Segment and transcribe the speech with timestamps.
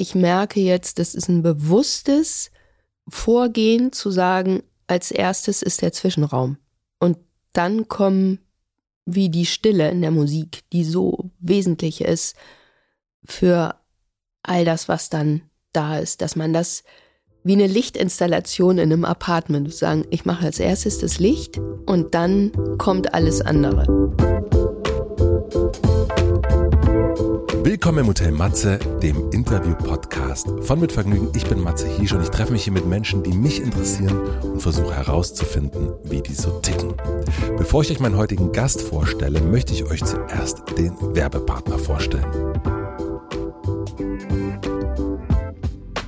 [0.00, 2.50] ich merke jetzt, das ist ein bewusstes
[3.06, 6.56] Vorgehen zu sagen, als erstes ist der Zwischenraum.
[6.98, 7.18] Und
[7.52, 8.38] dann kommen
[9.04, 12.34] wie die Stille in der Musik, die so wesentlich ist
[13.24, 13.74] für
[14.42, 15.42] all das, was dann
[15.74, 16.82] da ist, dass man das
[17.44, 22.52] wie eine Lichtinstallation in einem Apartment sagen, ich mache als erstes das Licht und dann
[22.78, 23.84] kommt alles andere.
[27.62, 31.28] Willkommen im Hotel Matze, dem Interview-Podcast von Mit Vergnügen.
[31.34, 34.62] Ich bin Matze Hiesch und ich treffe mich hier mit Menschen, die mich interessieren und
[34.62, 36.94] versuche herauszufinden, wie die so ticken.
[37.58, 42.24] Bevor ich euch meinen heutigen Gast vorstelle, möchte ich euch zuerst den Werbepartner vorstellen.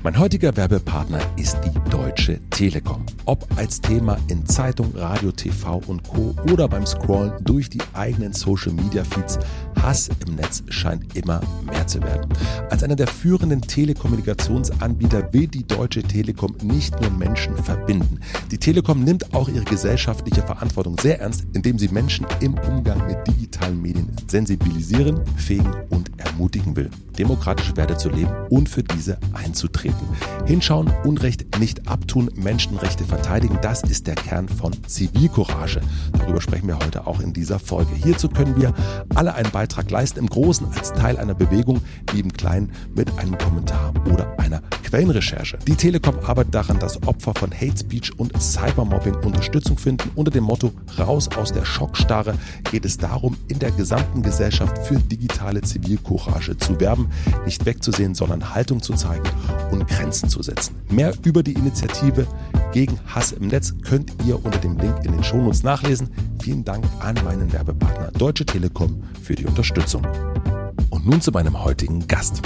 [0.02, 3.06] Mein heutiger Werbepartner ist die Deutsche Telekom.
[3.24, 6.34] Ob als Thema in Zeitung, Radio, TV und Co.
[6.50, 9.38] oder beim Scrollen durch die eigenen Social Media Feeds,
[9.82, 12.32] Hass im Netz scheint immer mehr zu werden.
[12.70, 18.20] Als einer der führenden Telekommunikationsanbieter will die Deutsche Telekom nicht nur Menschen verbinden.
[18.50, 23.26] Die Telekom nimmt auch ihre gesellschaftliche Verantwortung sehr ernst, indem sie Menschen im Umgang mit
[23.26, 30.06] digitalen Medien sensibilisieren, fähigen und ermutigen will, demokratische Werte zu leben und für diese einzutreten.
[30.46, 35.80] Hinschauen, Unrecht nicht abtun, Menschenrechte verteidigen, das ist der Kern von Zivilcourage.
[36.12, 37.94] Darüber sprechen wir heute auch in dieser Folge.
[37.94, 38.72] Hierzu können wir
[39.14, 41.80] alle einen Beitrag leisten, im Großen als Teil einer Bewegung,
[42.12, 45.58] wie im Kleinen mit einem Kommentar oder einer Quellenrecherche.
[45.66, 50.10] Die Telekom arbeitet daran, dass Opfer von Hate Speech und Cybermobbing Unterstützung finden.
[50.14, 52.34] Unter dem Motto Raus aus der Schockstarre
[52.70, 57.08] geht es darum, in der gesamten Gesellschaft für digitale Zivilcourage zu werben,
[57.44, 59.28] nicht wegzusehen, sondern Haltung zu zeigen
[59.70, 60.76] und Grenzen zu setzen.
[60.90, 62.26] Mehr über die Initiative
[62.72, 66.10] gegen Hass im Netz könnt ihr unter dem Link in den Shownotes nachlesen.
[66.42, 69.61] Vielen Dank an meinen Werbepartner Deutsche Telekom für die Unterstützung.
[70.90, 72.42] Und nun zu meinem heutigen Gast.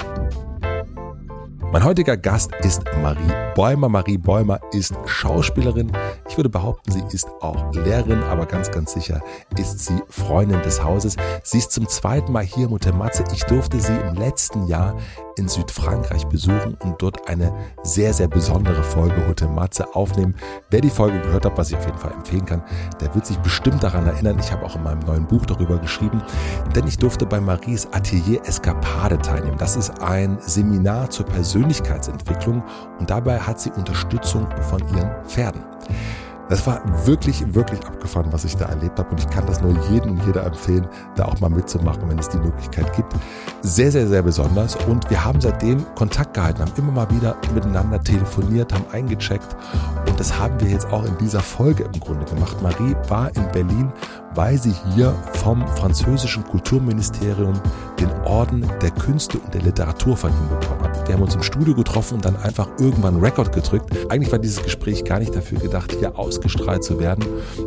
[1.72, 3.88] Mein heutiger Gast ist Marie Bäumer.
[3.88, 5.90] Marie Bäumer ist Schauspielerin.
[6.28, 9.20] Ich würde behaupten, sie ist auch Lehrerin, aber ganz, ganz sicher
[9.58, 11.16] ist sie Freundin des Hauses.
[11.42, 13.24] Sie ist zum zweiten Mal hier, Mutter Matze.
[13.32, 14.96] Ich durfte sie im letzten Jahr
[15.36, 17.52] in Südfrankreich besuchen und dort eine
[17.82, 20.34] sehr, sehr besondere Folge Hotel Matze aufnehmen.
[20.70, 22.62] Wer die Folge gehört hat, was ich auf jeden Fall empfehlen kann,
[23.00, 24.38] der wird sich bestimmt daran erinnern.
[24.38, 26.22] Ich habe auch in meinem neuen Buch darüber geschrieben,
[26.74, 29.58] denn ich durfte bei Maries Atelier Escapade teilnehmen.
[29.58, 32.62] Das ist ein Seminar zur Persönlichkeitsentwicklung
[32.98, 35.62] und dabei hat sie Unterstützung von ihren Pferden.
[36.48, 39.10] Das war wirklich, wirklich abgefahren, was ich da erlebt habe.
[39.10, 42.28] Und ich kann das nur jedem und jeder empfehlen, da auch mal mitzumachen, wenn es
[42.28, 43.12] die Möglichkeit gibt.
[43.62, 44.76] Sehr, sehr, sehr besonders.
[44.86, 49.56] Und wir haben seitdem Kontakt gehalten, haben immer mal wieder miteinander telefoniert, haben eingecheckt.
[50.06, 52.62] Und das haben wir jetzt auch in dieser Folge im Grunde gemacht.
[52.62, 53.92] Marie war in Berlin,
[54.36, 57.54] weil sie hier vom französischen Kulturministerium
[57.98, 61.08] den Orden der Künste und der Literatur verliehen bekommen hat.
[61.08, 63.90] Wir haben uns im Studio getroffen und dann einfach irgendwann Rekord gedrückt.
[64.10, 67.24] Eigentlich war dieses Gespräch gar nicht dafür gedacht, hier ausgestrahlt zu werden.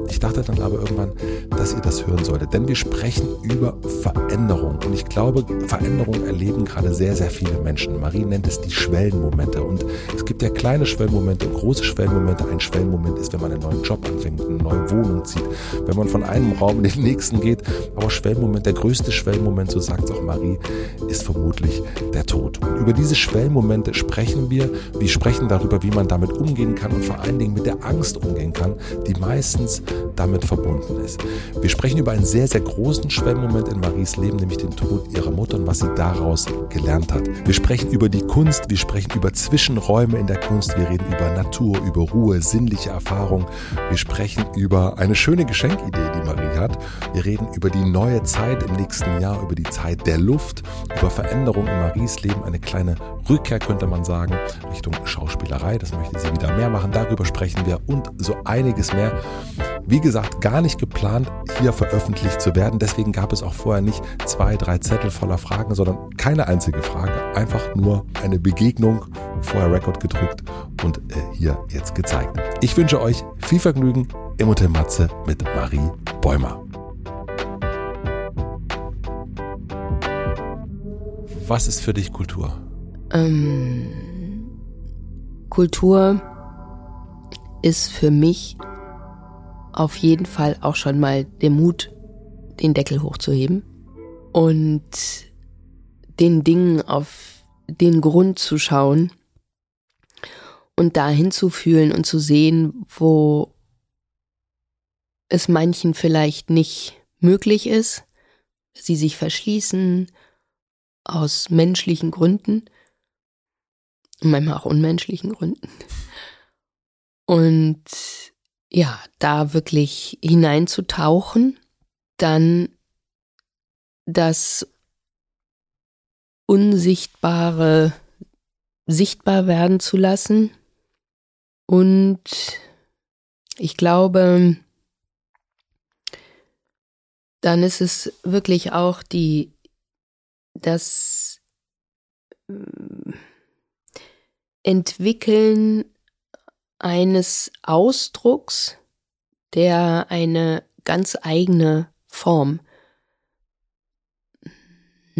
[0.09, 1.13] Ich dachte dann aber irgendwann,
[1.49, 2.53] dass ihr das hören solltet.
[2.53, 4.79] Denn wir sprechen über Veränderung.
[4.85, 7.99] Und ich glaube, Veränderung erleben gerade sehr, sehr viele Menschen.
[7.99, 9.63] Marie nennt es die Schwellenmomente.
[9.63, 12.45] Und es gibt ja kleine Schwellenmomente und große Schwellenmomente.
[12.49, 15.43] Ein Schwellenmoment ist, wenn man einen neuen Job anfängt, eine neue Wohnung zieht,
[15.85, 17.63] wenn man von einem Raum in den nächsten geht.
[17.95, 20.59] Aber Schwellenmoment, der größte Schwellenmoment, so sagt es auch Marie,
[21.07, 21.81] ist vermutlich
[22.13, 22.59] der Tod.
[22.79, 24.69] Über diese Schwellenmomente sprechen wir.
[24.99, 28.17] Wir sprechen darüber, wie man damit umgehen kann und vor allen Dingen mit der Angst
[28.17, 28.75] umgehen kann,
[29.07, 29.81] die meistens
[30.15, 31.19] damit verbunden ist.
[31.59, 35.31] Wir sprechen über einen sehr, sehr großen Schwellenmoment in Maries Leben, nämlich den Tod ihrer
[35.31, 37.23] Mutter und was sie daraus gelernt hat.
[37.45, 41.31] Wir sprechen über die Kunst, wir sprechen über Zwischenräume in der Kunst, wir reden über
[41.31, 43.45] Natur, über Ruhe, sinnliche Erfahrung.
[43.89, 46.77] Wir sprechen über eine schöne Geschenkidee, die Marie hat.
[47.13, 50.63] Wir reden über die neue Zeit im nächsten Jahr, über die Zeit der Luft,
[50.97, 52.95] über Veränderung in Maries Leben, eine kleine
[53.29, 54.33] Rückkehr könnte man sagen,
[54.71, 55.77] Richtung Schauspielerei.
[55.77, 56.91] Das möchte sie wieder mehr machen.
[56.91, 59.11] Darüber sprechen wir und so einiges mehr.
[59.85, 62.79] Wie gesagt, gar nicht geplant, hier veröffentlicht zu werden.
[62.79, 67.13] Deswegen gab es auch vorher nicht zwei, drei Zettel voller Fragen, sondern keine einzige Frage.
[67.35, 69.05] Einfach nur eine Begegnung,
[69.41, 70.43] vorher Rekord gedrückt
[70.83, 71.01] und äh,
[71.33, 72.39] hier jetzt gezeigt.
[72.61, 75.89] Ich wünsche euch viel Vergnügen im Hotel Matze mit Marie
[76.21, 76.63] Bäumer.
[81.47, 82.53] Was ist für dich Kultur?
[83.11, 83.87] Ähm,
[85.49, 86.21] Kultur
[87.63, 88.55] ist für mich
[89.79, 91.91] auf jeden Fall auch schon mal der Mut,
[92.59, 93.63] den Deckel hochzuheben
[94.33, 94.91] und
[96.19, 99.11] den Dingen auf den Grund zu schauen
[100.75, 103.55] und dahin zu fühlen und zu sehen, wo
[105.29, 108.03] es manchen vielleicht nicht möglich ist,
[108.73, 110.11] sie sich verschließen
[111.05, 112.65] aus menschlichen Gründen
[114.21, 115.69] manchmal auch unmenschlichen Gründen.
[117.25, 117.83] Und
[118.71, 121.59] ja, da wirklich hineinzutauchen,
[122.17, 122.69] dann
[124.05, 124.67] das
[126.45, 127.93] Unsichtbare
[128.85, 130.51] sichtbar werden zu lassen.
[131.65, 132.21] Und
[133.57, 134.57] ich glaube,
[137.41, 139.53] dann ist es wirklich auch die,
[140.53, 141.39] das
[142.47, 143.13] äh,
[144.63, 145.85] Entwickeln
[146.79, 148.77] eines Ausdrucks,
[149.53, 152.59] der eine ganz eigene Form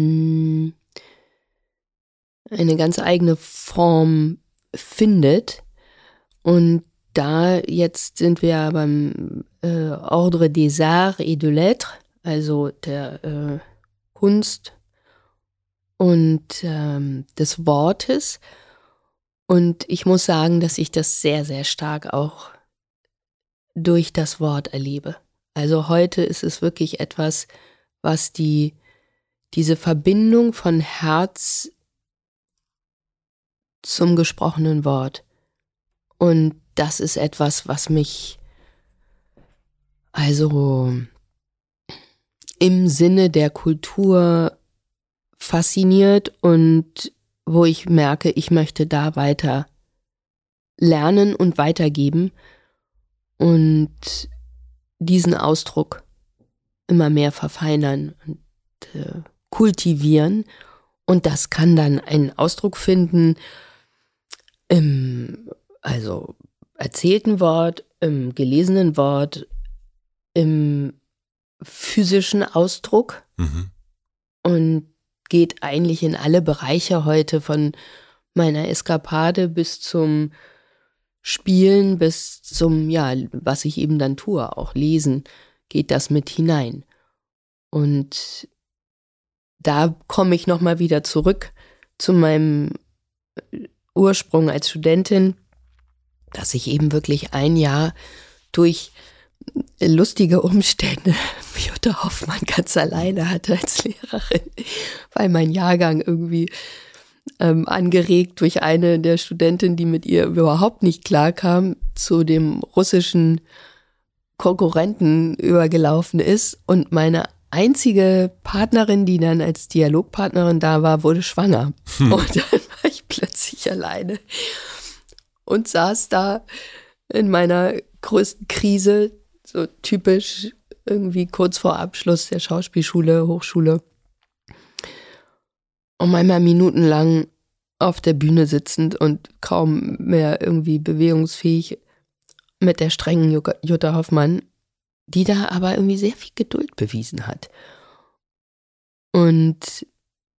[0.00, 0.72] hm,
[2.50, 4.38] eine ganz eigene Form
[4.74, 5.62] findet.
[6.42, 11.92] Und da jetzt sind wir beim äh, Ordre des Arts et de Lettres,
[12.22, 13.58] also der äh,
[14.14, 14.72] Kunst
[15.96, 18.40] und ähm, des Wortes.
[19.50, 22.50] Und ich muss sagen, dass ich das sehr, sehr stark auch
[23.74, 25.16] durch das Wort erlebe.
[25.54, 27.48] Also heute ist es wirklich etwas,
[28.00, 28.76] was die,
[29.54, 31.72] diese Verbindung von Herz
[33.82, 35.24] zum gesprochenen Wort.
[36.16, 38.38] Und das ist etwas, was mich
[40.12, 40.94] also
[42.60, 44.56] im Sinne der Kultur
[45.38, 47.10] fasziniert und
[47.52, 49.66] wo ich merke, ich möchte da weiter
[50.78, 52.30] lernen und weitergeben
[53.38, 54.28] und
[55.00, 56.04] diesen Ausdruck
[56.86, 58.38] immer mehr verfeinern und
[58.94, 60.44] äh, kultivieren.
[61.06, 63.34] Und das kann dann einen Ausdruck finden
[64.68, 65.50] im
[65.80, 66.36] also
[66.74, 69.48] erzählten Wort, im gelesenen Wort,
[70.34, 71.00] im
[71.62, 73.70] physischen Ausdruck mhm.
[74.44, 74.89] und
[75.30, 77.72] geht eigentlich in alle Bereiche heute von
[78.34, 80.32] meiner Eskapade bis zum
[81.22, 85.24] Spielen, bis zum, ja, was ich eben dann tue, auch lesen,
[85.68, 86.84] geht das mit hinein.
[87.70, 88.48] Und
[89.58, 91.52] da komme ich nochmal wieder zurück
[91.98, 92.72] zu meinem
[93.94, 95.36] Ursprung als Studentin,
[96.32, 97.94] dass ich eben wirklich ein Jahr
[98.52, 98.92] durch
[99.80, 101.14] lustige Umstände
[101.56, 104.50] Jutta Hoffmann ganz alleine hatte als Lehrerin,
[105.14, 106.50] weil mein Jahrgang irgendwie
[107.38, 113.40] ähm, angeregt durch eine der Studentinnen, die mit ihr überhaupt nicht klarkam, zu dem russischen
[114.36, 121.72] Konkurrenten übergelaufen ist und meine einzige Partnerin, die dann als Dialogpartnerin da war, wurde schwanger.
[121.98, 122.12] Hm.
[122.12, 124.18] Und dann war ich plötzlich alleine
[125.44, 126.44] und saß da
[127.12, 129.12] in meiner größten Krise,
[129.50, 130.52] so typisch
[130.86, 133.82] irgendwie kurz vor Abschluss der Schauspielschule, Hochschule.
[135.98, 137.26] Und manchmal minutenlang
[137.78, 141.78] auf der Bühne sitzend und kaum mehr irgendwie bewegungsfähig
[142.60, 143.30] mit der strengen
[143.62, 144.42] Jutta Hoffmann,
[145.06, 147.50] die da aber irgendwie sehr viel Geduld bewiesen hat.
[149.12, 149.86] Und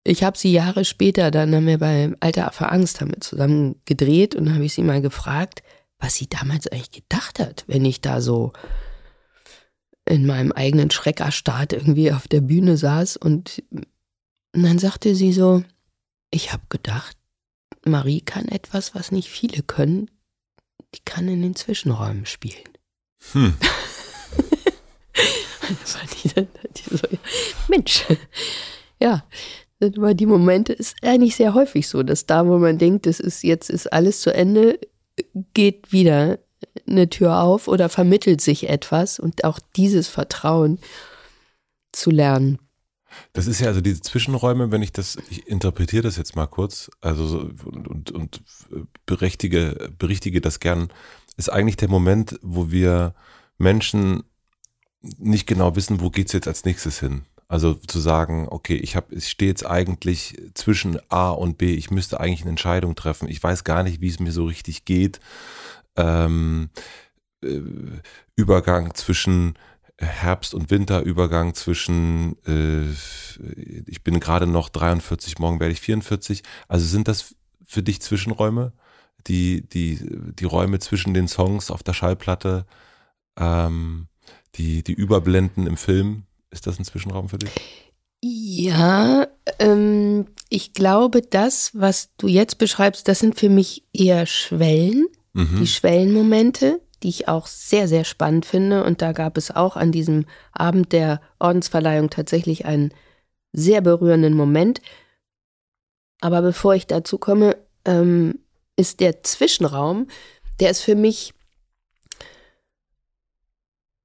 [0.04, 4.36] ich habe sie Jahre später, dann haben wir bei Alter Affe Angst, wir zusammen gedreht
[4.36, 5.62] und habe ich sie mal gefragt,
[6.00, 8.54] was sie damals eigentlich gedacht hat, wenn ich da so
[10.06, 15.64] in meinem eigenen Schreckerstaat irgendwie auf der Bühne saß und, und dann sagte sie so,
[16.32, 17.18] ich habe gedacht,
[17.86, 20.10] Marie kann etwas, was nicht viele können,
[20.96, 22.70] die kann in den Zwischenräumen spielen.
[23.32, 23.56] Hm.
[27.70, 28.06] Mensch,
[29.00, 29.24] ja,
[29.82, 33.44] aber die Momente ist eigentlich sehr häufig so, dass da, wo man denkt, das ist
[33.44, 34.80] jetzt ist alles zu Ende,
[35.54, 36.40] geht wieder
[36.88, 40.80] eine Tür auf oder vermittelt sich etwas und auch dieses Vertrauen
[41.92, 42.60] zu lernen.
[43.34, 46.90] Das ist ja also diese Zwischenräume, wenn ich das, ich interpretiere das jetzt mal kurz,
[47.02, 48.42] also und, und, und
[49.06, 50.90] berechtige, berichtige das gern,
[51.38, 53.14] ist eigentlich der Moment, wo wir
[53.58, 54.24] Menschen
[55.02, 57.24] nicht genau wissen, wo geht's jetzt als nächstes hin.
[57.48, 61.92] Also zu sagen, okay, ich habe, ich stehe jetzt eigentlich zwischen A und B, ich
[61.92, 63.28] müsste eigentlich eine Entscheidung treffen.
[63.28, 65.20] Ich weiß gar nicht, wie es mir so richtig geht.
[65.96, 66.70] Ähm,
[67.44, 67.62] äh,
[68.36, 69.56] Übergang zwischen
[69.98, 72.92] Herbst und Winter, Übergang zwischen, äh,
[73.88, 76.44] ich bin gerade noch 43, morgen werde ich 44.
[76.68, 78.74] Also sind das für dich Zwischenräume?
[79.28, 80.00] Die, die,
[80.40, 82.66] die Räume zwischen den Songs auf der Schallplatte,
[83.38, 84.08] ähm,
[84.56, 87.52] die, die Überblenden im Film, ist das ein Zwischenraum für dich?
[88.24, 89.28] Ja,
[89.60, 95.60] ähm, ich glaube, das, was du jetzt beschreibst, das sind für mich eher Schwellen, mhm.
[95.60, 98.84] die Schwellenmomente, die ich auch sehr, sehr spannend finde.
[98.84, 102.94] Und da gab es auch an diesem Abend der Ordensverleihung tatsächlich einen
[103.54, 104.82] sehr berührenden Moment.
[106.22, 108.40] Aber bevor ich dazu komme, ähm,
[108.76, 110.08] ist der Zwischenraum,
[110.60, 111.34] der ist für mich,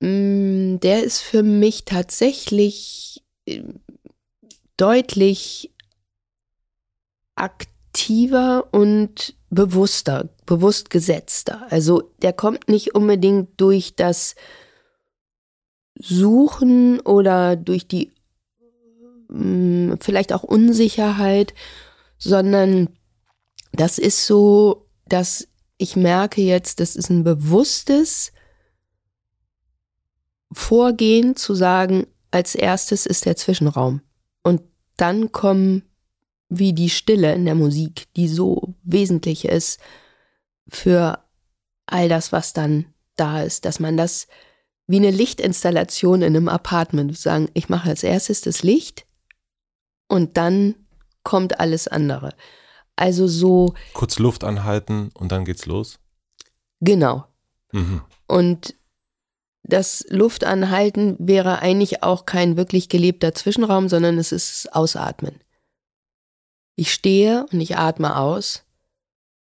[0.00, 3.62] mm, der ist für mich tatsächlich äh,
[4.76, 5.72] deutlich
[7.34, 11.66] aktiver und bewusster, bewusst gesetzter.
[11.70, 14.34] Also der kommt nicht unbedingt durch das
[15.98, 18.12] Suchen oder durch die
[19.28, 21.54] mh, mm, vielleicht auch Unsicherheit,
[22.18, 22.88] sondern
[23.72, 25.48] das ist so, dass
[25.78, 28.32] ich merke jetzt, das ist ein bewusstes
[30.52, 34.00] Vorgehen zu sagen, als erstes ist der Zwischenraum.
[34.42, 34.62] Und
[34.96, 35.82] dann kommen
[36.48, 39.80] wie die Stille in der Musik, die so wesentlich ist
[40.68, 41.18] für
[41.86, 42.86] all das, was dann
[43.16, 44.26] da ist, dass man das
[44.86, 49.06] wie eine Lichtinstallation in einem Apartment sagen, ich mache als erstes das Licht
[50.08, 50.76] und dann
[51.24, 52.34] kommt alles andere.
[52.94, 53.74] Also so.
[53.94, 55.98] Kurz Luft anhalten und dann geht's los?
[56.80, 57.24] Genau.
[57.72, 58.02] Mhm.
[58.26, 58.74] Und
[59.64, 65.40] das Luftanhalten wäre eigentlich auch kein wirklich gelebter Zwischenraum, sondern es ist Ausatmen.
[66.76, 68.64] Ich stehe und ich atme aus.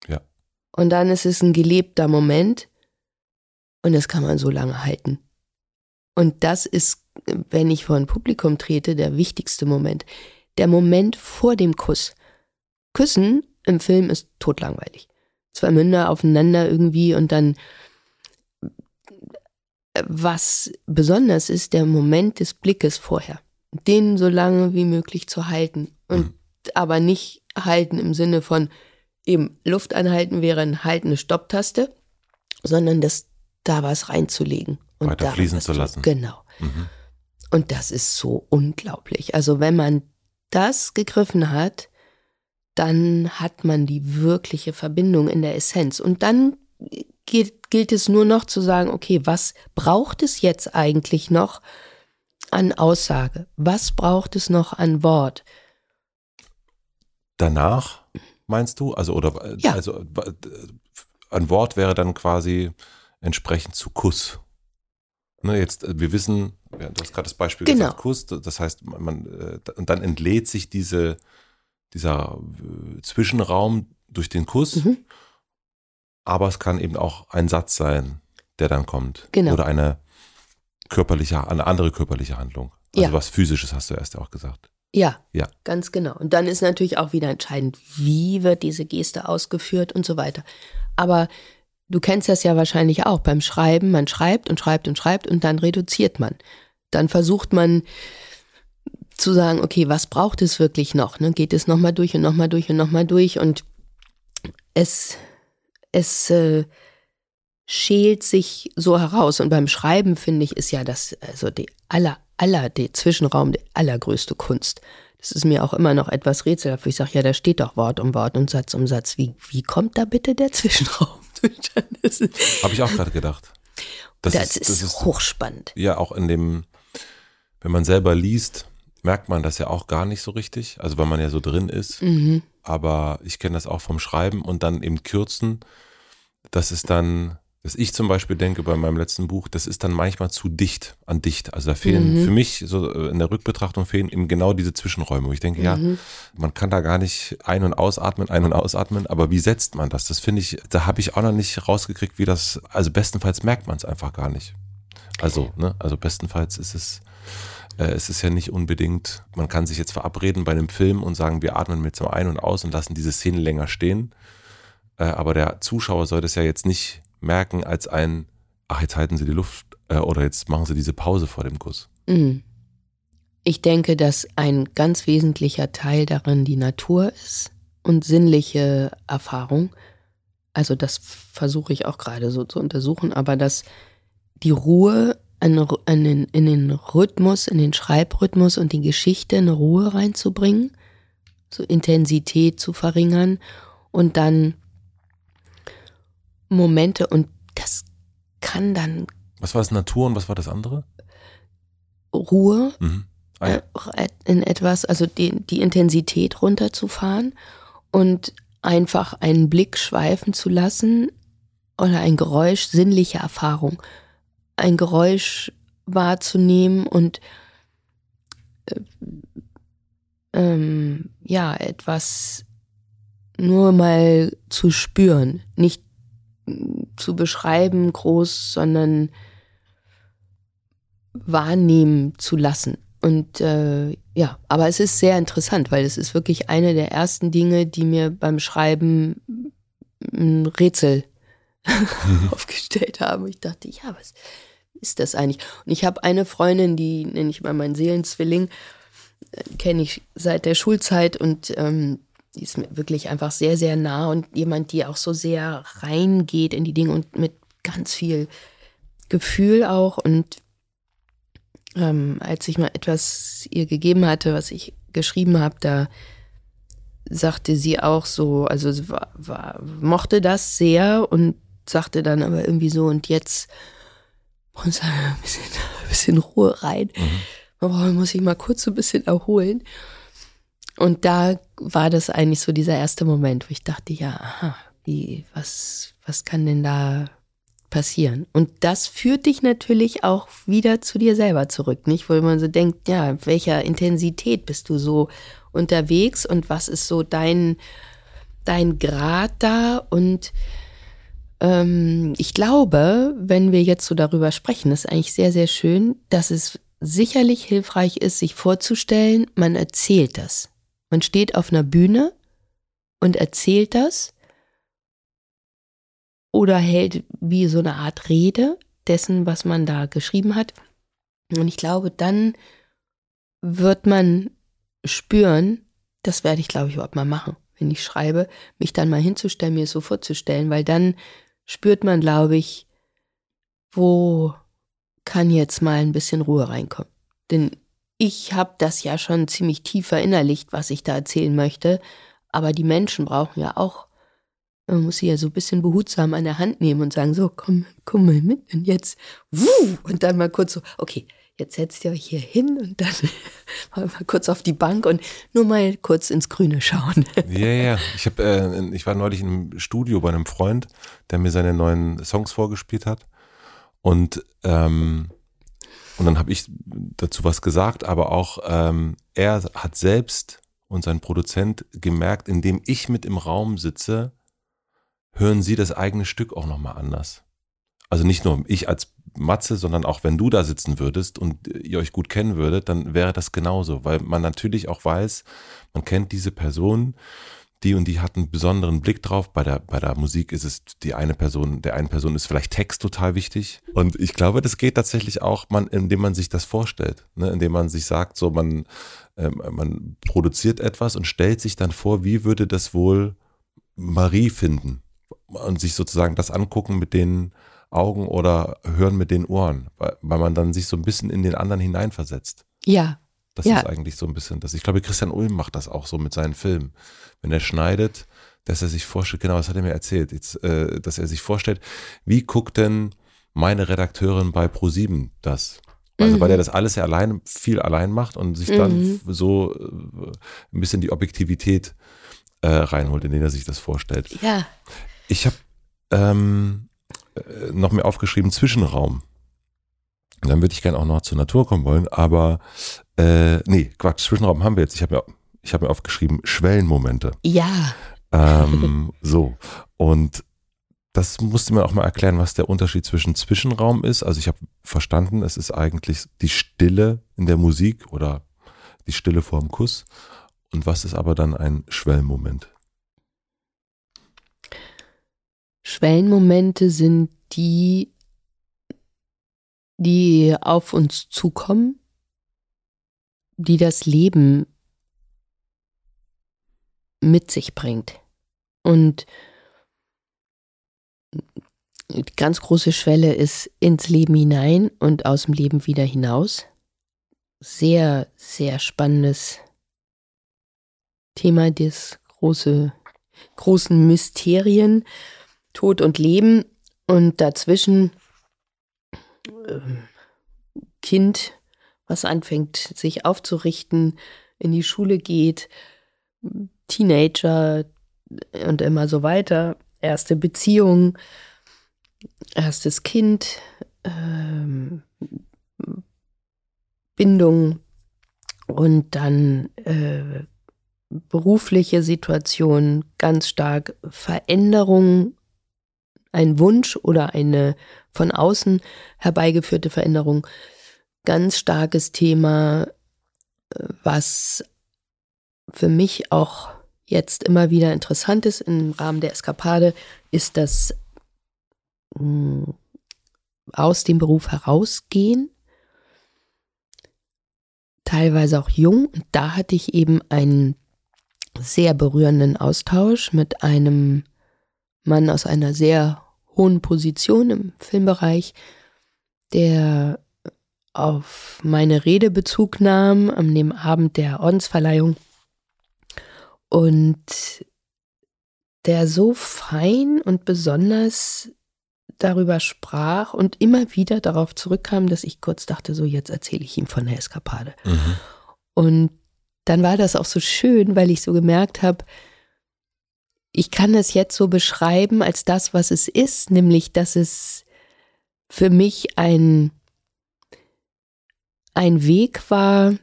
[0.08, 0.22] Ja.
[0.76, 2.68] Und dann ist es ein gelebter Moment
[3.84, 5.20] und das kann man so lange halten.
[6.16, 7.06] Und das ist,
[7.50, 10.06] wenn ich vor ein Publikum trete, der wichtigste Moment.
[10.58, 12.16] Der Moment vor dem Kuss.
[12.94, 15.08] Küssen im Film ist totlangweilig.
[15.54, 17.56] Zwei Münder aufeinander irgendwie und dann
[20.08, 23.42] was besonders ist, der Moment des Blickes vorher.
[23.88, 25.96] Den so lange wie möglich zu halten.
[26.08, 26.34] Und mhm.
[26.76, 28.70] Aber nicht halten im Sinne von
[29.26, 31.94] eben Luft anhalten wäre ein Halten eine Stopptaste,
[32.64, 33.28] sondern das
[33.64, 34.80] da was reinzulegen.
[35.00, 36.02] Und Weiter fließen zu lassen.
[36.02, 36.42] Genau.
[36.60, 36.88] Mhm.
[37.52, 39.36] Und das ist so unglaublich.
[39.36, 40.04] Also wenn man
[40.50, 41.90] das gegriffen hat,
[42.76, 46.00] dann hat man die wirkliche Verbindung in der Essenz.
[46.00, 46.58] Und dann
[47.26, 51.62] gilt, gilt es nur noch zu sagen, okay, was braucht es jetzt eigentlich noch
[52.50, 53.48] an Aussage?
[53.58, 55.44] Was braucht es noch an Wort?
[57.42, 58.02] Danach
[58.46, 58.94] meinst du?
[58.94, 59.74] Also, oder, ja.
[59.74, 60.06] also,
[61.32, 62.72] ein Wort wäre dann quasi
[63.20, 64.40] entsprechend zu Kuss.
[65.42, 67.86] Ne, jetzt, wir wissen, du hast gerade das Beispiel genau.
[67.86, 71.18] gesagt, Kuss, das heißt, man, äh, und dann entlädt sich diese,
[71.96, 74.76] dieser äh, Zwischenraum durch den Kuss.
[74.76, 74.98] Mhm.
[76.24, 78.22] Aber es kann eben auch ein Satz sein,
[78.60, 79.30] der dann kommt.
[79.32, 79.54] Genau.
[79.54, 80.00] Oder eine
[80.90, 82.72] körperliche, eine andere körperliche Handlung.
[82.94, 83.14] Also ja.
[83.14, 84.70] was Physisches hast du erst auch gesagt.
[84.94, 86.16] Ja, ja, ganz genau.
[86.18, 90.44] Und dann ist natürlich auch wieder entscheidend, wie wird diese Geste ausgeführt und so weiter.
[90.98, 91.30] Aber
[91.88, 93.92] du kennst das ja wahrscheinlich auch beim Schreiben.
[93.92, 96.36] Man schreibt und schreibt und schreibt und dann reduziert man.
[96.90, 97.84] Dann versucht man
[99.16, 101.20] zu sagen, okay, was braucht es wirklich noch?
[101.20, 101.32] Ne?
[101.32, 103.64] Geht es nochmal durch und nochmal durch und nochmal durch und
[104.74, 105.18] es,
[105.92, 106.66] es äh,
[107.66, 109.40] schält sich so heraus.
[109.40, 113.60] Und beim Schreiben finde ich, ist ja das, also die aller, aller, der Zwischenraum, die
[113.74, 114.82] allergrößte Kunst.
[115.20, 116.88] Das ist mir auch immer noch etwas rätselhaft.
[116.88, 119.18] Ich sage, ja, da steht doch Wort um Wort und Satz um Satz.
[119.18, 121.20] Wie, wie kommt da bitte der Zwischenraum?
[122.64, 123.52] Habe ich auch gerade gedacht.
[124.22, 125.72] Das, das, ist, das ist hochspannend.
[125.76, 126.66] Ja, auch in dem,
[127.62, 128.68] wenn man selber liest,
[129.04, 131.70] merkt man das ja auch gar nicht so richtig, also weil man ja so drin
[131.70, 132.02] ist.
[132.02, 132.44] Mhm.
[132.64, 135.60] Aber ich kenne das auch vom Schreiben und dann eben kürzen.
[136.52, 139.92] Das ist dann, dass ich zum Beispiel denke bei meinem letzten Buch, das ist dann
[139.92, 141.54] manchmal zu dicht an dicht.
[141.54, 142.26] Also da fehlen mhm.
[142.26, 145.60] für mich so äh, in der Rückbetrachtung fehlen eben genau diese Zwischenräume, wo ich denke,
[145.60, 145.66] mhm.
[145.66, 145.80] ja,
[146.36, 149.90] man kann da gar nicht ein- und ausatmen, ein- und ausatmen, aber wie setzt man
[149.90, 150.06] das?
[150.06, 153.68] Das finde ich, da habe ich auch noch nicht rausgekriegt, wie das, also bestenfalls merkt
[153.68, 154.56] man es einfach gar nicht.
[155.20, 157.02] Also, ne, also bestenfalls ist es
[157.78, 161.16] äh, es ist ja nicht unbedingt, man kann sich jetzt verabreden bei einem Film und
[161.16, 164.14] sagen, wir atmen mit so ein und aus und lassen diese Szene länger stehen.
[164.98, 168.26] Äh, aber der Zuschauer soll das ja jetzt nicht merken als ein,
[168.68, 171.60] ach, jetzt halten Sie die Luft äh, oder jetzt machen Sie diese Pause vor dem
[171.60, 171.90] Kuss.
[172.08, 172.44] Mhm.
[173.44, 177.52] Ich denke, dass ein ganz wesentlicher Teil darin die Natur ist
[177.84, 179.72] und sinnliche Erfahrung.
[180.54, 183.64] Also das versuche ich auch gerade so zu untersuchen, aber dass
[184.44, 189.94] die Ruhe in, in, in den Rhythmus, in den Schreibrhythmus und die Geschichte eine Ruhe
[189.94, 190.72] reinzubringen,
[191.50, 193.40] so Intensität zu verringern
[193.92, 194.54] und dann
[196.52, 197.84] Momente und das
[198.42, 199.08] kann dann.
[199.40, 200.84] Was war das Natur und was war das andere?
[202.14, 203.06] Ruhe mhm.
[203.40, 203.62] ah, ja.
[203.96, 207.34] Äh, in etwas, also die, die Intensität runterzufahren
[207.92, 211.12] und einfach einen Blick schweifen zu lassen
[211.78, 213.82] oder ein Geräusch, sinnliche Erfahrung
[214.62, 215.52] ein Geräusch
[215.86, 217.20] wahrzunehmen und
[218.68, 218.80] äh,
[220.34, 222.46] ähm, ja, etwas
[223.38, 225.84] nur mal zu spüren, nicht
[226.96, 229.10] zu beschreiben groß, sondern
[231.14, 232.78] wahrnehmen zu lassen.
[233.02, 237.32] Und äh, ja, aber es ist sehr interessant, weil es ist wirklich eine der ersten
[237.32, 239.52] Dinge, die mir beim Schreiben
[240.14, 241.04] ein Rätsel
[242.32, 243.28] aufgestellt haben.
[243.28, 244.14] Ich dachte, ja, was
[244.80, 245.44] ist das eigentlich?
[245.66, 248.50] Und ich habe eine Freundin, die nenne ich mal meinen Seelenzwilling,
[249.32, 252.00] äh, kenne ich seit der Schulzeit und ähm,
[252.36, 256.54] die ist mir wirklich einfach sehr, sehr nah und jemand, die auch so sehr reingeht
[256.54, 257.34] in die Dinge und mit
[257.64, 258.28] ganz viel
[259.10, 259.98] Gefühl auch.
[259.98, 260.38] Und
[261.76, 265.90] ähm, als ich mal etwas ihr gegeben hatte, was ich geschrieben habe, da
[267.10, 271.36] sagte sie auch so, also sie war, war, mochte das sehr und
[271.68, 273.50] sagte dann aber irgendwie so, und jetzt
[274.54, 275.44] muss ein bisschen,
[275.84, 276.90] ein bisschen Ruhe rein.
[276.96, 277.70] Mhm.
[277.70, 279.64] Man muss sich mal kurz so ein bisschen erholen.
[280.82, 285.26] Und da war das eigentlich so dieser erste Moment, wo ich dachte, ja, aha, wie,
[285.36, 287.06] was, was kann denn da
[287.70, 288.26] passieren?
[288.34, 292.10] Und das führt dich natürlich auch wieder zu dir selber zurück, nicht?
[292.10, 295.10] Wo man so denkt, ja, welcher Intensität bist du so
[295.52, 297.58] unterwegs und was ist so dein,
[298.44, 299.86] dein Grad da?
[299.92, 300.34] Und
[301.42, 306.32] ähm, ich glaube, wenn wir jetzt so darüber sprechen, ist eigentlich sehr, sehr schön, dass
[306.32, 310.51] es sicherlich hilfreich ist, sich vorzustellen, man erzählt das.
[310.92, 312.14] Man steht auf einer Bühne
[313.00, 314.14] und erzählt das
[316.32, 320.54] oder hält wie so eine Art Rede dessen, was man da geschrieben hat.
[321.36, 322.34] Und ich glaube, dann
[323.42, 324.32] wird man
[324.86, 325.66] spüren,
[326.04, 328.28] das werde ich, glaube ich, überhaupt mal machen, wenn ich schreibe,
[328.60, 330.96] mich dann mal hinzustellen, mir es so vorzustellen, weil dann
[331.46, 332.68] spürt man, glaube ich,
[333.72, 334.34] wo
[335.06, 336.92] kann jetzt mal ein bisschen Ruhe reinkommen.
[337.30, 337.56] Denn
[338.02, 341.80] ich habe das ja schon ziemlich tief verinnerlicht, was ich da erzählen möchte.
[342.30, 343.86] Aber die Menschen brauchen ja auch,
[344.66, 347.30] man muss sie ja so ein bisschen behutsam an der Hand nehmen und sagen, so,
[347.30, 348.98] komm, komm mal mit und jetzt,
[349.30, 351.06] wuh, und dann mal kurz so, okay,
[351.38, 352.96] jetzt setzt ihr euch hier hin und dann
[353.76, 355.00] mal, kurz auf die Bank und
[355.34, 357.06] nur mal kurz ins Grüne schauen.
[357.30, 357.78] Ja, ja.
[357.96, 360.68] Ich, hab, äh, ich war neulich im Studio bei einem Freund,
[361.12, 363.06] der mir seine neuen Songs vorgespielt hat.
[363.82, 365.12] Und ähm,
[366.02, 366.50] und dann habe ich
[366.98, 372.90] dazu was gesagt, aber auch ähm, er hat selbst und sein Produzent gemerkt, indem ich
[372.90, 374.12] mit im Raum sitze,
[375.14, 377.22] hören sie das eigene Stück auch nochmal anders.
[377.92, 381.78] Also nicht nur ich als Matze, sondern auch wenn du da sitzen würdest und ihr
[381.78, 385.24] euch gut kennen würdet, dann wäre das genauso, weil man natürlich auch weiß,
[385.76, 386.96] man kennt diese Person,
[387.64, 389.32] die und die hat einen besonderen Blick drauf.
[389.32, 392.52] Bei der, bei der Musik ist es die eine Person, der einen Person ist vielleicht
[392.52, 393.62] Text total wichtig.
[393.74, 397.30] Und ich glaube, das geht tatsächlich auch, man, indem man sich das vorstellt, ne?
[397.30, 398.66] indem man sich sagt, so man,
[399.16, 403.16] äh, man produziert etwas und stellt sich dann vor, wie würde das wohl
[403.76, 404.82] Marie finden
[405.28, 407.32] und sich sozusagen das angucken mit den
[407.70, 411.24] Augen oder hören mit den Ohren, weil, weil man dann sich so ein bisschen in
[411.24, 412.46] den anderen hineinversetzt.
[412.66, 413.00] Ja,
[413.36, 413.58] das ja.
[413.58, 414.54] ist eigentlich so ein bisschen das.
[414.54, 416.74] Ich glaube, Christian Ulm macht das auch so mit seinen Filmen.
[417.22, 418.08] Wenn er schneidet,
[418.46, 421.22] dass er sich vorstellt, genau, das hat er mir erzählt, jetzt, äh, dass er sich
[421.22, 421.62] vorstellt,
[422.06, 422.94] wie guckt denn
[423.34, 425.62] meine Redakteurin bei ProSieben das?
[425.98, 426.20] Also, mhm.
[426.20, 429.02] weil er das alles ja allein, viel allein macht und sich dann mhm.
[429.08, 430.12] so äh,
[430.54, 431.76] ein bisschen die Objektivität
[432.42, 434.10] äh, reinholt, in denen er sich das vorstellt.
[434.22, 434.46] Ja.
[435.08, 435.36] Ich habe
[435.92, 436.70] ähm,
[437.16, 439.04] äh, noch mehr aufgeschrieben, Zwischenraum.
[440.22, 442.40] Dann würde ich gerne auch noch zur Natur kommen wollen, aber
[443.02, 444.76] äh, nee, Quatsch, Zwischenraum haben wir jetzt.
[444.76, 445.04] Ich habe mir,
[445.42, 447.12] ich hab mir aufgeschrieben, Schwellenmomente.
[447.24, 447.74] Ja.
[448.12, 449.38] Ähm, so.
[449.78, 450.24] Und
[450.94, 454.04] das musste mir auch mal erklären, was der Unterschied zwischen Zwischenraum ist.
[454.04, 458.24] Also ich habe verstanden, es ist eigentlich die Stille in der Musik oder
[458.88, 459.86] die Stille vor dem Kuss.
[460.54, 462.50] Und was ist aber dann ein Schwellenmoment?
[465.64, 467.94] Schwellenmomente sind die,
[469.78, 471.81] die auf uns zukommen,
[473.42, 474.46] die das Leben
[477.02, 478.00] mit sich bringt.
[478.64, 479.06] Und
[481.90, 486.46] die ganz große Schwelle ist ins Leben hinein und aus dem Leben wieder hinaus.
[487.40, 489.40] Sehr, sehr spannendes
[491.16, 492.72] Thema des große,
[493.36, 494.86] großen Mysterien,
[495.54, 496.46] Tod und Leben
[496.88, 497.92] und dazwischen
[499.48, 499.60] äh,
[500.82, 501.34] Kind,
[501.92, 504.00] was anfängt, sich aufzurichten,
[504.40, 505.50] in die Schule geht,
[506.68, 507.66] Teenager
[508.48, 510.98] und immer so weiter, erste Beziehung,
[512.34, 513.40] erstes Kind,
[513.84, 514.84] ähm,
[516.96, 517.60] Bindung
[518.48, 520.24] und dann äh,
[520.90, 525.18] berufliche Situation ganz stark Veränderung,
[526.14, 527.56] ein Wunsch oder eine
[527.92, 528.62] von außen
[528.98, 530.28] herbeigeführte Veränderung,
[531.06, 532.68] ganz starkes Thema,
[533.50, 534.44] äh, was
[535.54, 536.50] für mich auch
[536.86, 539.74] jetzt immer wieder interessant ist im Rahmen der Eskapade,
[540.12, 540.76] ist das
[541.98, 542.54] hm,
[543.54, 545.32] aus dem Beruf herausgehen,
[547.86, 548.88] teilweise auch jung.
[548.88, 550.56] Und da hatte ich eben einen
[551.40, 554.04] sehr berührenden Austausch mit einem
[554.84, 556.04] Mann aus einer sehr
[556.36, 558.34] hohen Position im Filmbereich,
[559.34, 560.00] der
[560.74, 564.96] auf meine Rede Bezug nahm an dem Abend der Ordensverleihung
[566.50, 567.46] und
[568.66, 571.30] der so fein und besonders
[571.98, 576.58] darüber sprach und immer wieder darauf zurückkam, dass ich kurz dachte, so jetzt erzähle ich
[576.58, 577.54] ihm von der Eskapade.
[577.64, 577.98] Mhm.
[578.54, 578.90] Und
[579.46, 581.86] dann war das auch so schön, weil ich so gemerkt habe,
[583.34, 587.46] ich kann es jetzt so beschreiben als das, was es ist, nämlich dass es
[588.30, 589.52] für mich ein,
[591.54, 592.76] ein Weg war,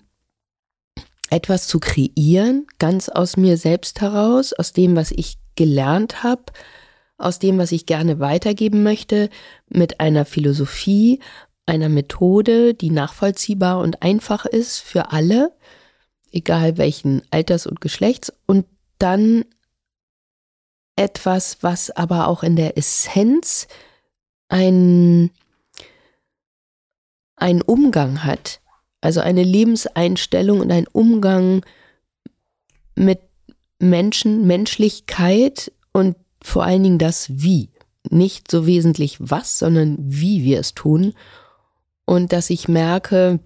[1.30, 6.44] etwas zu kreieren, ganz aus mir selbst heraus, aus dem, was ich gelernt habe,
[7.18, 9.28] aus dem, was ich gerne weitergeben möchte,
[9.68, 11.20] mit einer Philosophie,
[11.66, 15.52] einer Methode, die nachvollziehbar und einfach ist für alle,
[16.32, 18.66] egal welchen Alters und Geschlechts, und
[18.98, 19.44] dann
[20.96, 23.68] etwas, was aber auch in der Essenz
[24.48, 25.30] ein,
[27.40, 28.60] ein Umgang hat,
[29.00, 31.64] also eine Lebenseinstellung und ein Umgang
[32.94, 33.20] mit
[33.78, 37.70] Menschen, Menschlichkeit und vor allen Dingen das Wie.
[38.10, 41.14] Nicht so wesentlich was, sondern wie wir es tun.
[42.04, 43.40] Und dass ich merke,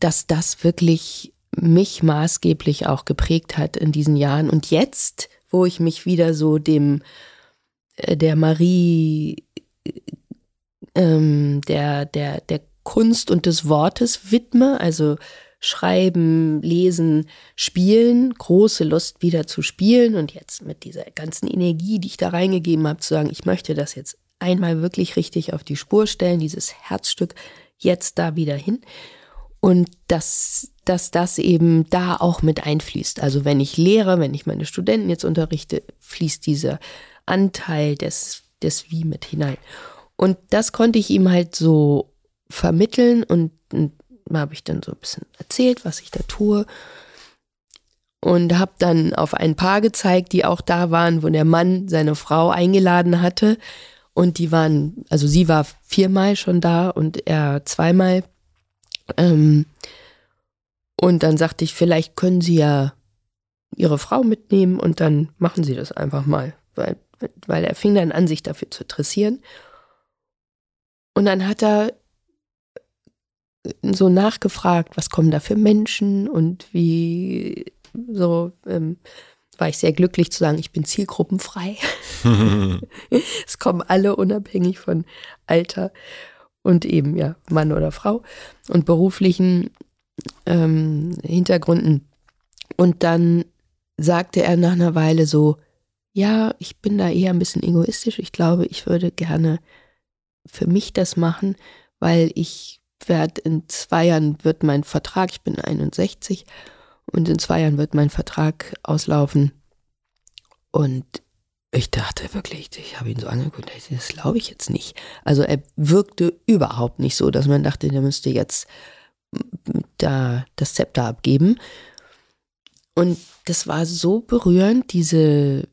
[0.00, 4.50] dass das wirklich mich maßgeblich auch geprägt hat in diesen Jahren.
[4.50, 7.02] Und jetzt, wo ich mich wieder so dem,
[7.96, 9.44] äh, der Marie,
[10.96, 15.16] ähm, der, der, der Kunst und des Wortes widme, also
[15.60, 22.08] Schreiben, Lesen, Spielen, große Lust wieder zu spielen und jetzt mit dieser ganzen Energie, die
[22.08, 25.76] ich da reingegeben habe, zu sagen, ich möchte das jetzt einmal wirklich richtig auf die
[25.76, 27.34] Spur stellen, dieses Herzstück
[27.78, 28.80] jetzt da wieder hin
[29.60, 33.20] und dass, dass das eben da auch mit einfließt.
[33.20, 36.78] Also wenn ich lehre, wenn ich meine Studenten jetzt unterrichte, fließt dieser
[37.24, 39.56] Anteil des, des Wie mit hinein.
[40.16, 42.12] Und das konnte ich ihm halt so
[42.48, 43.92] vermitteln und, und
[44.32, 46.66] habe ich dann so ein bisschen erzählt, was ich da tue.
[48.20, 52.14] Und habe dann auf ein Paar gezeigt, die auch da waren, wo der Mann seine
[52.14, 53.58] Frau eingeladen hatte.
[54.14, 58.24] Und die waren, also sie war viermal schon da und er zweimal.
[59.16, 59.66] Ähm,
[60.98, 62.94] und dann sagte ich, vielleicht können Sie ja
[63.76, 66.54] Ihre Frau mitnehmen und dann machen Sie das einfach mal.
[66.74, 66.96] Weil,
[67.46, 69.40] weil er fing dann an, sich dafür zu interessieren.
[71.16, 71.94] Und dann hat er
[73.80, 77.72] so nachgefragt, was kommen da für Menschen und wie
[78.12, 78.98] so ähm,
[79.56, 81.78] war ich sehr glücklich zu sagen, ich bin zielgruppenfrei.
[83.46, 85.06] es kommen alle unabhängig von
[85.46, 85.90] Alter
[86.62, 88.22] und eben ja Mann oder Frau
[88.68, 89.70] und beruflichen
[90.44, 92.06] ähm, Hintergründen.
[92.76, 93.46] Und dann
[93.96, 95.56] sagte er nach einer Weile so,
[96.12, 98.18] ja, ich bin da eher ein bisschen egoistisch.
[98.18, 99.60] Ich glaube, ich würde gerne
[100.46, 101.56] für mich das machen,
[101.98, 106.46] weil ich werde in zwei Jahren wird mein Vertrag, ich bin 61
[107.12, 109.52] und in zwei Jahren wird mein Vertrag auslaufen.
[110.70, 111.04] Und
[111.72, 114.96] ich dachte wirklich, ich habe ihn so angeguckt, das glaube ich jetzt nicht.
[115.24, 118.66] Also er wirkte überhaupt nicht so, dass man dachte, der müsste jetzt
[119.98, 121.58] da das Zepter abgeben.
[122.94, 125.68] Und das war so berührend, diese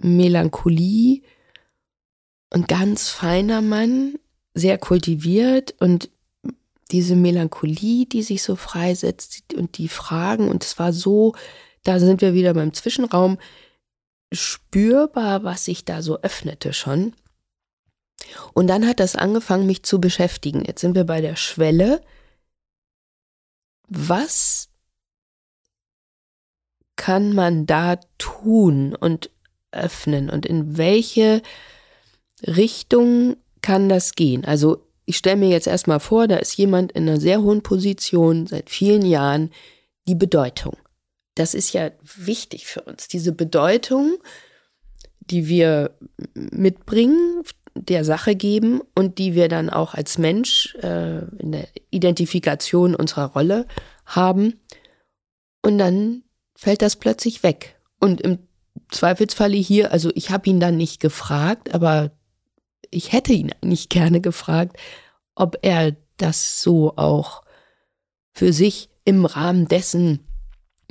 [0.00, 1.22] Melancholie.
[2.52, 4.16] Ein ganz feiner Mann,
[4.54, 6.10] sehr kultiviert und
[6.90, 11.34] diese Melancholie, die sich so freisetzt und die Fragen, und es war so,
[11.82, 13.38] da sind wir wieder beim Zwischenraum,
[14.30, 17.14] spürbar, was sich da so öffnete schon.
[18.52, 20.62] Und dann hat das angefangen, mich zu beschäftigen.
[20.64, 22.02] Jetzt sind wir bei der Schwelle.
[23.88, 24.68] Was
[26.96, 29.30] kann man da tun und
[29.70, 31.42] öffnen und in welche
[32.46, 34.44] Richtung kann das gehen?
[34.44, 38.46] Also ich stelle mir jetzt erstmal vor, da ist jemand in einer sehr hohen Position
[38.46, 39.50] seit vielen Jahren,
[40.06, 40.76] die Bedeutung.
[41.34, 44.16] Das ist ja wichtig für uns, diese Bedeutung,
[45.20, 45.96] die wir
[46.34, 47.42] mitbringen,
[47.74, 53.26] der Sache geben und die wir dann auch als Mensch äh, in der Identifikation unserer
[53.26, 53.66] Rolle
[54.04, 54.60] haben.
[55.62, 56.22] Und dann
[56.54, 57.80] fällt das plötzlich weg.
[57.98, 58.40] Und im
[58.90, 62.12] Zweifelsfalle hier, also ich habe ihn dann nicht gefragt, aber
[62.92, 64.76] ich hätte ihn nicht gerne gefragt,
[65.34, 67.42] ob er das so auch
[68.32, 70.20] für sich im Rahmen dessen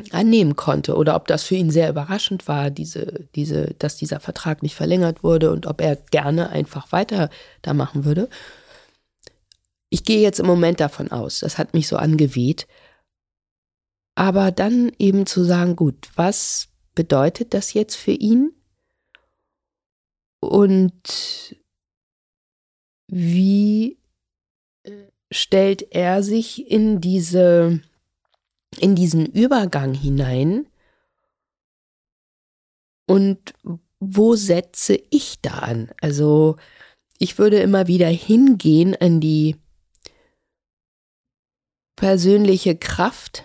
[0.09, 4.63] annehmen konnte oder ob das für ihn sehr überraschend war, diese, diese, dass dieser Vertrag
[4.63, 7.29] nicht verlängert wurde und ob er gerne einfach weiter
[7.61, 8.27] da machen würde.
[9.89, 12.67] Ich gehe jetzt im Moment davon aus, das hat mich so angeweht.
[14.15, 18.53] Aber dann eben zu sagen, gut, was bedeutet das jetzt für ihn?
[20.39, 21.61] Und
[23.12, 24.00] wie
[24.84, 24.91] äh,
[25.32, 27.82] stellt er sich in diese,
[28.80, 30.65] in diesen Übergang hinein?
[33.08, 33.54] Und
[34.00, 35.91] wo setze ich da an?
[36.00, 36.56] Also,
[37.19, 39.58] ich würde immer wieder hingehen an die
[41.97, 43.43] persönliche Kraft.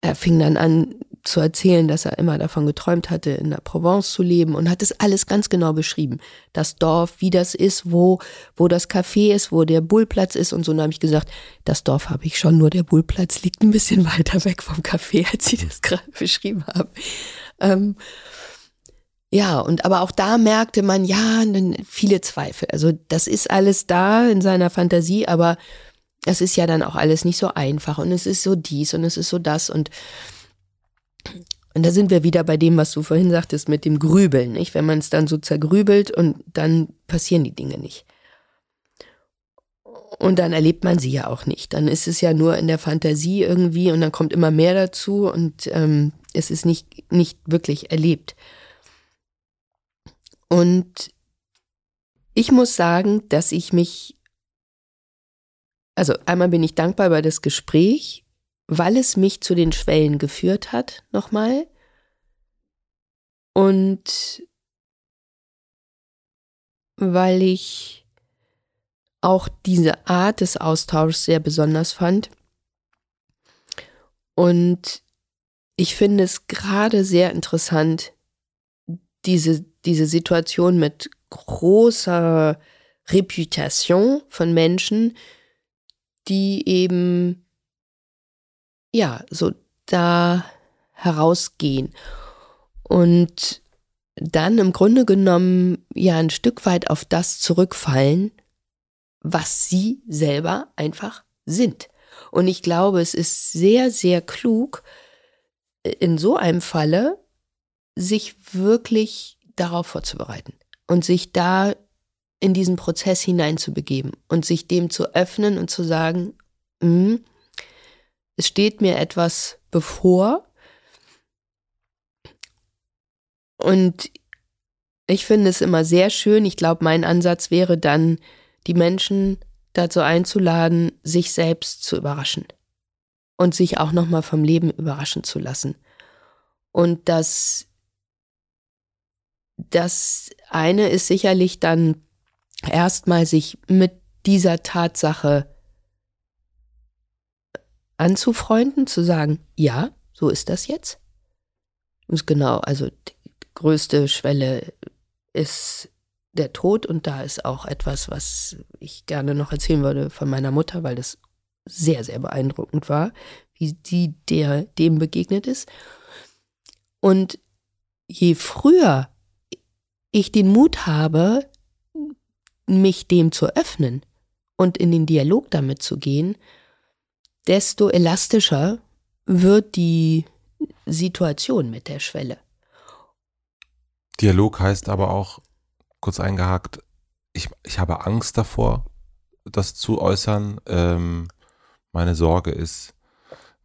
[0.00, 4.12] Er fing dann an, zu erzählen, dass er immer davon geträumt hatte, in der Provence
[4.12, 6.18] zu leben und hat es alles ganz genau beschrieben.
[6.52, 8.18] Das Dorf, wie das ist, wo,
[8.56, 10.72] wo das Café ist, wo der Bullplatz ist und so.
[10.72, 11.30] Und habe ich gesagt,
[11.64, 15.26] das Dorf habe ich schon, nur der Bullplatz liegt ein bisschen weiter weg vom Café,
[15.32, 16.90] als Sie das gerade beschrieben haben.
[17.58, 17.96] Ähm,
[19.30, 21.42] ja, und aber auch da merkte man, ja,
[21.88, 22.68] viele Zweifel.
[22.70, 25.56] Also das ist alles da in seiner Fantasie, aber
[26.26, 29.04] es ist ja dann auch alles nicht so einfach und es ist so dies und
[29.04, 29.90] es ist so das und
[31.74, 34.74] und da sind wir wieder bei dem, was du vorhin sagtest, mit dem Grübeln, nicht?
[34.74, 38.06] Wenn man es dann so zergrübelt und dann passieren die Dinge nicht.
[40.20, 41.72] Und dann erlebt man sie ja auch nicht.
[41.72, 45.28] Dann ist es ja nur in der Fantasie irgendwie und dann kommt immer mehr dazu
[45.28, 48.36] und ähm, es ist nicht, nicht wirklich erlebt.
[50.48, 51.10] Und
[52.34, 54.16] ich muss sagen, dass ich mich,
[55.96, 58.23] also einmal bin ich dankbar über das Gespräch,
[58.66, 61.66] weil es mich zu den Schwellen geführt hat, nochmal.
[63.52, 64.42] Und
[66.96, 68.06] weil ich
[69.20, 72.30] auch diese Art des Austauschs sehr besonders fand.
[74.34, 75.02] Und
[75.76, 78.12] ich finde es gerade sehr interessant,
[79.24, 82.60] diese, diese Situation mit großer
[83.08, 85.16] Reputation von Menschen,
[86.28, 87.43] die eben
[88.94, 89.50] ja, so
[89.86, 90.44] da
[90.92, 91.92] herausgehen
[92.84, 93.60] und
[94.14, 98.30] dann im Grunde genommen ja ein Stück weit auf das zurückfallen,
[99.20, 101.88] was sie selber einfach sind.
[102.30, 104.84] Und ich glaube, es ist sehr, sehr klug,
[105.82, 107.18] in so einem Falle
[107.96, 110.54] sich wirklich darauf vorzubereiten
[110.86, 111.74] und sich da
[112.38, 116.34] in diesen Prozess hineinzubegeben und sich dem zu öffnen und zu sagen,
[116.80, 117.18] mh,
[118.36, 120.46] es steht mir etwas bevor.
[123.56, 124.10] Und
[125.06, 126.44] ich finde es immer sehr schön.
[126.44, 128.18] Ich glaube, mein Ansatz wäre dann,
[128.66, 129.38] die Menschen
[129.74, 132.46] dazu einzuladen, sich selbst zu überraschen
[133.36, 135.76] und sich auch nochmal vom Leben überraschen zu lassen.
[136.72, 137.66] Und das,
[139.56, 142.02] das eine ist sicherlich dann
[142.68, 143.92] erstmal sich mit
[144.26, 145.53] dieser Tatsache
[147.96, 150.98] anzufreunden, zu sagen, ja, so ist das jetzt.
[152.06, 153.14] Und genau, also die
[153.54, 154.72] größte Schwelle
[155.32, 155.88] ist
[156.32, 160.50] der Tod und da ist auch etwas, was ich gerne noch erzählen würde von meiner
[160.50, 161.18] Mutter, weil das
[161.66, 163.12] sehr, sehr beeindruckend war,
[163.54, 165.68] wie sie der, dem begegnet ist.
[167.00, 167.38] Und
[168.06, 169.08] je früher
[170.10, 171.48] ich den Mut habe,
[172.66, 174.04] mich dem zu öffnen
[174.56, 176.36] und in den Dialog damit zu gehen,
[177.46, 178.78] desto elastischer
[179.26, 180.24] wird die
[180.86, 182.38] Situation mit der Schwelle.
[184.20, 185.40] Dialog heißt aber auch,
[186.00, 186.80] kurz eingehakt,
[187.32, 188.84] ich, ich habe Angst davor,
[189.44, 190.60] das zu äußern.
[190.66, 191.28] Ähm,
[191.92, 192.94] meine Sorge ist,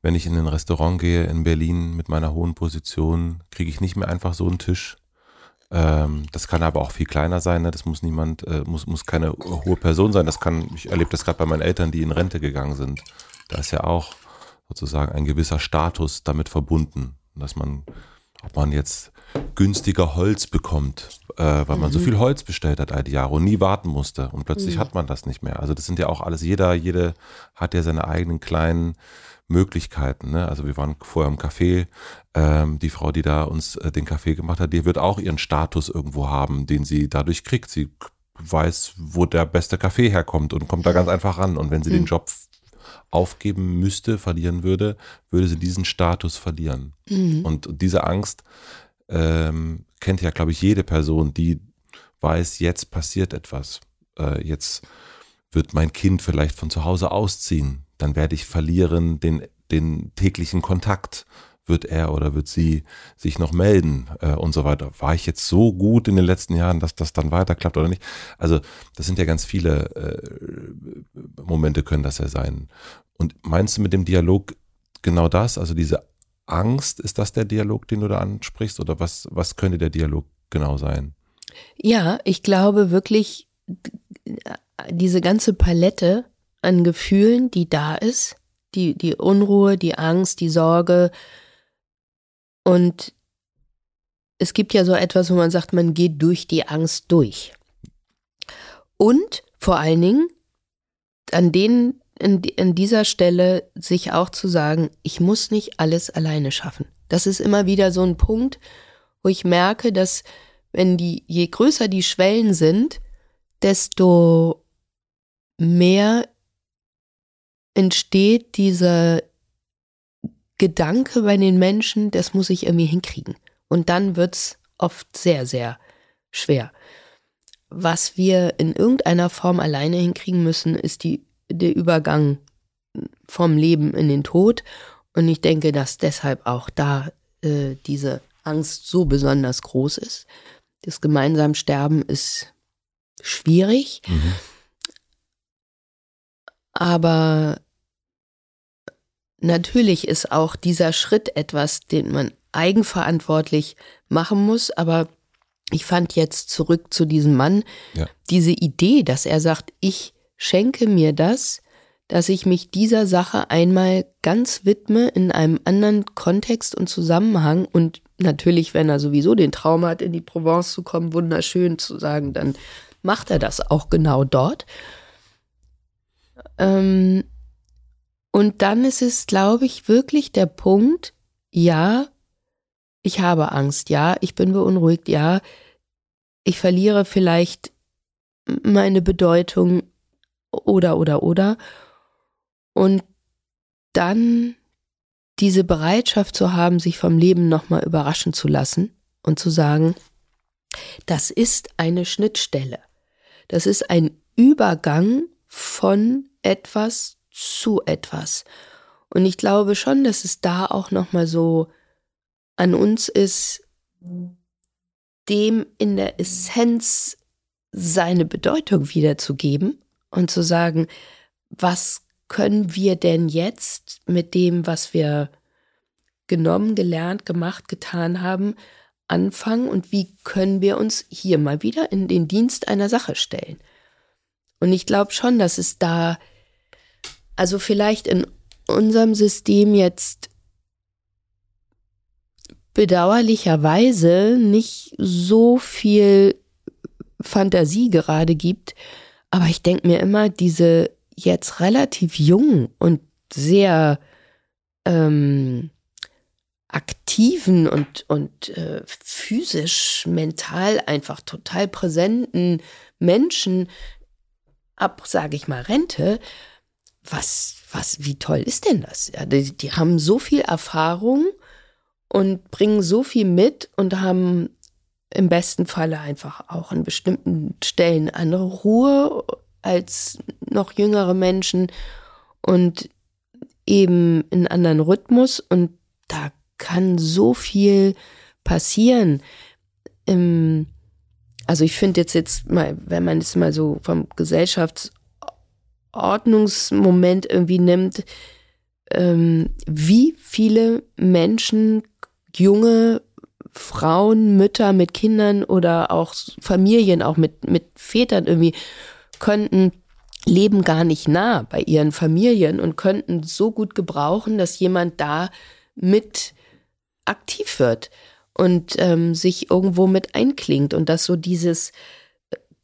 [0.01, 3.95] wenn ich in ein Restaurant gehe in Berlin mit meiner hohen Position, kriege ich nicht
[3.95, 4.97] mehr einfach so einen Tisch.
[5.71, 7.61] Ähm, das kann aber auch viel kleiner sein.
[7.61, 7.71] Ne?
[7.71, 10.25] Das muss niemand, äh, muss, muss keine hohe Person sein.
[10.25, 13.03] Das kann, ich erlebe das gerade bei meinen Eltern, die in Rente gegangen sind
[13.49, 14.13] da ist ja auch
[14.69, 17.83] sozusagen ein gewisser Status damit verbunden, dass man,
[18.43, 19.11] ob man jetzt
[19.55, 21.81] günstiger Holz bekommt, äh, weil mhm.
[21.81, 22.03] man so mhm.
[22.03, 24.79] viel Holz bestellt hat all die Jahre und nie warten musste und plötzlich mhm.
[24.79, 25.59] hat man das nicht mehr.
[25.59, 27.13] Also das sind ja auch alles, jeder, jede
[27.55, 28.95] hat ja seine eigenen kleinen
[29.47, 30.31] Möglichkeiten.
[30.31, 30.47] Ne?
[30.47, 31.87] Also wir waren vorher im Café,
[32.35, 35.39] ähm, die Frau, die da uns äh, den Kaffee gemacht hat, die wird auch ihren
[35.39, 37.69] Status irgendwo haben, den sie dadurch kriegt.
[37.71, 37.89] Sie
[38.37, 41.57] weiß, wo der beste Kaffee herkommt und kommt da ganz einfach ran.
[41.57, 41.95] Und wenn sie mhm.
[41.95, 42.29] den Job
[43.11, 44.97] aufgeben müsste, verlieren würde,
[45.31, 46.93] würde sie diesen Status verlieren.
[47.09, 47.45] Mhm.
[47.45, 48.43] Und diese Angst
[49.07, 51.59] ähm, kennt ja, glaube ich, jede Person, die
[52.21, 53.79] weiß, jetzt passiert etwas.
[54.17, 54.81] Äh, jetzt
[55.51, 57.85] wird mein Kind vielleicht von zu Hause ausziehen.
[57.97, 61.25] Dann werde ich verlieren den, den täglichen Kontakt
[61.69, 62.83] wird er oder wird sie
[63.15, 64.91] sich noch melden äh, und so weiter.
[64.99, 68.01] War ich jetzt so gut in den letzten Jahren, dass das dann weiterklappt oder nicht?
[68.37, 68.59] Also
[68.95, 72.67] das sind ja ganz viele äh, Momente können das ja sein.
[73.17, 74.55] Und meinst du mit dem Dialog
[75.01, 75.57] genau das?
[75.57, 76.07] Also diese
[76.45, 80.25] Angst, ist das der Dialog, den du da ansprichst oder was, was könnte der Dialog
[80.49, 81.13] genau sein?
[81.77, 83.47] Ja, ich glaube wirklich,
[84.89, 86.25] diese ganze Palette
[86.61, 88.35] an Gefühlen, die da ist,
[88.75, 91.11] die, die Unruhe, die Angst, die Sorge,
[92.63, 93.13] und
[94.37, 97.53] es gibt ja so etwas, wo man sagt, man geht durch die Angst durch.
[98.97, 100.27] Und vor allen Dingen
[101.31, 106.51] an denen, in, in dieser Stelle sich auch zu sagen, ich muss nicht alles alleine
[106.51, 106.85] schaffen.
[107.07, 108.59] Das ist immer wieder so ein Punkt,
[109.23, 110.23] wo ich merke, dass
[110.71, 113.01] wenn die, je größer die Schwellen sind,
[113.61, 114.63] desto
[115.57, 116.27] mehr
[117.73, 119.21] entsteht dieser
[120.59, 123.35] Gedanke bei den Menschen, das muss ich irgendwie hinkriegen.
[123.67, 125.79] Und dann wird's oft sehr, sehr
[126.29, 126.71] schwer.
[127.69, 132.37] Was wir in irgendeiner Form alleine hinkriegen müssen, ist die, der Übergang
[133.27, 134.63] vom Leben in den Tod.
[135.13, 140.27] Und ich denke, dass deshalb auch da äh, diese Angst so besonders groß ist.
[140.81, 142.53] Das gemeinsam Sterben ist
[143.21, 144.01] schwierig.
[144.07, 144.33] Mhm.
[146.73, 147.61] Aber
[149.41, 153.75] Natürlich ist auch dieser Schritt etwas, den man eigenverantwortlich
[154.07, 155.07] machen muss, aber
[155.71, 158.07] ich fand jetzt zurück zu diesem Mann ja.
[158.29, 161.61] diese Idee, dass er sagt, ich schenke mir das,
[162.07, 168.01] dass ich mich dieser Sache einmal ganz widme in einem anderen Kontext und Zusammenhang und
[168.17, 172.33] natürlich, wenn er sowieso den Traum hat, in die Provence zu kommen, wunderschön zu sagen,
[172.33, 172.55] dann
[173.03, 174.65] macht er das auch genau dort.
[176.57, 177.25] Ähm,
[178.31, 181.13] und dann ist es, glaube ich, wirklich der Punkt,
[181.51, 182.07] ja,
[183.01, 185.41] ich habe Angst, ja, ich bin beunruhigt, ja,
[186.43, 187.71] ich verliere vielleicht
[188.63, 189.83] meine Bedeutung
[190.51, 191.57] oder, oder, oder.
[192.73, 193.03] Und
[193.93, 194.55] dann
[195.39, 199.95] diese Bereitschaft zu haben, sich vom Leben nochmal überraschen zu lassen und zu sagen,
[201.05, 202.79] das ist eine Schnittstelle.
[203.47, 208.43] Das ist ein Übergang von etwas zu etwas.
[209.09, 211.67] Und ich glaube schon, dass es da auch noch mal so
[212.55, 213.63] an uns ist,
[215.29, 217.17] dem in der Essenz
[217.71, 220.87] seine Bedeutung wiederzugeben und zu sagen,
[221.49, 225.31] was können wir denn jetzt mit dem, was wir
[226.27, 228.55] genommen, gelernt, gemacht, getan haben,
[229.07, 233.59] anfangen und wie können wir uns hier mal wieder in den Dienst einer Sache stellen?
[234.59, 236.19] Und ich glaube schon, dass es da
[237.39, 238.27] also vielleicht in
[238.67, 240.29] unserem System jetzt
[242.73, 246.35] bedauerlicherweise nicht so viel
[247.21, 248.75] Fantasie gerade gibt.
[249.31, 252.99] Aber ich denke mir immer, diese jetzt relativ jungen und
[253.31, 253.99] sehr
[254.83, 255.69] ähm,
[256.67, 262.61] aktiven und, und äh, physisch, mental einfach total präsenten
[262.99, 263.69] Menschen
[264.75, 266.19] ab, sage ich mal, Rente,
[267.03, 269.11] was, was, wie toll ist denn das?
[269.13, 271.27] Ja, die, die haben so viel Erfahrung
[272.07, 274.49] und bringen so viel mit und haben
[275.13, 279.23] im besten Falle einfach auch an bestimmten Stellen andere Ruhe
[279.61, 281.71] als noch jüngere Menschen
[282.41, 282.89] und
[283.65, 287.95] eben einen anderen Rhythmus und da kann so viel
[288.43, 289.21] passieren.
[291.45, 294.91] also ich finde jetzt jetzt mal, wenn man es mal so vom Gesellschafts-
[295.91, 298.03] Ordnungsmoment irgendwie nimmt,
[298.91, 301.83] ähm, wie viele Menschen,
[302.35, 303.01] junge
[303.51, 308.53] Frauen, Mütter mit Kindern oder auch Familien, auch mit, mit Vätern irgendwie,
[309.19, 309.71] könnten
[310.25, 315.29] leben gar nicht nah bei ihren Familien und könnten so gut gebrauchen, dass jemand da
[315.75, 316.33] mit
[317.05, 317.89] aktiv wird
[318.33, 321.71] und ähm, sich irgendwo mit einklingt und dass so dieses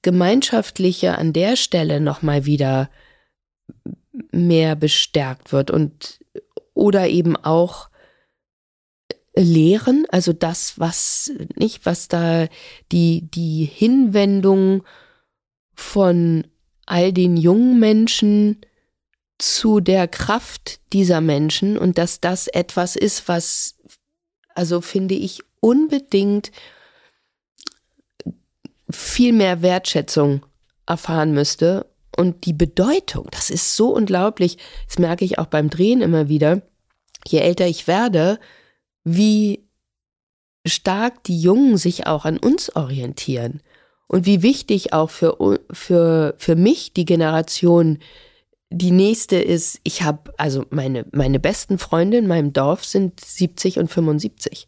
[0.01, 2.89] Gemeinschaftliche an der Stelle nochmal wieder
[4.31, 6.19] mehr bestärkt wird und
[6.73, 7.89] oder eben auch
[9.35, 12.47] Lehren, also das, was nicht, was da
[12.91, 14.83] die, die Hinwendung
[15.73, 16.47] von
[16.85, 18.61] all den jungen Menschen
[19.37, 23.75] zu der Kraft dieser Menschen und dass das etwas ist, was,
[24.53, 26.51] also finde ich, unbedingt
[28.89, 30.45] viel mehr Wertschätzung
[30.85, 31.85] erfahren müsste.
[32.17, 34.57] Und die Bedeutung, das ist so unglaublich,
[34.87, 36.61] das merke ich auch beim Drehen immer wieder,
[37.27, 38.39] je älter ich werde,
[39.03, 39.67] wie
[40.65, 43.61] stark die Jungen sich auch an uns orientieren
[44.07, 47.99] und wie wichtig auch für, für, für mich die Generation
[48.69, 53.79] die nächste ist, ich habe, also meine, meine besten Freunde in meinem Dorf sind 70
[53.79, 54.67] und 75.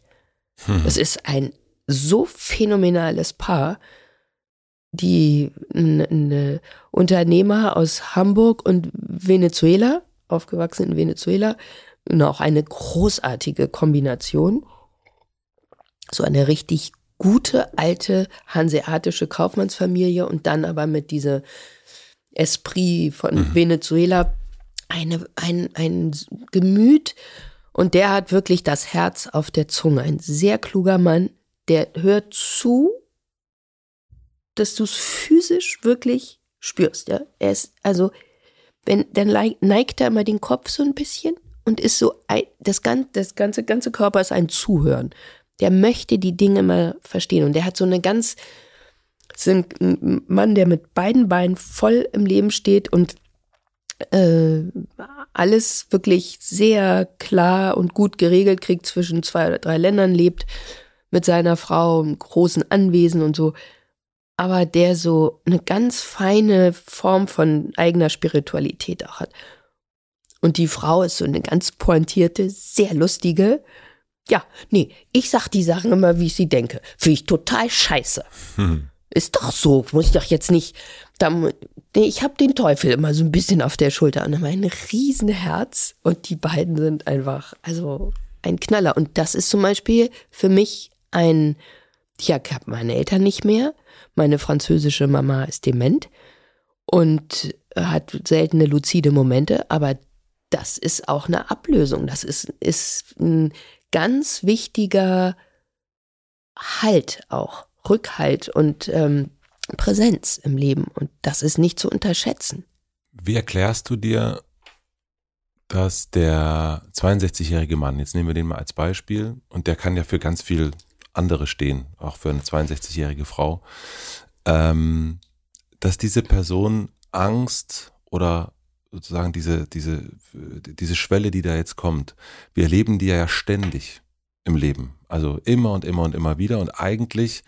[0.64, 0.82] Hm.
[0.84, 1.52] Das ist ein
[1.86, 3.78] so phänomenales Paar,
[4.92, 6.60] die eine
[6.90, 11.56] Unternehmer aus Hamburg und Venezuela, aufgewachsen in Venezuela,
[12.08, 14.64] und auch eine großartige Kombination.
[16.10, 21.42] So eine richtig gute, alte hanseatische Kaufmannsfamilie und dann aber mit dieser
[22.32, 23.54] Esprit von mhm.
[23.54, 24.34] Venezuela,
[24.88, 26.12] eine, ein, ein
[26.50, 27.14] Gemüt
[27.72, 30.02] und der hat wirklich das Herz auf der Zunge.
[30.02, 31.30] Ein sehr kluger Mann,
[31.68, 32.90] der hört zu,
[34.58, 37.08] dass du es physisch wirklich spürst.
[37.08, 37.20] Ja?
[37.38, 38.10] Er ist, also,
[38.84, 39.28] wenn, dann
[39.60, 41.34] neigt er immer den Kopf so ein bisschen
[41.64, 42.14] und ist so,
[42.58, 45.10] das, ganze, das ganze, ganze Körper ist ein Zuhören.
[45.60, 48.36] Der möchte die Dinge mal verstehen und der hat so eine ganz
[49.36, 53.14] sind ein Mann, der mit beiden Beinen voll im Leben steht und
[54.10, 54.62] äh,
[55.32, 60.46] alles wirklich sehr klar und gut geregelt kriegt, zwischen zwei oder drei Ländern lebt,
[61.10, 63.54] mit seiner Frau im großen Anwesen und so.
[64.38, 69.30] Aber der so eine ganz feine Form von eigener Spiritualität auch hat.
[70.40, 73.62] Und die Frau ist so eine ganz pointierte, sehr lustige.
[74.28, 76.80] Ja, nee, ich sag die Sachen immer, wie ich sie denke.
[76.96, 78.24] Finde ich total scheiße.
[78.56, 78.88] Hm.
[79.10, 80.76] Ist doch so, muss ich doch jetzt nicht.
[81.18, 81.52] Da, nee,
[81.94, 86.28] ich habe den Teufel immer so ein bisschen auf der Schulter und mein Riesenherz und
[86.28, 88.12] die beiden sind einfach, also
[88.42, 88.96] ein Knaller.
[88.96, 91.56] Und das ist zum Beispiel für mich ein,
[92.20, 93.74] ich habe meine Eltern nicht mehr,
[94.18, 96.10] meine französische Mama ist dement
[96.84, 99.98] und hat seltene luzide Momente, aber
[100.50, 102.06] das ist auch eine Ablösung.
[102.06, 103.52] Das ist, ist ein
[103.92, 105.36] ganz wichtiger
[106.58, 107.66] Halt auch.
[107.88, 109.30] Rückhalt und ähm,
[109.76, 110.86] Präsenz im Leben.
[110.94, 112.64] Und das ist nicht zu unterschätzen.
[113.12, 114.42] Wie erklärst du dir,
[115.68, 120.02] dass der 62-jährige Mann, jetzt nehmen wir den mal als Beispiel, und der kann ja
[120.02, 120.72] für ganz viel
[121.18, 123.62] andere stehen, auch für eine 62-jährige Frau,
[124.44, 125.20] ähm,
[125.80, 128.52] dass diese Person Angst oder
[128.90, 132.14] sozusagen diese, diese, diese Schwelle, die da jetzt kommt,
[132.54, 134.02] wir erleben die ja ständig
[134.44, 134.94] im Leben.
[135.08, 136.58] Also immer und immer und immer wieder.
[136.58, 137.44] Und eigentlich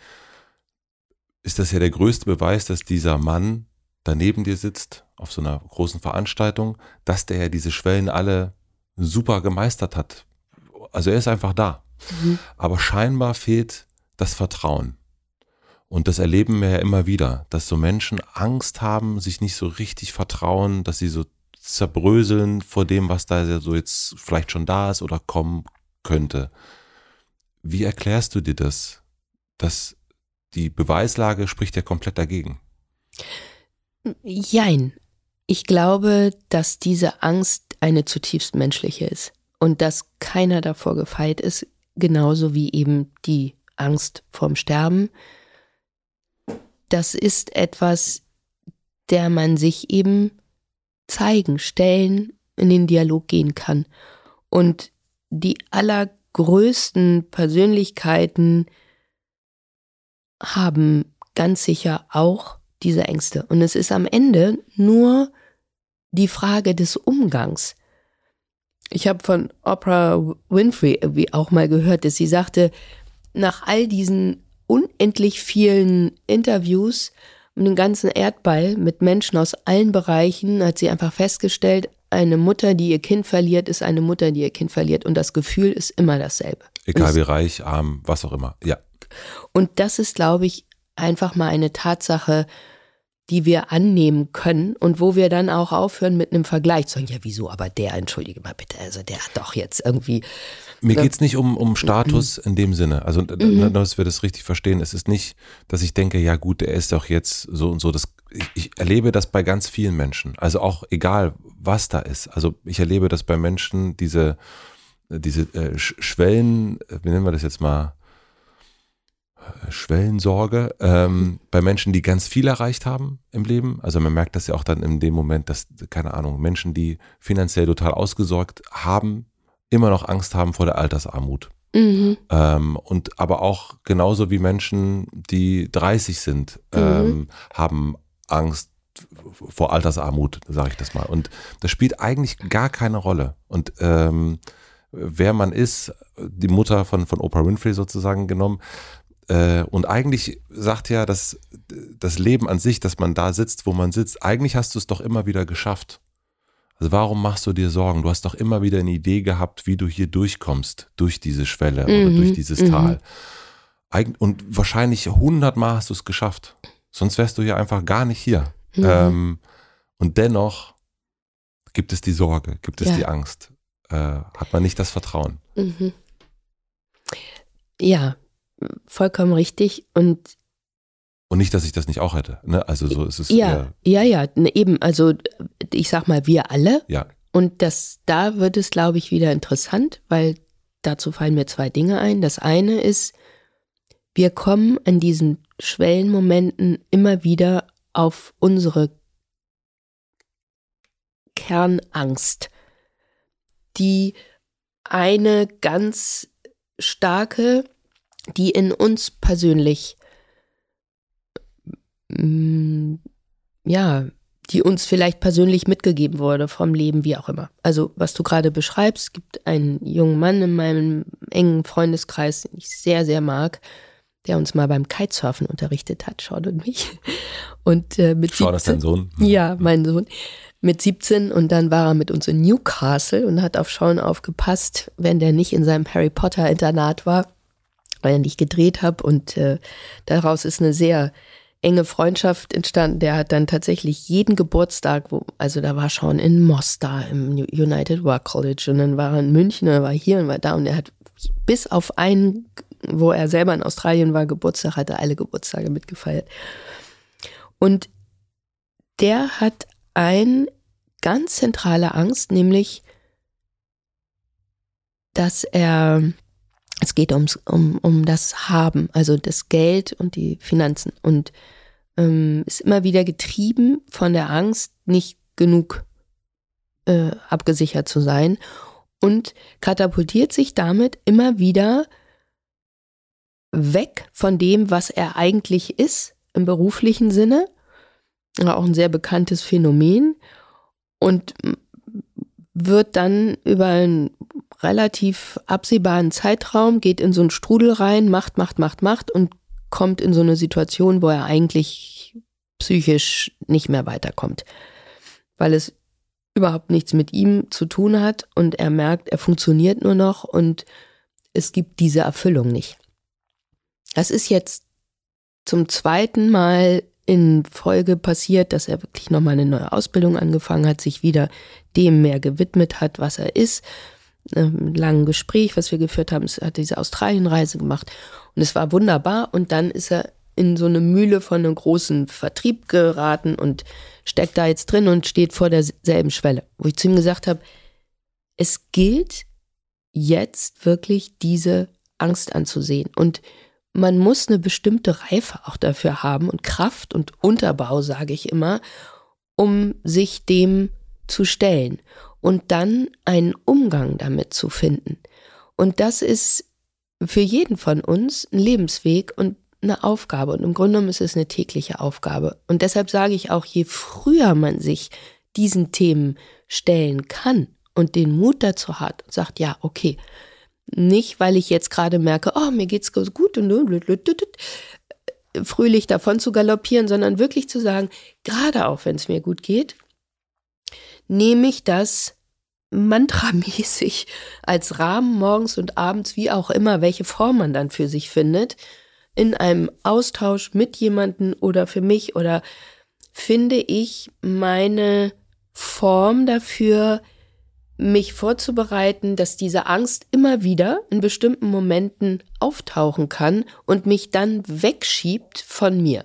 [1.43, 3.67] ist das ja der größte Beweis, dass dieser Mann
[4.05, 8.55] daneben dir sitzt auf so einer großen Veranstaltung, dass der ja diese Schwellen alle
[8.97, 10.27] super gemeistert hat.
[10.93, 11.85] Also er ist einfach da.
[12.23, 12.39] Mhm.
[12.57, 13.87] Aber scheinbar fehlt
[14.17, 14.97] das Vertrauen.
[15.89, 19.67] Und das erleben wir ja immer wieder, dass so Menschen Angst haben, sich nicht so
[19.67, 21.25] richtig vertrauen, dass sie so
[21.59, 25.65] zerbröseln vor dem, was da so jetzt vielleicht schon da ist oder kommen
[26.03, 26.51] könnte.
[27.63, 29.03] Wie erklärst du dir das,
[29.59, 29.97] dass
[30.55, 32.61] die Beweislage spricht ja komplett dagegen.
[34.23, 34.93] Jein.
[35.47, 41.67] Ich glaube, dass diese Angst eine zutiefst menschliche ist und dass keiner davor gefeit ist,
[41.97, 45.11] genauso wie eben die Angst vorm Sterben.
[46.89, 48.23] Das ist etwas,
[49.11, 50.33] der man sich eben
[51.07, 53.87] zeigen, stellen, in den Dialog gehen kann.
[54.49, 54.93] Und
[55.31, 58.67] die allergrößten Persönlichkeiten,
[60.43, 63.45] haben ganz sicher auch diese Ängste.
[63.47, 65.31] Und es ist am Ende nur
[66.11, 67.75] die Frage des Umgangs.
[68.93, 72.71] Ich habe von Oprah Winfrey wie auch mal gehört, dass sie sagte,
[73.33, 77.13] nach all diesen unendlich vielen Interviews
[77.55, 82.75] und dem ganzen Erdball mit Menschen aus allen Bereichen hat sie einfach festgestellt, eine Mutter,
[82.75, 85.07] die ihr Kind verliert, ist eine Mutter, die ihr Kind verliert.
[85.07, 86.65] Und das Gefühl ist immer dasselbe.
[86.85, 88.57] Egal wie reich, arm, was auch immer.
[88.65, 88.79] Ja.
[89.53, 90.67] Und das ist, glaube ich,
[90.97, 92.47] einfach mal eine Tatsache,
[93.31, 97.07] die wir annehmen können und wo wir dann auch aufhören mit einem Vergleich zu sagen,
[97.11, 100.23] ja, wieso, aber der, entschuldige mal bitte, also der hat doch jetzt irgendwie.
[100.81, 103.05] Mir geht es nicht um, um Status in dem Sinne.
[103.05, 103.73] Also, mhm.
[103.73, 104.81] dass wir das richtig verstehen.
[104.81, 105.37] Es ist nicht,
[105.69, 107.93] dass ich denke, ja gut, er ist doch jetzt so und so.
[107.93, 110.35] Das, ich, ich erlebe das bei ganz vielen Menschen.
[110.39, 112.29] Also auch egal, was da ist.
[112.29, 114.39] Also ich erlebe das bei Menschen, diese,
[115.09, 117.95] diese äh, Schwellen, wie nennen wir das jetzt mal?
[119.69, 123.79] Schwellensorge ähm, bei Menschen, die ganz viel erreicht haben im Leben.
[123.83, 126.99] Also man merkt das ja auch dann in dem Moment, dass, keine Ahnung, Menschen, die
[127.19, 129.27] finanziell total ausgesorgt haben,
[129.71, 131.51] immer noch Angst haben vor der Altersarmut.
[131.75, 132.17] Mhm.
[132.31, 136.81] Ähm, und aber auch genauso wie Menschen, die 30 sind, mhm.
[136.81, 137.95] ähm, haben
[138.27, 138.71] Angst
[139.33, 141.07] vor Altersarmut, sage ich das mal.
[141.07, 141.31] Und
[141.61, 143.37] das spielt eigentlich gar keine Rolle.
[143.47, 144.41] Und ähm,
[144.93, 148.61] wer man ist, die Mutter von, von Oprah Winfrey sozusagen genommen,
[149.31, 153.73] äh, und eigentlich sagt ja, dass das Leben an sich, dass man da sitzt, wo
[153.73, 156.01] man sitzt, eigentlich hast du es doch immer wieder geschafft.
[156.75, 158.03] Also warum machst du dir Sorgen?
[158.03, 161.87] Du hast doch immer wieder eine Idee gehabt, wie du hier durchkommst, durch diese Schwelle
[161.87, 162.07] mhm.
[162.07, 162.71] oder durch dieses mhm.
[162.71, 162.99] Tal.
[164.19, 166.57] Und wahrscheinlich hundertmal hast du es geschafft.
[166.91, 168.53] Sonst wärst du ja einfach gar nicht hier.
[168.75, 168.85] Mhm.
[168.85, 169.39] Ähm,
[169.99, 170.75] und dennoch
[171.73, 172.97] gibt es die Sorge, gibt es ja.
[172.97, 173.53] die Angst.
[173.91, 175.39] Äh, hat man nicht das Vertrauen.
[175.55, 175.93] Mhm.
[177.81, 178.17] Ja,
[178.87, 179.87] vollkommen richtig.
[179.95, 180.39] Und
[181.29, 182.41] und nicht, dass ich das nicht auch hätte.
[182.43, 182.69] Ne?
[182.69, 183.29] Also so ist es.
[183.29, 184.83] Ja, ja, ja, ne, eben.
[184.83, 185.13] Also
[185.73, 186.83] ich sag mal, wir alle.
[186.89, 187.07] Ja.
[187.33, 190.35] Und das, da wird es, glaube ich, wieder interessant, weil
[190.83, 192.21] dazu fallen mir zwei Dinge ein.
[192.21, 193.15] Das eine ist,
[194.13, 198.91] wir kommen an diesen Schwellenmomenten immer wieder auf unsere
[201.37, 202.51] Kernangst,
[203.77, 204.15] die
[204.83, 206.29] eine ganz
[206.79, 207.65] starke,
[208.37, 209.97] die in uns persönlich
[212.19, 212.97] Mm,
[213.65, 214.07] ja,
[214.51, 217.51] die uns vielleicht persönlich mitgegeben wurde vom Leben, wie auch immer.
[217.63, 222.69] Also, was du gerade beschreibst, gibt einen jungen Mann in meinem engen Freundeskreis, den ich
[222.69, 223.61] sehr, sehr mag,
[224.27, 226.89] der uns mal beim Kitesurfen unterrichtet hat, Sean und mich.
[227.63, 229.11] Und äh, mit Sean 17, ist dein Sohn?
[229.19, 230.07] Ja, mein Sohn.
[230.63, 234.91] Mit 17 und dann war er mit uns in Newcastle und hat auf Sean aufgepasst,
[234.99, 237.29] wenn der nicht in seinem Harry Potter Internat war,
[238.03, 239.59] weil er nicht gedreht hat und äh,
[240.07, 241.13] daraus ist eine sehr
[241.63, 243.01] enge Freundschaft entstanden.
[243.01, 248.03] Der hat dann tatsächlich jeden Geburtstag, wo, also da war schon in Mostar im United
[248.03, 250.67] Work College und dann war er in München und war hier und war da und
[250.67, 250.93] er hat
[251.45, 252.49] bis auf einen,
[252.89, 256.27] wo er selber in Australien war, Geburtstag, hat er alle Geburtstage mitgefeiert.
[257.59, 257.91] Und
[259.01, 260.47] der hat ein
[261.03, 262.83] ganz zentrale Angst, nämlich,
[265.13, 266.03] dass er
[266.81, 270.93] es geht ums, um, um das Haben, also das Geld und die Finanzen.
[271.03, 271.33] Und
[271.97, 275.85] ähm, ist immer wieder getrieben von der Angst, nicht genug
[276.87, 278.39] äh, abgesichert zu sein
[279.01, 281.87] und katapultiert sich damit immer wieder
[283.53, 287.47] weg von dem, was er eigentlich ist im beruflichen Sinne.
[288.39, 290.17] Auch ein sehr bekanntes Phänomen
[290.99, 291.35] und
[292.55, 294.11] wird dann über ein
[294.63, 299.35] relativ absehbaren Zeitraum, geht in so einen Strudel rein, macht, macht, macht, macht und
[299.71, 302.17] kommt in so eine Situation, wo er eigentlich
[302.59, 304.45] psychisch nicht mehr weiterkommt.
[305.39, 305.73] Weil es
[306.35, 310.65] überhaupt nichts mit ihm zu tun hat und er merkt, er funktioniert nur noch und
[311.33, 312.77] es gibt diese Erfüllung nicht.
[313.95, 314.65] Das ist jetzt
[315.45, 320.81] zum zweiten Mal in Folge passiert, dass er wirklich nochmal eine neue Ausbildung angefangen hat,
[320.81, 321.29] sich wieder
[321.77, 323.65] dem mehr gewidmet hat, was er ist
[324.35, 326.27] einem langen Gespräch, was wir geführt haben.
[326.27, 327.91] Hat diese Australienreise gemacht
[328.35, 329.31] und es war wunderbar.
[329.33, 333.65] Und dann ist er in so eine Mühle von einem großen Vertrieb geraten und
[334.05, 337.41] steckt da jetzt drin und steht vor derselben Schwelle, wo ich zu ihm gesagt habe,
[338.37, 339.27] es gilt
[339.93, 341.69] jetzt wirklich diese
[341.99, 343.21] Angst anzusehen und
[343.73, 348.61] man muss eine bestimmte Reife auch dafür haben und Kraft und Unterbau, sage ich immer,
[349.37, 350.71] um sich dem
[351.07, 351.81] zu stellen
[352.21, 354.99] und dann einen Umgang damit zu finden.
[355.57, 356.47] Und das ist
[357.05, 360.33] für jeden von uns ein Lebensweg und eine Aufgabe.
[360.33, 362.41] Und im Grunde genommen ist es eine tägliche Aufgabe.
[362.47, 364.91] Und deshalb sage ich auch, je früher man sich
[365.37, 366.19] diesen Themen
[366.49, 369.97] stellen kann und den Mut dazu hat und sagt, ja, okay,
[370.75, 373.53] nicht, weil ich jetzt gerade merke, oh, mir geht's gut und
[375.45, 377.89] fröhlich davon zu galoppieren, sondern wirklich zu sagen,
[378.25, 379.77] gerade auch wenn es mir gut geht,
[381.11, 382.15] nehme ich das
[382.71, 384.07] mantramäßig
[384.43, 388.57] als Rahmen morgens und abends, wie auch immer, welche Form man dann für sich findet,
[389.17, 392.43] in einem Austausch mit jemandem oder für mich oder
[393.13, 395.13] finde ich meine
[395.53, 397.03] Form dafür,
[397.77, 404.43] mich vorzubereiten, dass diese Angst immer wieder in bestimmten Momenten auftauchen kann und mich dann
[404.47, 406.05] wegschiebt von mir.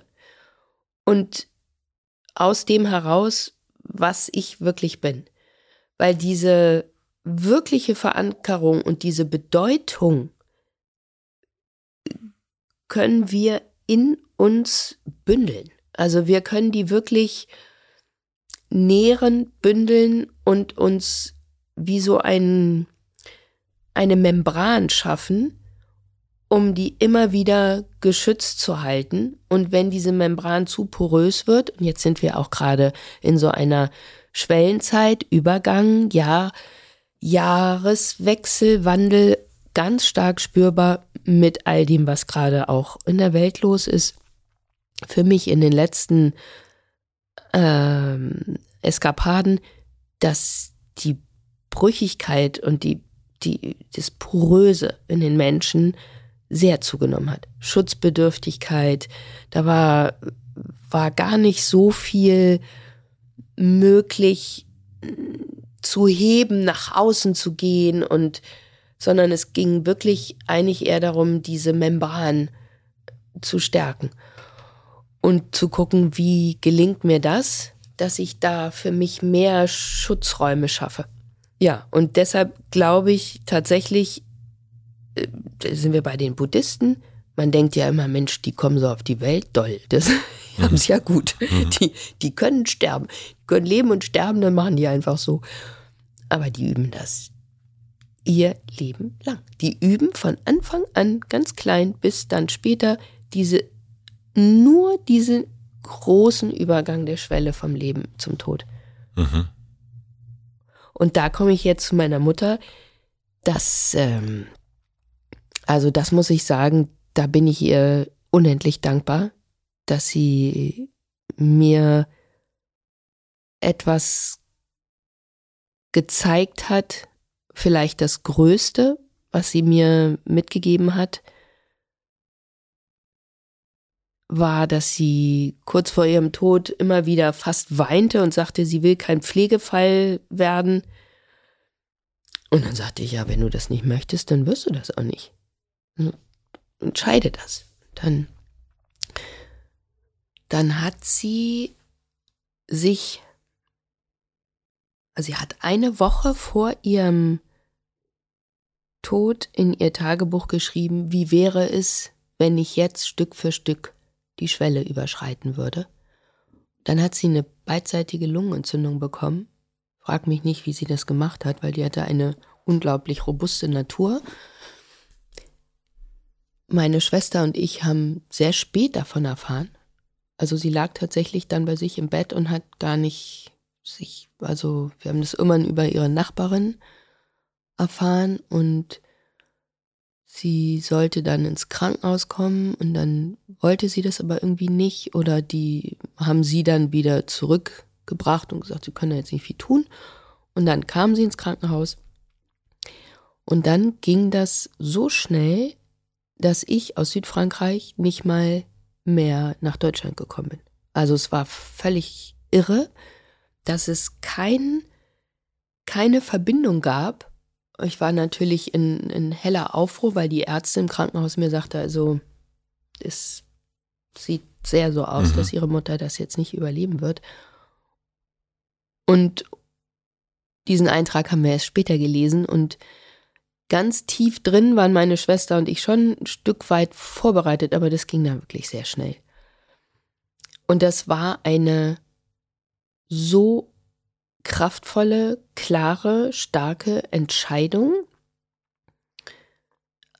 [1.04, 1.46] Und
[2.34, 3.55] aus dem heraus
[3.88, 5.24] was ich wirklich bin.
[5.98, 6.90] Weil diese
[7.24, 10.30] wirkliche Verankerung und diese Bedeutung
[12.88, 15.70] können wir in uns bündeln.
[15.92, 17.48] Also wir können die wirklich
[18.70, 21.34] nähren, bündeln und uns
[21.74, 22.86] wie so ein,
[23.94, 25.58] eine Membran schaffen,
[26.48, 29.38] um die immer wieder geschützt zu halten.
[29.48, 33.48] Und wenn diese Membran zu porös wird, und jetzt sind wir auch gerade in so
[33.48, 33.90] einer
[34.32, 36.52] Schwellenzeit, Übergang, ja,
[37.18, 39.38] Jahreswechsel, Wandel,
[39.74, 44.14] ganz stark spürbar mit all dem, was gerade auch in der Welt los ist.
[45.06, 46.32] Für mich in den letzten
[47.52, 49.60] ähm, Eskapaden,
[50.20, 51.18] dass die
[51.70, 53.02] Brüchigkeit und die,
[53.42, 55.96] die, das Poröse in den Menschen
[56.48, 57.48] sehr zugenommen hat.
[57.58, 59.08] Schutzbedürftigkeit,
[59.50, 60.14] da war,
[60.90, 62.60] war gar nicht so viel
[63.56, 64.66] möglich
[65.82, 68.42] zu heben, nach außen zu gehen und
[68.98, 72.50] sondern es ging wirklich eigentlich eher darum, diese Membran
[73.42, 74.10] zu stärken
[75.20, 81.06] und zu gucken, wie gelingt mir das, dass ich da für mich mehr Schutzräume schaffe.
[81.58, 84.22] Ja, und deshalb glaube ich tatsächlich,
[85.62, 87.02] sind wir bei den Buddhisten.
[87.36, 89.80] Man denkt ja immer, Mensch, die kommen so auf die Welt, doll.
[89.88, 90.08] Das
[90.58, 90.62] mhm.
[90.62, 91.36] haben sie ja gut.
[91.40, 91.70] Mhm.
[91.70, 91.92] Die,
[92.22, 95.42] die können sterben, die können leben und sterben, dann machen die einfach so.
[96.28, 97.30] Aber die üben das
[98.26, 99.38] ihr Leben lang.
[99.60, 102.98] Die üben von Anfang an ganz klein bis dann später
[103.32, 103.64] diese
[104.34, 105.46] nur diesen
[105.82, 108.66] großen Übergang der Schwelle vom Leben zum Tod.
[109.16, 109.46] Mhm.
[110.92, 112.58] Und da komme ich jetzt zu meiner Mutter.
[113.44, 114.46] Das ähm,
[115.66, 119.32] also das muss ich sagen, da bin ich ihr unendlich dankbar,
[119.84, 120.90] dass sie
[121.36, 122.08] mir
[123.60, 124.40] etwas
[125.92, 127.08] gezeigt hat,
[127.52, 128.98] vielleicht das Größte,
[129.32, 131.22] was sie mir mitgegeben hat,
[134.28, 138.96] war, dass sie kurz vor ihrem Tod immer wieder fast weinte und sagte, sie will
[138.96, 140.82] kein Pflegefall werden.
[142.50, 145.02] Und dann sagte ich, ja, wenn du das nicht möchtest, dann wirst du das auch
[145.02, 145.35] nicht
[146.78, 147.66] entscheide das.
[147.94, 148.28] Dann,
[150.48, 151.74] dann hat sie
[152.68, 153.22] sich,
[155.14, 157.40] also sie hat eine Woche vor ihrem
[159.02, 163.94] Tod in ihr Tagebuch geschrieben, wie wäre es, wenn ich jetzt Stück für Stück
[164.40, 165.86] die Schwelle überschreiten würde.
[166.84, 169.48] Dann hat sie eine beidseitige Lungenentzündung bekommen.
[169.98, 174.22] Frag mich nicht, wie sie das gemacht hat, weil die hatte eine unglaublich robuste Natur.
[176.68, 179.70] Meine Schwester und ich haben sehr spät davon erfahren.
[180.36, 183.52] Also sie lag tatsächlich dann bei sich im Bett und hat gar nicht
[183.82, 186.76] sich, also wir haben das immer über ihre Nachbarin
[187.78, 189.00] erfahren und
[190.24, 195.40] sie sollte dann ins Krankenhaus kommen und dann wollte sie das aber irgendwie nicht oder
[195.40, 199.86] die haben sie dann wieder zurückgebracht und gesagt, sie können da jetzt nicht viel tun.
[200.54, 201.96] Und dann kam sie ins Krankenhaus
[203.44, 205.74] und dann ging das so schnell,
[206.38, 208.64] dass ich aus Südfrankreich nicht mal
[209.04, 210.60] mehr nach Deutschland gekommen bin.
[210.92, 212.90] Also es war völlig irre,
[213.64, 214.82] dass es kein,
[215.86, 217.30] keine Verbindung gab.
[217.82, 222.20] Ich war natürlich in, in heller Aufruhr, weil die Ärzte im Krankenhaus mir sagte, also
[223.00, 223.44] es
[224.16, 225.36] sieht sehr so aus, mhm.
[225.36, 227.20] dass ihre Mutter das jetzt nicht überleben wird.
[229.06, 229.44] Und
[230.66, 232.78] diesen Eintrag haben wir erst später gelesen und
[233.68, 238.06] ganz tief drin waren meine Schwester und ich schon ein Stück weit vorbereitet, aber das
[238.06, 239.16] ging dann wirklich sehr schnell.
[240.66, 241.98] Und das war eine
[243.08, 243.72] so
[244.42, 247.94] kraftvolle, klare, starke Entscheidung.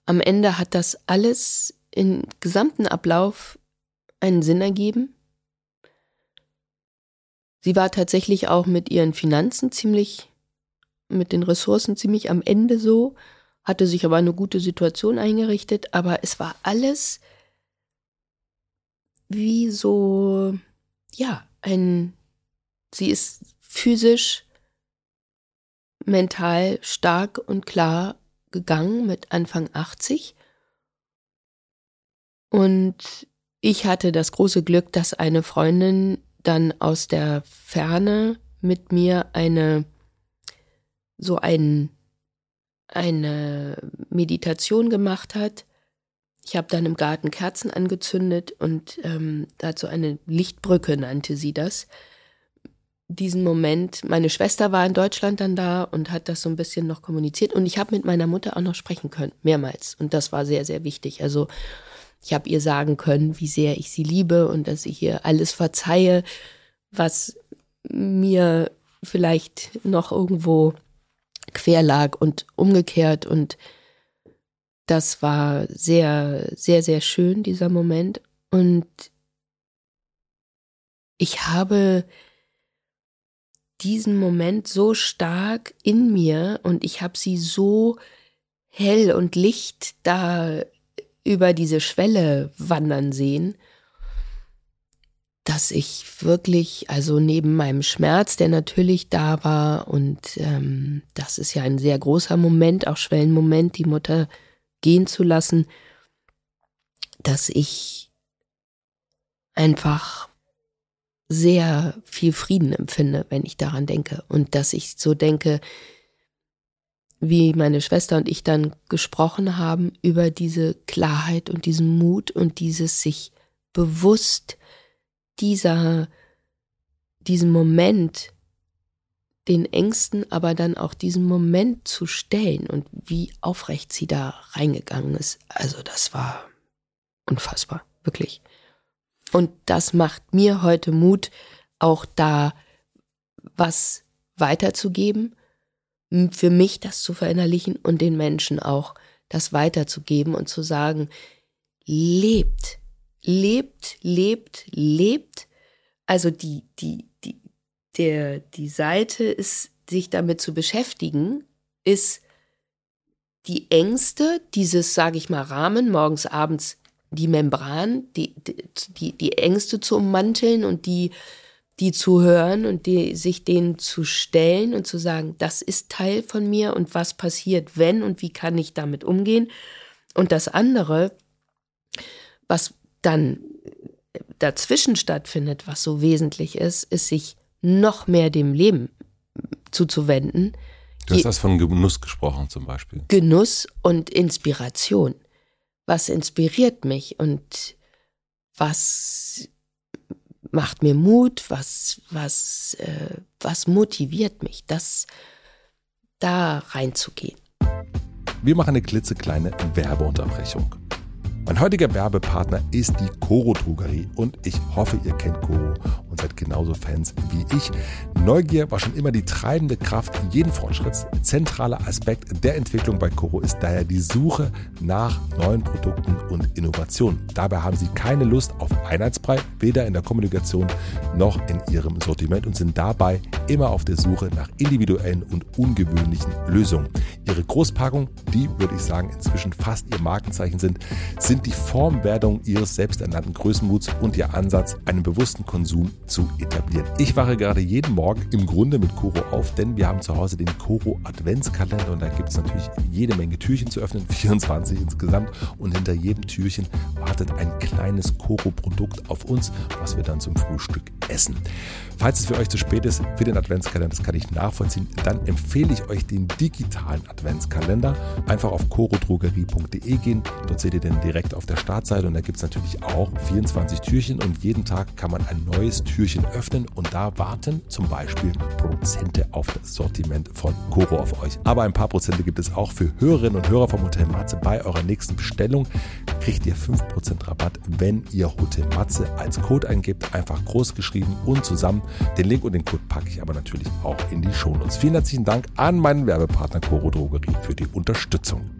[0.05, 3.59] Am Ende hat das alles im gesamten Ablauf
[4.21, 5.15] einen Sinn ergeben.
[7.61, 10.31] Sie war tatsächlich auch mit ihren Finanzen ziemlich,
[11.09, 13.15] mit den Ressourcen ziemlich am Ende so
[13.67, 17.21] hatte sich aber eine gute Situation eingerichtet, aber es war alles
[19.29, 20.57] wie so,
[21.13, 22.15] ja, ein,
[22.95, 24.45] sie ist physisch,
[26.05, 28.15] mental stark und klar
[28.53, 30.37] gegangen mit Anfang 80.
[32.51, 33.27] Und
[33.61, 39.85] ich hatte das große Glück, dass eine Freundin dann aus der Ferne mit mir eine
[41.19, 41.96] so einen
[42.97, 43.77] eine
[44.11, 45.65] Meditation gemacht hat.
[46.45, 51.87] Ich habe dann im Garten Kerzen angezündet und ähm, dazu eine Lichtbrücke nannte sie das.
[53.09, 56.87] Diesen Moment, meine Schwester war in Deutschland dann da und hat das so ein bisschen
[56.87, 59.97] noch kommuniziert und ich habe mit meiner Mutter auch noch sprechen können, mehrmals.
[59.99, 61.23] Und das war sehr, sehr wichtig.
[61.23, 61.47] Also
[62.23, 65.53] Ich habe ihr sagen können, wie sehr ich sie liebe und dass ich ihr alles
[65.53, 66.25] verzeihe,
[66.91, 67.39] was
[67.89, 68.73] mir
[69.05, 70.75] vielleicht noch irgendwo
[71.53, 73.27] quer lag und umgekehrt.
[73.27, 73.57] Und
[74.87, 78.21] das war sehr, sehr, sehr schön, dieser Moment.
[78.51, 78.87] Und
[81.19, 82.05] ich habe
[83.81, 87.99] diesen Moment so stark in mir und ich habe sie so
[88.69, 90.63] hell und licht da
[91.25, 93.57] über diese Schwelle wandern sehen,
[95.47, 101.55] dass ich wirklich, also neben meinem Schmerz, der natürlich da war, und ähm, das ist
[101.55, 104.29] ja ein sehr großer Moment, auch Schwellenmoment, die Mutter
[104.81, 105.67] gehen zu lassen,
[107.21, 108.11] dass ich
[109.55, 110.29] einfach
[111.29, 114.25] sehr viel Frieden empfinde, wenn ich daran denke.
[114.29, 115.61] Und dass ich so denke,
[117.21, 122.59] wie meine Schwester und ich dann gesprochen haben über diese Klarheit und diesen Mut und
[122.59, 123.31] dieses sich
[123.73, 124.59] bewusst
[125.41, 126.09] dieser,
[127.21, 128.33] diesen Moment,
[129.49, 135.15] den Ängsten, aber dann auch diesen Moment zu stellen und wie aufrecht sie da reingegangen
[135.15, 135.39] ist.
[135.49, 136.45] Also das war
[137.27, 138.41] unfassbar, wirklich.
[139.33, 141.31] Und das macht mir heute Mut,
[141.79, 142.55] auch da
[143.57, 144.03] was
[144.37, 145.37] weiterzugeben,
[146.31, 148.95] für mich das zu verinnerlichen und den Menschen auch
[149.29, 151.09] das weiterzugeben und zu sagen,
[151.85, 152.79] lebt,
[153.23, 153.76] lebt,
[154.07, 155.49] lebt, lebt.
[156.07, 157.41] Also die, die, die,
[157.99, 161.45] der, die Seite ist, sich damit zu beschäftigen,
[161.85, 162.23] ist
[163.47, 166.79] die Ängste, dieses, sage ich mal, Rahmen, morgens, abends
[167.11, 168.35] die Membran, die,
[168.89, 171.11] die, die Ängste zu ummanteln und die,
[171.79, 176.23] die zu hören und die, sich denen zu stellen und zu sagen, das ist Teil
[176.23, 179.51] von mir und was passiert, wenn und wie kann ich damit umgehen.
[180.15, 181.13] Und das andere,
[182.49, 183.39] was dann
[184.39, 188.91] dazwischen stattfindet, was so wesentlich ist, ist sich noch mehr dem Leben
[189.71, 190.53] zuzuwenden.
[191.07, 193.03] Du hast das von Genuss gesprochen zum Beispiel.
[193.09, 195.15] Genuss und Inspiration
[195.87, 197.77] was inspiriert mich und
[198.57, 199.49] was
[200.51, 205.07] macht mir Mut, was, was, äh, was motiviert mich, das
[206.19, 207.39] da reinzugehen.
[208.43, 210.75] Wir machen eine klitzekleine Werbeunterbrechung.
[211.47, 215.75] Mein heutiger Werbepartner ist die Coro Drogerie und ich hoffe, ihr kennt Coro
[216.11, 217.71] und seid genauso Fans wie ich.
[218.25, 221.07] Neugier war schon immer die treibende Kraft jeden Fortschritts.
[221.23, 227.25] Zentraler Aspekt der Entwicklung bei Coro ist daher die Suche nach neuen Produkten und Innovationen.
[227.35, 230.67] Dabei haben sie keine Lust auf Einheitsbrei, weder in der Kommunikation
[231.17, 236.33] noch in ihrem Sortiment und sind dabei immer auf der Suche nach individuellen und ungewöhnlichen
[236.49, 236.89] Lösungen.
[237.25, 240.79] Ihre Großpackung, die würde ich sagen inzwischen fast ihr Markenzeichen sind,
[241.21, 246.87] sind sind die Formwerdung ihres selbsternannten Größenmuts und ihr Ansatz, einen bewussten Konsum zu etablieren.
[246.97, 250.39] Ich wache gerade jeden Morgen im Grunde mit Koro auf, denn wir haben zu Hause
[250.39, 255.31] den Koro Adventskalender und da gibt es natürlich jede Menge Türchen zu öffnen, 24 insgesamt
[255.59, 256.67] und hinter jedem Türchen
[256.99, 261.37] wartet ein kleines Koro-Produkt auf uns, was wir dann zum Frühstück essen.
[261.97, 265.27] Falls es für euch zu spät ist für den Adventskalender, das kann ich nachvollziehen, dann
[265.27, 267.97] empfehle ich euch den digitalen Adventskalender.
[268.27, 272.21] Einfach auf korodrogerie.de gehen, dort seht ihr den direkt direkt auf der Startseite und da
[272.21, 276.67] gibt es natürlich auch 24 Türchen und jeden Tag kann man ein neues Türchen öffnen
[276.75, 281.39] und da warten zum Beispiel Prozente auf das Sortiment von Coro auf euch.
[281.45, 284.37] Aber ein paar Prozente gibt es auch für Hörerinnen und Hörer vom Hotel Matze.
[284.37, 285.67] Bei eurer nächsten Bestellung
[286.21, 290.15] kriegt ihr 5% Rabatt, wenn ihr Hotel Matze als Code eingebt.
[290.15, 291.81] Einfach groß geschrieben und zusammen.
[292.17, 294.77] Den Link und den Code packe ich aber natürlich auch in die Shownotes.
[294.77, 298.51] Vielen herzlichen Dank an meinen Werbepartner Coro Drogerie für die Unterstützung.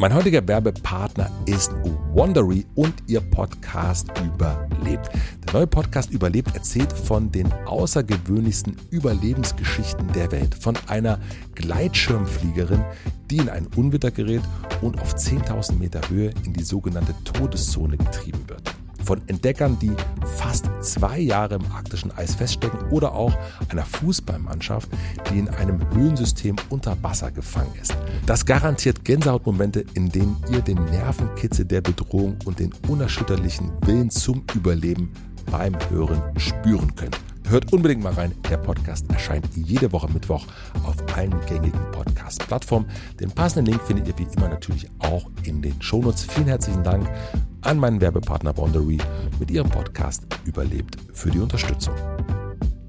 [0.00, 1.72] Mein heutiger Werbepartner ist
[2.12, 5.10] Wondery und ihr Podcast Überlebt.
[5.44, 10.54] Der neue Podcast Überlebt erzählt von den außergewöhnlichsten Überlebensgeschichten der Welt.
[10.54, 11.18] Von einer
[11.56, 12.84] Gleitschirmfliegerin,
[13.28, 14.42] die in ein Unwetter gerät
[14.82, 19.92] und auf 10.000 Meter Höhe in die sogenannte Todeszone getrieben wird von Entdeckern, die
[20.36, 23.32] fast zwei Jahre im arktischen Eis feststecken oder auch
[23.68, 24.88] einer Fußballmannschaft,
[25.30, 27.96] die in einem Höhlensystem unter Wasser gefangen ist.
[28.26, 34.44] Das garantiert Gänsehautmomente, in denen ihr den Nervenkitzel der Bedrohung und den unerschütterlichen Willen zum
[34.54, 35.12] Überleben
[35.50, 37.18] beim Hören spüren könnt.
[37.48, 38.34] Hört unbedingt mal rein.
[38.50, 40.46] Der Podcast erscheint jede Woche Mittwoch
[40.84, 42.90] auf allen gängigen Podcast-Plattformen.
[43.18, 46.24] Den passenden Link findet ihr wie immer natürlich auch in den Shownotes.
[46.24, 47.08] Vielen herzlichen Dank
[47.62, 48.98] an meinen Werbepartner Boundary
[49.40, 51.94] mit ihrem Podcast Überlebt für die Unterstützung.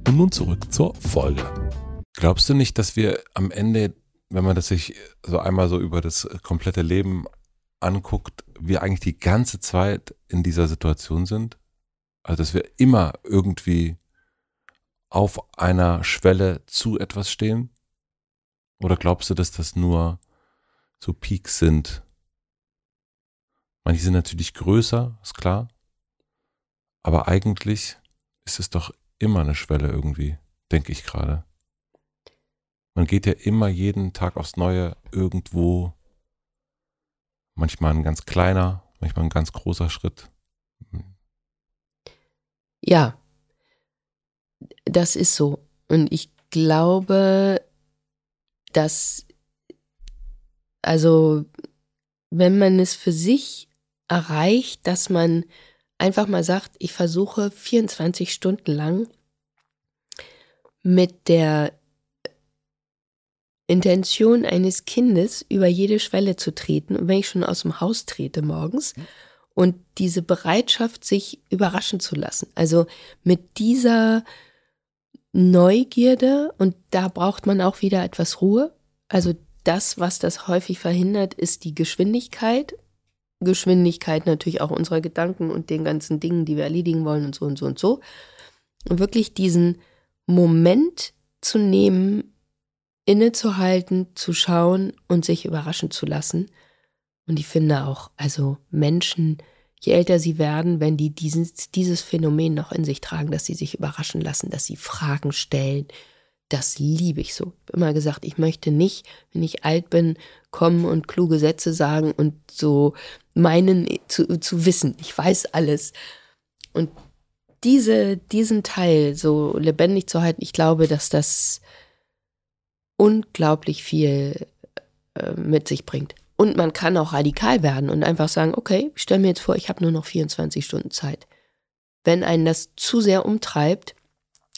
[0.05, 1.43] Und nun zurück zur Folge.
[2.17, 3.93] Glaubst du nicht, dass wir am Ende,
[4.29, 4.93] wenn man das sich
[5.25, 7.23] so einmal so über das komplette Leben
[7.79, 11.57] anguckt, wir eigentlich die ganze Zeit in dieser Situation sind?
[12.23, 13.95] Also, dass wir immer irgendwie
[15.09, 17.69] auf einer Schwelle zu etwas stehen?
[18.79, 20.19] Oder glaubst du, dass das nur
[20.99, 22.03] so Peaks sind?
[23.83, 25.69] Manche sind natürlich größer, ist klar.
[27.03, 27.97] Aber eigentlich
[28.45, 30.37] ist es doch immer eine Schwelle irgendwie,
[30.71, 31.43] denke ich gerade.
[32.93, 35.93] Man geht ja immer jeden Tag aufs Neue irgendwo,
[37.55, 40.29] manchmal ein ganz kleiner, manchmal ein ganz großer Schritt.
[42.81, 43.18] Ja,
[44.85, 45.59] das ist so.
[45.87, 47.61] Und ich glaube,
[48.73, 49.25] dass,
[50.81, 51.45] also,
[52.29, 53.67] wenn man es für sich
[54.07, 55.45] erreicht, dass man
[55.97, 59.07] einfach mal sagt, ich versuche 24 Stunden lang
[60.81, 61.73] mit der
[63.67, 66.95] Intention eines Kindes über jede Schwelle zu treten.
[66.95, 68.95] Und wenn ich schon aus dem Haus trete morgens
[69.53, 72.49] und diese Bereitschaft, sich überraschen zu lassen.
[72.55, 72.87] Also
[73.23, 74.23] mit dieser
[75.31, 78.73] Neugierde und da braucht man auch wieder etwas Ruhe.
[79.07, 82.75] Also das, was das häufig verhindert, ist die Geschwindigkeit.
[83.39, 87.45] Geschwindigkeit natürlich auch unserer Gedanken und den ganzen Dingen, die wir erledigen wollen und so
[87.45, 88.01] und so und so.
[88.89, 89.79] Und wirklich diesen
[90.25, 92.33] Moment zu nehmen,
[93.05, 96.51] innezuhalten, zu schauen und sich überraschen zu lassen.
[97.27, 99.37] Und ich finde auch, also Menschen,
[99.79, 103.53] je älter sie werden, wenn die dieses, dieses Phänomen noch in sich tragen, dass sie
[103.53, 105.87] sich überraschen lassen, dass sie Fragen stellen,
[106.49, 107.53] das liebe ich so.
[107.65, 110.17] Ich habe immer gesagt, ich möchte nicht, wenn ich alt bin,
[110.51, 112.95] kommen und kluge Sätze sagen und so
[113.35, 114.97] meinen zu, zu wissen.
[114.99, 115.93] Ich weiß alles.
[116.73, 116.89] Und
[117.63, 121.61] diese, diesen Teil so lebendig zu halten, ich glaube, dass das
[122.97, 124.47] unglaublich viel
[125.13, 126.15] äh, mit sich bringt.
[126.39, 129.57] Und man kann auch radikal werden und einfach sagen, okay, ich stelle mir jetzt vor,
[129.57, 131.27] ich habe nur noch 24 Stunden Zeit.
[132.05, 133.93] Wenn einen das zu sehr umtreibt,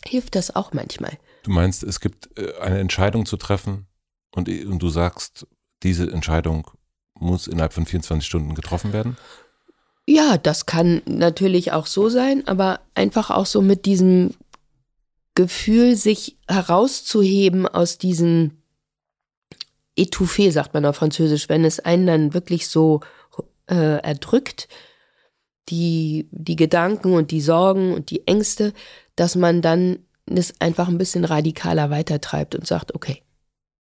[0.06, 1.18] hilft das auch manchmal.
[1.42, 3.88] Du meinst, es gibt äh, eine Entscheidung zu treffen
[4.36, 5.48] und, und du sagst,
[5.82, 6.70] diese Entscheidung
[7.16, 9.18] muss innerhalb von 24 Stunden getroffen werden?
[10.06, 14.36] Ja, das kann natürlich auch so sein, aber einfach auch so mit diesem
[15.34, 18.61] Gefühl, sich herauszuheben aus diesem
[20.02, 23.02] Etouffé, sagt man auf Französisch, wenn es einen dann wirklich so
[23.68, 24.68] äh, erdrückt,
[25.70, 28.74] die, die Gedanken und die Sorgen und die Ängste,
[29.16, 33.22] dass man dann das einfach ein bisschen radikaler weitertreibt und sagt, okay,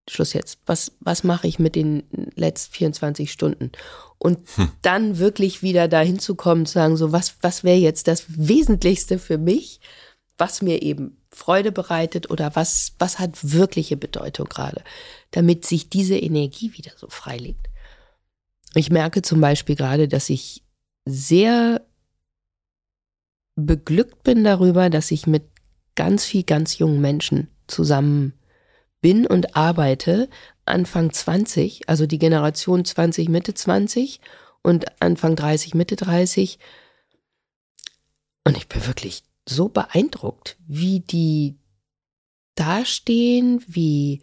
[0.08, 0.58] Schluss jetzt.
[0.66, 2.02] Was, was mache ich mit den
[2.34, 3.70] letzten 24 Stunden?
[4.18, 4.70] Und hm.
[4.82, 9.18] dann wirklich wieder dahin zu kommen, zu sagen, so, was, was wäre jetzt das Wesentlichste
[9.18, 9.80] für mich,
[10.40, 14.82] was mir eben Freude bereitet oder was, was hat wirkliche Bedeutung gerade,
[15.30, 17.68] damit sich diese Energie wieder so freilegt.
[18.74, 20.64] Ich merke zum Beispiel gerade, dass ich
[21.04, 21.82] sehr
[23.54, 25.44] beglückt bin darüber, dass ich mit
[25.94, 28.32] ganz viel ganz jungen Menschen zusammen
[29.00, 30.28] bin und arbeite,
[30.64, 34.20] Anfang 20, also die Generation 20, Mitte 20
[34.62, 36.58] und Anfang 30, Mitte 30.
[38.44, 41.58] Und ich bin wirklich so beeindruckt, wie die
[42.54, 44.22] dastehen, wie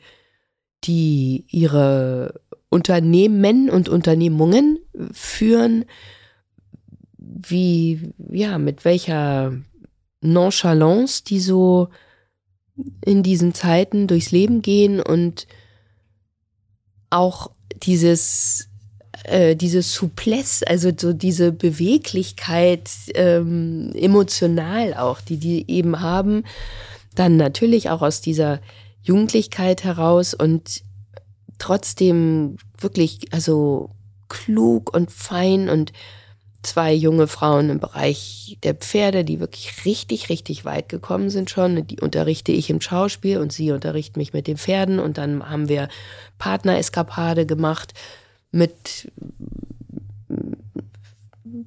[0.83, 4.79] die ihre Unternehmen und Unternehmungen
[5.11, 5.85] führen,
[7.17, 9.53] wie, ja, mit welcher
[10.21, 11.89] Nonchalance die so
[13.03, 15.47] in diesen Zeiten durchs Leben gehen und
[17.09, 18.66] auch dieses
[19.27, 26.43] äh, diese Souplesse, also so diese Beweglichkeit ähm, emotional auch, die die eben haben,
[27.13, 28.59] dann natürlich auch aus dieser
[29.03, 30.81] Jugendlichkeit heraus und
[31.59, 33.89] trotzdem wirklich also
[34.29, 35.91] klug und fein und
[36.61, 41.85] zwei junge Frauen im Bereich der Pferde, die wirklich richtig, richtig weit gekommen sind schon.
[41.87, 44.99] Die unterrichte ich im Schauspiel und sie unterrichten mich mit den Pferden.
[44.99, 45.87] Und dann haben wir
[46.37, 47.93] Partnereskapade gemacht
[48.51, 49.11] mit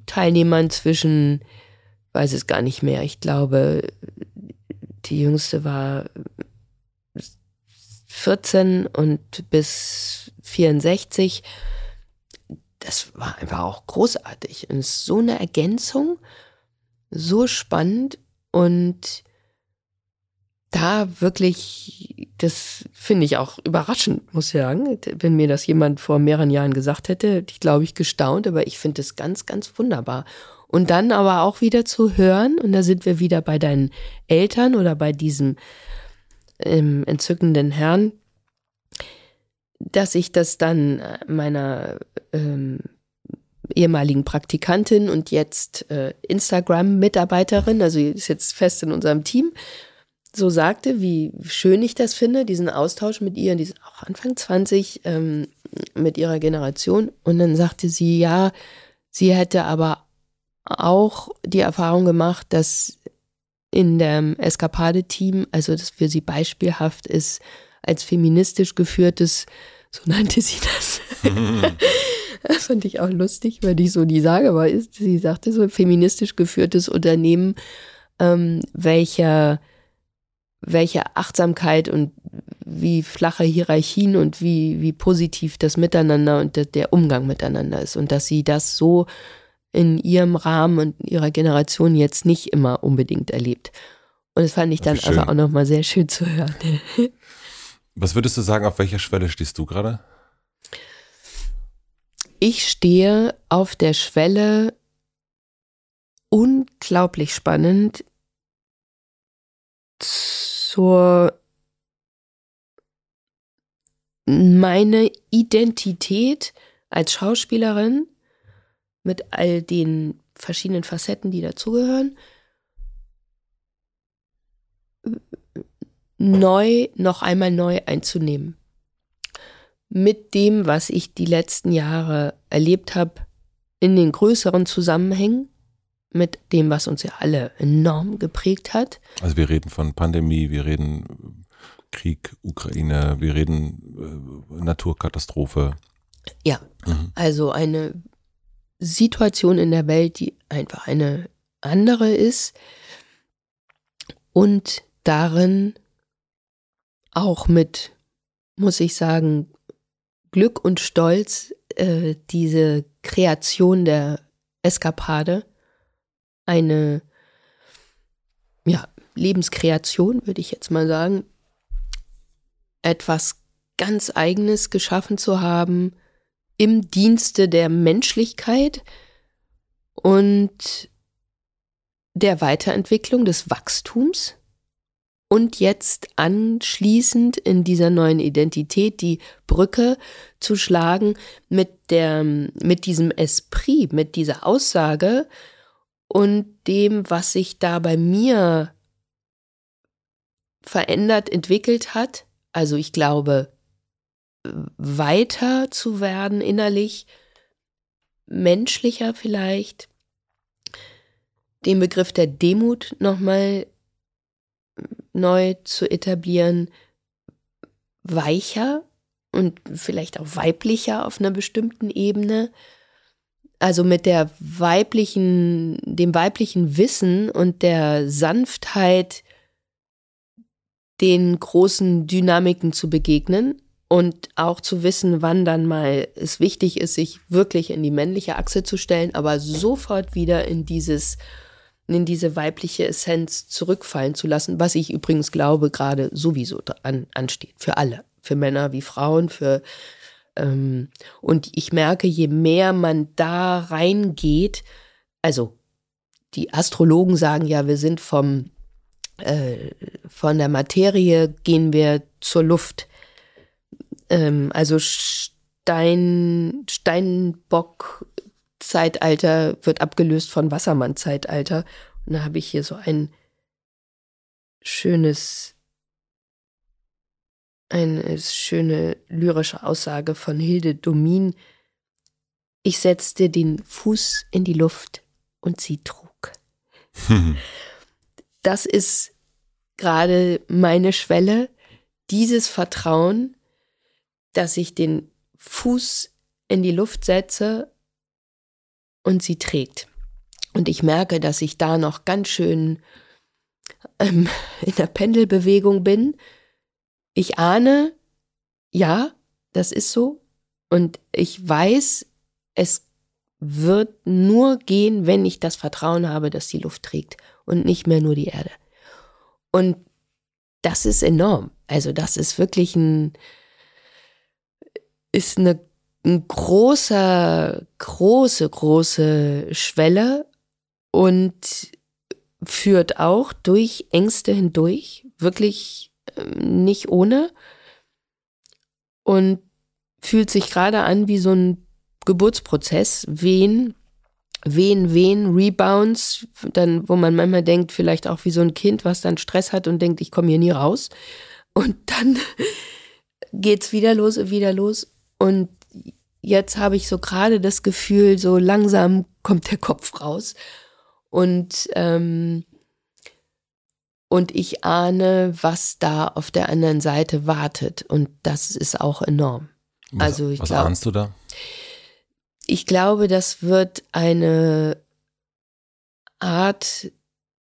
[0.05, 1.41] Teilnehmern zwischen,
[2.13, 3.87] weiß es gar nicht mehr, ich glaube,
[5.05, 6.09] die jüngste war
[8.07, 11.43] 14 und bis 64
[12.81, 14.69] das war einfach auch großartig.
[14.69, 16.19] Und es ist so eine Ergänzung,
[17.09, 18.17] so spannend
[18.51, 19.23] und
[20.71, 24.97] da wirklich, das finde ich auch überraschend, muss ich sagen.
[25.19, 28.79] Wenn mir das jemand vor mehreren Jahren gesagt hätte, ich glaube ich gestaunt, aber ich
[28.79, 30.25] finde es ganz, ganz wunderbar.
[30.67, 33.91] Und dann aber auch wieder zu hören, und da sind wir wieder bei deinen
[34.27, 35.57] Eltern oder bei diesem
[36.59, 38.13] ähm, entzückenden Herrn,
[39.79, 41.99] dass ich das dann meiner
[42.31, 42.79] ähm,
[43.75, 49.51] ehemaligen Praktikantin und jetzt äh, Instagram-Mitarbeiterin, also ist jetzt fest in unserem Team,
[50.35, 54.35] so sagte, wie schön ich das finde, diesen Austausch mit ihr, die sind auch Anfang
[54.35, 55.47] 20, ähm,
[55.93, 57.11] mit ihrer Generation.
[57.23, 58.51] Und dann sagte sie, ja,
[59.09, 60.05] sie hätte aber
[60.65, 62.99] auch die Erfahrung gemacht, dass
[63.71, 67.41] in dem Eskapade-Team, also das für sie beispielhaft ist,
[67.81, 69.45] als feministisch geführtes,
[69.91, 71.01] so nannte sie das.
[72.43, 75.67] das fand ich auch lustig, weil ich so die sage, aber ist, sie sagte so
[75.67, 77.55] feministisch geführtes Unternehmen,
[78.19, 79.59] ähm, welcher
[80.61, 82.11] welche Achtsamkeit und
[82.65, 87.97] wie flache Hierarchien und wie, wie positiv das Miteinander und der Umgang miteinander ist.
[87.97, 89.07] Und dass sie das so
[89.73, 93.71] in ihrem Rahmen und ihrer Generation jetzt nicht immer unbedingt erlebt.
[94.35, 96.55] Und das fand ich dann aber auch nochmal sehr schön zu hören.
[97.95, 99.99] Was würdest du sagen, auf welcher Schwelle stehst du gerade?
[102.39, 104.73] Ich stehe auf der Schwelle
[106.29, 108.05] unglaublich spannend
[110.03, 111.39] zur
[114.25, 116.53] meine Identität
[116.89, 118.07] als Schauspielerin
[119.03, 122.17] mit all den verschiedenen Facetten, die dazugehören,
[126.17, 128.55] neu, noch einmal neu einzunehmen.
[129.89, 133.25] Mit dem, was ich die letzten Jahre erlebt habe,
[133.79, 135.50] in den größeren Zusammenhängen,
[136.13, 138.99] mit dem, was uns ja alle enorm geprägt hat.
[139.21, 141.45] Also wir reden von Pandemie, wir reden
[141.91, 145.75] Krieg, Ukraine, wir reden äh, Naturkatastrophe.
[146.43, 147.11] Ja, mhm.
[147.15, 147.93] also eine
[148.79, 151.29] Situation in der Welt, die einfach eine
[151.61, 152.57] andere ist
[154.33, 155.75] und darin
[157.11, 157.91] auch mit,
[158.55, 159.47] muss ich sagen,
[160.31, 164.21] Glück und Stolz äh, diese Kreation der
[164.63, 165.45] Eskapade
[166.45, 167.01] eine
[168.65, 171.25] ja, Lebenskreation, würde ich jetzt mal sagen,
[172.81, 173.37] etwas
[173.77, 175.93] ganz eigenes geschaffen zu haben
[176.57, 178.83] im Dienste der Menschlichkeit
[179.93, 180.89] und
[182.13, 184.35] der Weiterentwicklung des Wachstums
[185.27, 189.97] und jetzt anschließend in dieser neuen Identität die Brücke
[190.39, 191.15] zu schlagen
[191.49, 195.27] mit der mit diesem Esprit, mit dieser Aussage,
[196.11, 198.73] und dem, was sich da bei mir
[200.61, 202.25] verändert, entwickelt hat.
[202.51, 203.53] Also ich glaube,
[204.77, 207.07] weiter zu werden innerlich,
[208.25, 209.89] menschlicher vielleicht,
[211.65, 213.67] den Begriff der Demut nochmal
[215.13, 216.69] neu zu etablieren,
[218.03, 218.83] weicher
[219.31, 222.51] und vielleicht auch weiblicher auf einer bestimmten Ebene
[223.61, 229.23] also mit der weiblichen, dem weiblichen Wissen und der Sanftheit
[230.99, 236.93] den großen Dynamiken zu begegnen und auch zu wissen, wann dann mal es wichtig ist,
[236.93, 241.17] sich wirklich in die männliche Achse zu stellen, aber sofort wieder in dieses
[241.87, 247.55] in diese weibliche Essenz zurückfallen zu lassen, was ich übrigens glaube gerade sowieso an, ansteht.
[247.57, 249.61] Für alle, für Männer wie Frauen, für
[250.35, 254.63] und ich merke, je mehr man da reingeht,
[255.21, 255.57] also
[256.33, 258.51] die Astrologen sagen ja, wir sind vom
[259.17, 259.71] äh,
[260.07, 262.87] von der Materie gehen wir zur Luft.
[264.09, 268.05] Ähm, also Stein, Steinbock
[268.59, 271.65] Zeitalter wird abgelöst von Wassermann Zeitalter.
[272.05, 273.09] Und da habe ich hier so ein
[274.61, 275.55] schönes
[277.71, 281.35] eine schöne lyrische Aussage von Hilde Domin.
[282.63, 285.03] Ich setzte den Fuß in die Luft
[285.39, 286.33] und sie trug.
[288.41, 289.13] das ist
[289.77, 291.49] gerade meine Schwelle,
[292.09, 293.35] dieses Vertrauen,
[294.33, 296.11] dass ich den Fuß
[296.49, 297.73] in die Luft setze
[299.03, 299.87] und sie trägt.
[300.53, 302.79] Und ich merke, dass ich da noch ganz schön
[303.99, 304.27] ähm,
[304.61, 306.17] in der Pendelbewegung bin
[307.13, 307.93] ich ahne,
[308.71, 309.11] ja,
[309.53, 310.21] das ist so.
[310.69, 312.05] Und ich weiß,
[312.55, 312.85] es
[313.39, 318.01] wird nur gehen, wenn ich das Vertrauen habe, dass die Luft trägt und nicht mehr
[318.01, 318.51] nur die Erde.
[319.51, 319.77] Und
[320.61, 321.51] das ist enorm.
[321.67, 323.13] Also das ist wirklich ein,
[325.11, 325.59] ist eine,
[326.05, 330.27] ein großer, große, große Schwelle
[330.91, 331.71] und
[332.43, 335.90] führt auch durch Ängste hindurch, wirklich
[336.35, 337.31] nicht ohne
[339.03, 339.39] und
[340.01, 341.65] fühlt sich gerade an wie so ein
[342.05, 343.75] Geburtsprozess, Wehen,
[344.43, 349.01] Wehen, Wehen, Rebounds, dann, wo man manchmal denkt, vielleicht auch wie so ein Kind, was
[349.01, 350.89] dann Stress hat und denkt, ich komme hier nie raus.
[351.53, 352.17] Und dann
[353.33, 354.91] geht's wieder los und wieder los.
[355.19, 355.49] Und
[356.21, 360.33] jetzt habe ich so gerade das Gefühl, so langsam kommt der Kopf raus.
[361.09, 362.45] Und, ähm,
[364.11, 367.83] und ich ahne, was da auf der anderen Seite wartet.
[367.83, 369.47] Und das ist auch enorm.
[369.93, 371.15] Was, also ich was glaub, ahnst du da?
[372.45, 374.83] Ich glaube, das wird eine
[376.19, 376.91] Art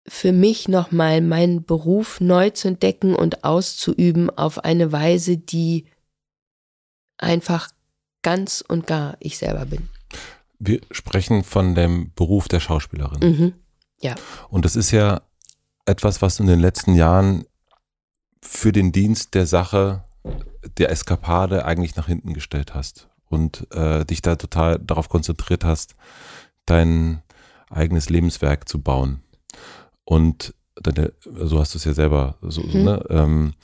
[0.06, 5.86] für mich nochmal meinen Beruf neu zu entdecken und auszuüben auf eine Weise, die
[7.16, 7.70] einfach
[8.20, 9.88] ganz und gar ich selber bin.
[10.58, 13.20] Wir sprechen von dem Beruf der Schauspielerin.
[13.20, 13.52] Mhm.
[14.02, 14.16] Ja.
[14.50, 15.22] Und das ist ja
[15.86, 17.44] etwas, was du in den letzten Jahren
[18.42, 20.04] für den Dienst der Sache,
[20.78, 25.94] der Eskapade eigentlich nach hinten gestellt hast und äh, dich da total darauf konzentriert hast,
[26.66, 27.22] dein
[27.70, 29.22] eigenes Lebenswerk zu bauen.
[30.04, 32.84] Und deine, so hast du es ja selber so, Mhm.
[32.84, 33.04] ne?
[33.08, 33.54] Ähm,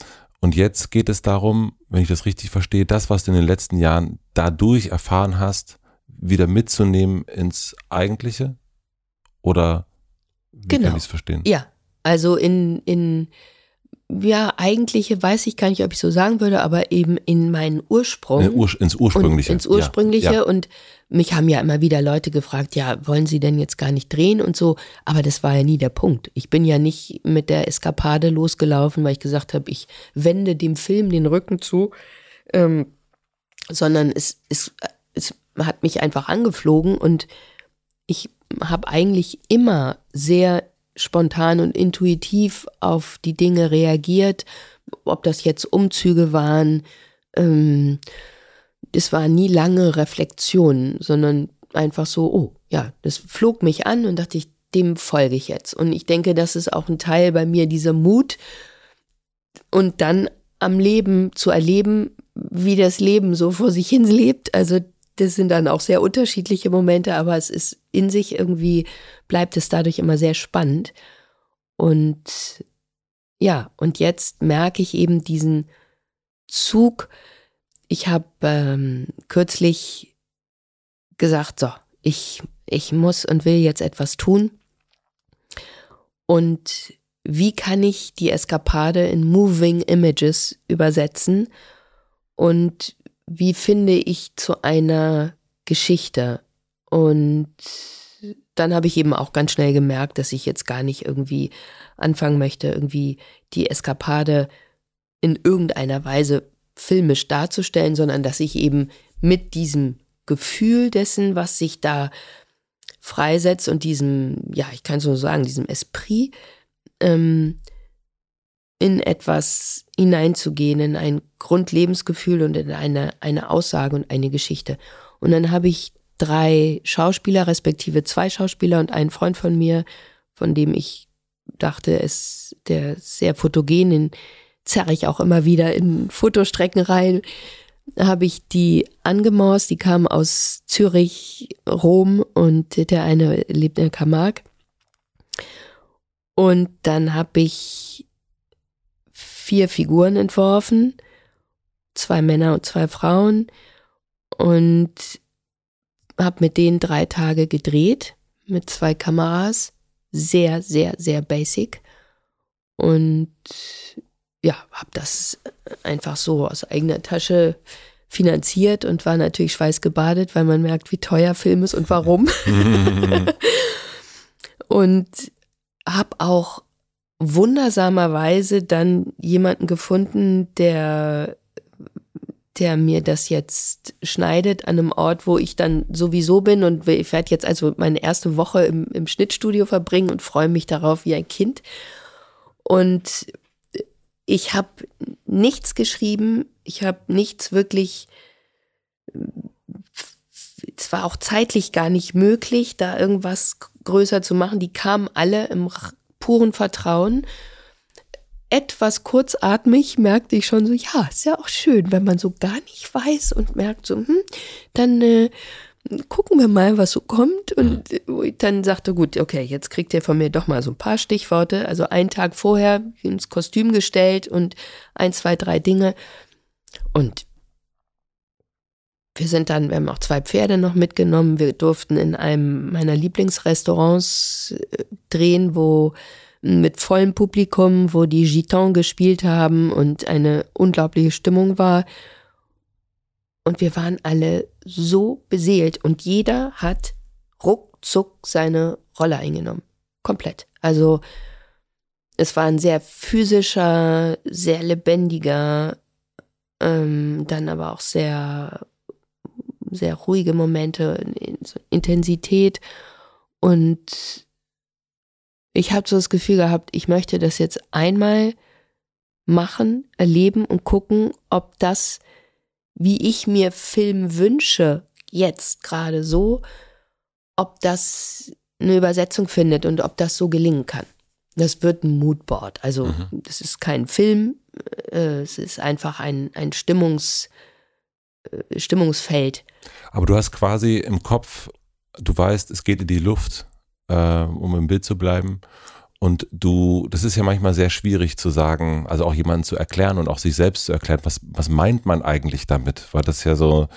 [0.41, 3.45] und jetzt geht es darum, wenn ich das richtig verstehe, das, was du in den
[3.47, 8.55] letzten Jahren dadurch erfahren hast, wieder mitzunehmen ins Eigentliche?
[9.41, 9.85] Oder
[10.51, 10.87] wie Genau.
[10.87, 11.41] kann ich es verstehen?
[11.45, 11.67] Ja,
[12.03, 13.27] also in, in,
[14.09, 17.83] ja, eigentliche weiß ich gar nicht, ob ich so sagen würde, aber eben in meinen
[17.89, 18.41] Ursprung.
[18.41, 19.51] In Ur ins Ursprüngliche.
[19.51, 20.25] Und ins Ursprüngliche.
[20.25, 20.41] Ja, ja.
[20.43, 20.67] Und
[21.09, 24.41] mich haben ja immer wieder Leute gefragt, ja, wollen Sie denn jetzt gar nicht drehen
[24.41, 24.77] und so.
[25.05, 26.31] Aber das war ja nie der Punkt.
[26.33, 30.75] Ich bin ja nicht mit der Eskapade losgelaufen, weil ich gesagt habe, ich wende dem
[30.75, 31.91] Film den Rücken zu,
[32.51, 32.87] ähm,
[33.69, 34.71] sondern es, es,
[35.13, 37.27] es hat mich einfach angeflogen und
[38.07, 38.29] ich
[38.63, 40.63] habe eigentlich immer sehr
[40.99, 44.45] spontan und intuitiv auf die Dinge reagiert,
[45.05, 46.83] ob das jetzt Umzüge waren,
[47.35, 47.99] ähm,
[48.91, 54.17] es war nie lange Reflexion, sondern einfach so, oh, ja, das flog mich an und
[54.17, 55.73] dachte ich, dem folge ich jetzt.
[55.73, 58.37] Und ich denke, das ist auch ein Teil bei mir, dieser Mut
[59.71, 60.29] und dann
[60.59, 64.53] am Leben zu erleben, wie das Leben so vor sich hin lebt.
[64.53, 64.79] Also
[65.15, 68.85] das sind dann auch sehr unterschiedliche Momente, aber es ist in sich irgendwie,
[69.29, 70.93] bleibt es dadurch immer sehr spannend.
[71.77, 72.65] Und
[73.39, 75.69] ja, und jetzt merke ich eben diesen
[76.49, 77.07] Zug,
[77.87, 80.17] ich habe ähm, kürzlich
[81.17, 81.71] gesagt, so,
[82.01, 84.51] ich, ich muss und will jetzt etwas tun.
[86.25, 91.47] Und wie kann ich die Eskapade in Moving Images übersetzen?
[92.35, 95.33] Und wie finde ich zu einer
[95.65, 96.41] Geschichte?
[96.89, 97.47] Und
[98.59, 101.51] dann habe ich eben auch ganz schnell gemerkt, dass ich jetzt gar nicht irgendwie
[101.97, 103.17] anfangen möchte, irgendwie
[103.53, 104.47] die Eskapade
[105.21, 108.89] in irgendeiner Weise filmisch darzustellen, sondern dass ich eben
[109.21, 112.11] mit diesem Gefühl dessen, was sich da
[112.99, 116.33] freisetzt und diesem, ja, ich kann so sagen, diesem Esprit,
[116.99, 117.59] ähm,
[118.79, 124.77] in etwas hineinzugehen, in ein Grundlebensgefühl und in eine, eine Aussage und eine Geschichte.
[125.19, 129.85] Und dann habe ich drei Schauspieler, respektive zwei Schauspieler und einen Freund von mir,
[130.33, 131.07] von dem ich
[131.57, 134.11] dachte, es, der sehr fotogen, den
[134.63, 137.21] zerre ich auch immer wieder in Fotostrecken rein,
[137.97, 144.43] habe ich die angemorst, die kamen aus Zürich, Rom und der eine lebt in Camargue.
[146.35, 148.05] Und dann habe ich
[149.11, 150.95] vier Figuren entworfen,
[151.95, 153.47] zwei Männer und zwei Frauen
[154.37, 155.19] und
[156.19, 158.15] habe mit denen drei Tage gedreht
[158.49, 159.73] mit zwei Kameras,
[160.11, 161.81] sehr, sehr, sehr basic
[162.77, 163.31] und
[164.43, 165.37] ja, habe das
[165.83, 167.57] einfach so aus eigener Tasche
[168.07, 172.27] finanziert und war natürlich schweißgebadet, weil man merkt, wie teuer Film ist und warum.
[174.67, 175.09] und
[175.87, 176.63] habe auch
[177.19, 181.37] wundersamerweise dann jemanden gefunden, der
[182.59, 187.11] der mir das jetzt schneidet an einem Ort, wo ich dann sowieso bin und ich
[187.11, 191.15] werde jetzt also meine erste Woche im, im Schnittstudio verbringen und freue mich darauf wie
[191.15, 191.61] ein Kind.
[192.63, 193.27] Und
[194.25, 194.69] ich habe
[195.25, 198.07] nichts geschrieben, ich habe nichts wirklich,
[200.77, 204.59] es war auch zeitlich gar nicht möglich, da irgendwas größer zu machen.
[204.59, 205.69] Die kamen alle im
[206.19, 207.25] puren Vertrauen
[208.49, 212.55] etwas kurzatmig merkte ich schon so, ja, ist ja auch schön, wenn man so gar
[212.61, 214.21] nicht weiß und merkt so, hm,
[214.73, 215.29] dann äh,
[216.07, 217.53] gucken wir mal, was so kommt.
[217.53, 220.77] Und äh, dann sagte, gut, okay, jetzt kriegt ihr von mir doch mal so ein
[220.77, 221.67] paar Stichworte.
[221.67, 224.55] Also einen Tag vorher ins Kostüm gestellt und
[224.95, 225.95] ein, zwei, drei Dinge.
[226.93, 227.25] Und
[229.15, 231.39] wir sind dann, wir haben auch zwei Pferde noch mitgenommen.
[231.39, 235.93] Wir durften in einem meiner Lieblingsrestaurants äh, drehen, wo
[236.41, 241.85] mit vollem Publikum, wo die Giton gespielt haben und eine unglaubliche Stimmung war.
[243.43, 246.93] Und wir waren alle so beseelt und jeder hat
[247.43, 249.63] ruckzuck seine Rolle eingenommen.
[250.03, 250.47] Komplett.
[250.61, 251.01] Also
[252.17, 255.77] es war ein sehr physischer, sehr lebendiger,
[256.59, 258.67] ähm, dann aber auch sehr
[259.71, 261.03] sehr ruhige Momente,
[261.69, 262.59] Intensität.
[263.39, 264.27] Und
[265.53, 268.33] ich habe so das Gefühl gehabt, ich möchte das jetzt einmal
[269.25, 271.99] machen, erleben und gucken, ob das,
[272.75, 276.41] wie ich mir Film wünsche, jetzt gerade so,
[277.35, 280.85] ob das eine Übersetzung findet und ob das so gelingen kann.
[281.35, 282.63] Das wird ein Moodboard.
[282.63, 283.07] Also mhm.
[283.11, 284.35] das ist kein Film,
[284.91, 287.29] äh, es ist einfach ein, ein Stimmungs,
[288.23, 289.45] äh, Stimmungsfeld.
[289.91, 291.49] Aber du hast quasi im Kopf,
[291.97, 293.48] du weißt, es geht in die Luft,
[293.89, 295.41] äh, um im Bild zu bleiben.
[295.99, 299.97] Und du, das ist ja manchmal sehr schwierig zu sagen, also auch jemanden zu erklären
[299.97, 302.87] und auch sich selbst zu erklären, was, was meint man eigentlich damit?
[302.93, 303.67] Weil das ja so,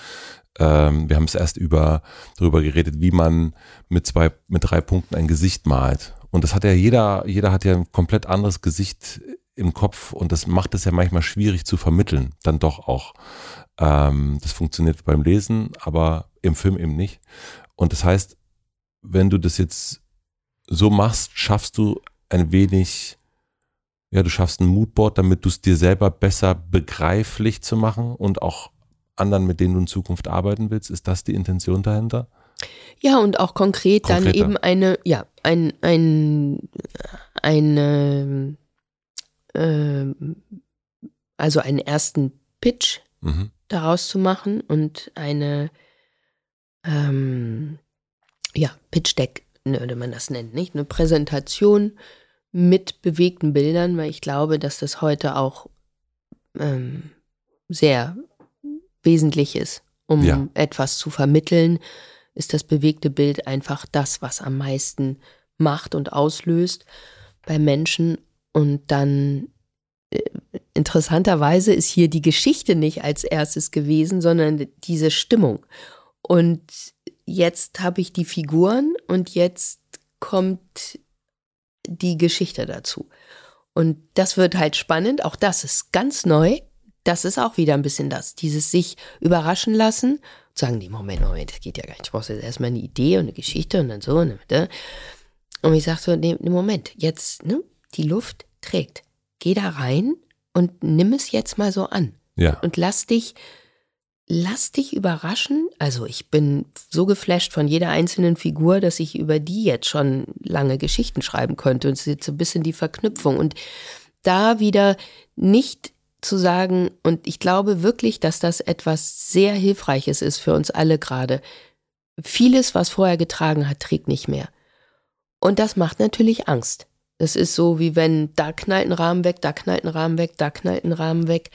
[0.57, 2.01] ähm, wir haben es erst über,
[2.37, 3.53] darüber geredet, wie man
[3.89, 6.13] mit zwei, mit drei Punkten ein Gesicht malt.
[6.31, 9.21] Und das hat ja jeder, jeder hat ja ein komplett anderes Gesicht
[9.55, 13.13] im Kopf und das macht es ja manchmal schwierig zu vermitteln, dann doch auch.
[13.77, 17.19] Ähm, das funktioniert beim Lesen, aber im Film eben nicht.
[17.75, 18.37] Und das heißt,
[19.01, 20.02] wenn du das jetzt
[20.73, 23.17] so machst, schaffst du ein wenig,
[24.11, 28.41] ja, du schaffst ein Moodboard, damit du es dir selber besser begreiflich zu machen und
[28.41, 28.71] auch
[29.15, 30.89] anderen, mit denen du in Zukunft arbeiten willst.
[30.89, 32.27] Ist das die Intention dahinter?
[32.99, 34.25] Ja, und auch konkret Konkreter.
[34.25, 36.69] dann eben eine, ja, ein, ein,
[37.41, 38.57] eine,
[39.53, 40.05] äh,
[41.37, 42.31] also einen ersten
[42.61, 45.71] Pitch mhm daraus zu machen und eine
[46.85, 47.79] ähm,
[48.53, 50.75] ja, Pitch Deck würde man das nennen, nicht?
[50.75, 51.97] Eine Präsentation
[52.51, 55.67] mit bewegten Bildern, weil ich glaube, dass das heute auch
[56.59, 57.11] ähm,
[57.69, 58.15] sehr
[59.01, 60.47] wesentlich ist, um ja.
[60.53, 61.79] etwas zu vermitteln,
[62.35, 65.19] ist das bewegte Bild einfach das, was am meisten
[65.57, 66.85] macht und auslöst
[67.45, 68.17] bei Menschen
[68.53, 69.49] und dann
[70.09, 70.21] äh,
[70.73, 75.65] interessanterweise ist hier die Geschichte nicht als erstes gewesen, sondern diese Stimmung.
[76.21, 76.92] Und
[77.25, 79.79] jetzt habe ich die Figuren und jetzt
[80.19, 80.99] kommt
[81.87, 83.09] die Geschichte dazu.
[83.73, 85.25] Und das wird halt spannend.
[85.25, 86.59] Auch das ist ganz neu.
[87.03, 88.35] Das ist auch wieder ein bisschen das.
[88.35, 90.19] Dieses sich überraschen lassen.
[90.55, 92.05] Sagen die, Moment, Moment, das geht ja gar nicht.
[92.05, 94.17] Ich brauche jetzt erstmal eine Idee und eine Geschichte und dann so.
[94.17, 94.37] Und,
[95.63, 97.61] und ich sage so, nee, Moment, jetzt, ne,
[97.95, 99.01] die Luft trägt.
[99.39, 100.15] Geh da rein
[100.53, 102.13] und nimm es jetzt mal so an.
[102.35, 102.59] Ja.
[102.61, 103.33] Und lass dich,
[104.27, 105.69] lass dich überraschen.
[105.79, 110.25] Also ich bin so geflasht von jeder einzelnen Figur, dass ich über die jetzt schon
[110.41, 111.87] lange Geschichten schreiben könnte.
[111.87, 113.37] Und es ist jetzt so ein bisschen die Verknüpfung.
[113.37, 113.55] Und
[114.21, 114.95] da wieder
[115.35, 120.71] nicht zu sagen, und ich glaube wirklich, dass das etwas sehr Hilfreiches ist für uns
[120.71, 121.41] alle gerade.
[122.21, 124.47] Vieles, was vorher getragen hat, trägt nicht mehr.
[125.39, 126.87] Und das macht natürlich Angst.
[127.17, 130.37] Das ist so, wie wenn da knallt ein Rahmen weg, da knallt ein Rahmen weg,
[130.37, 131.51] da knallt ein Rahmen weg.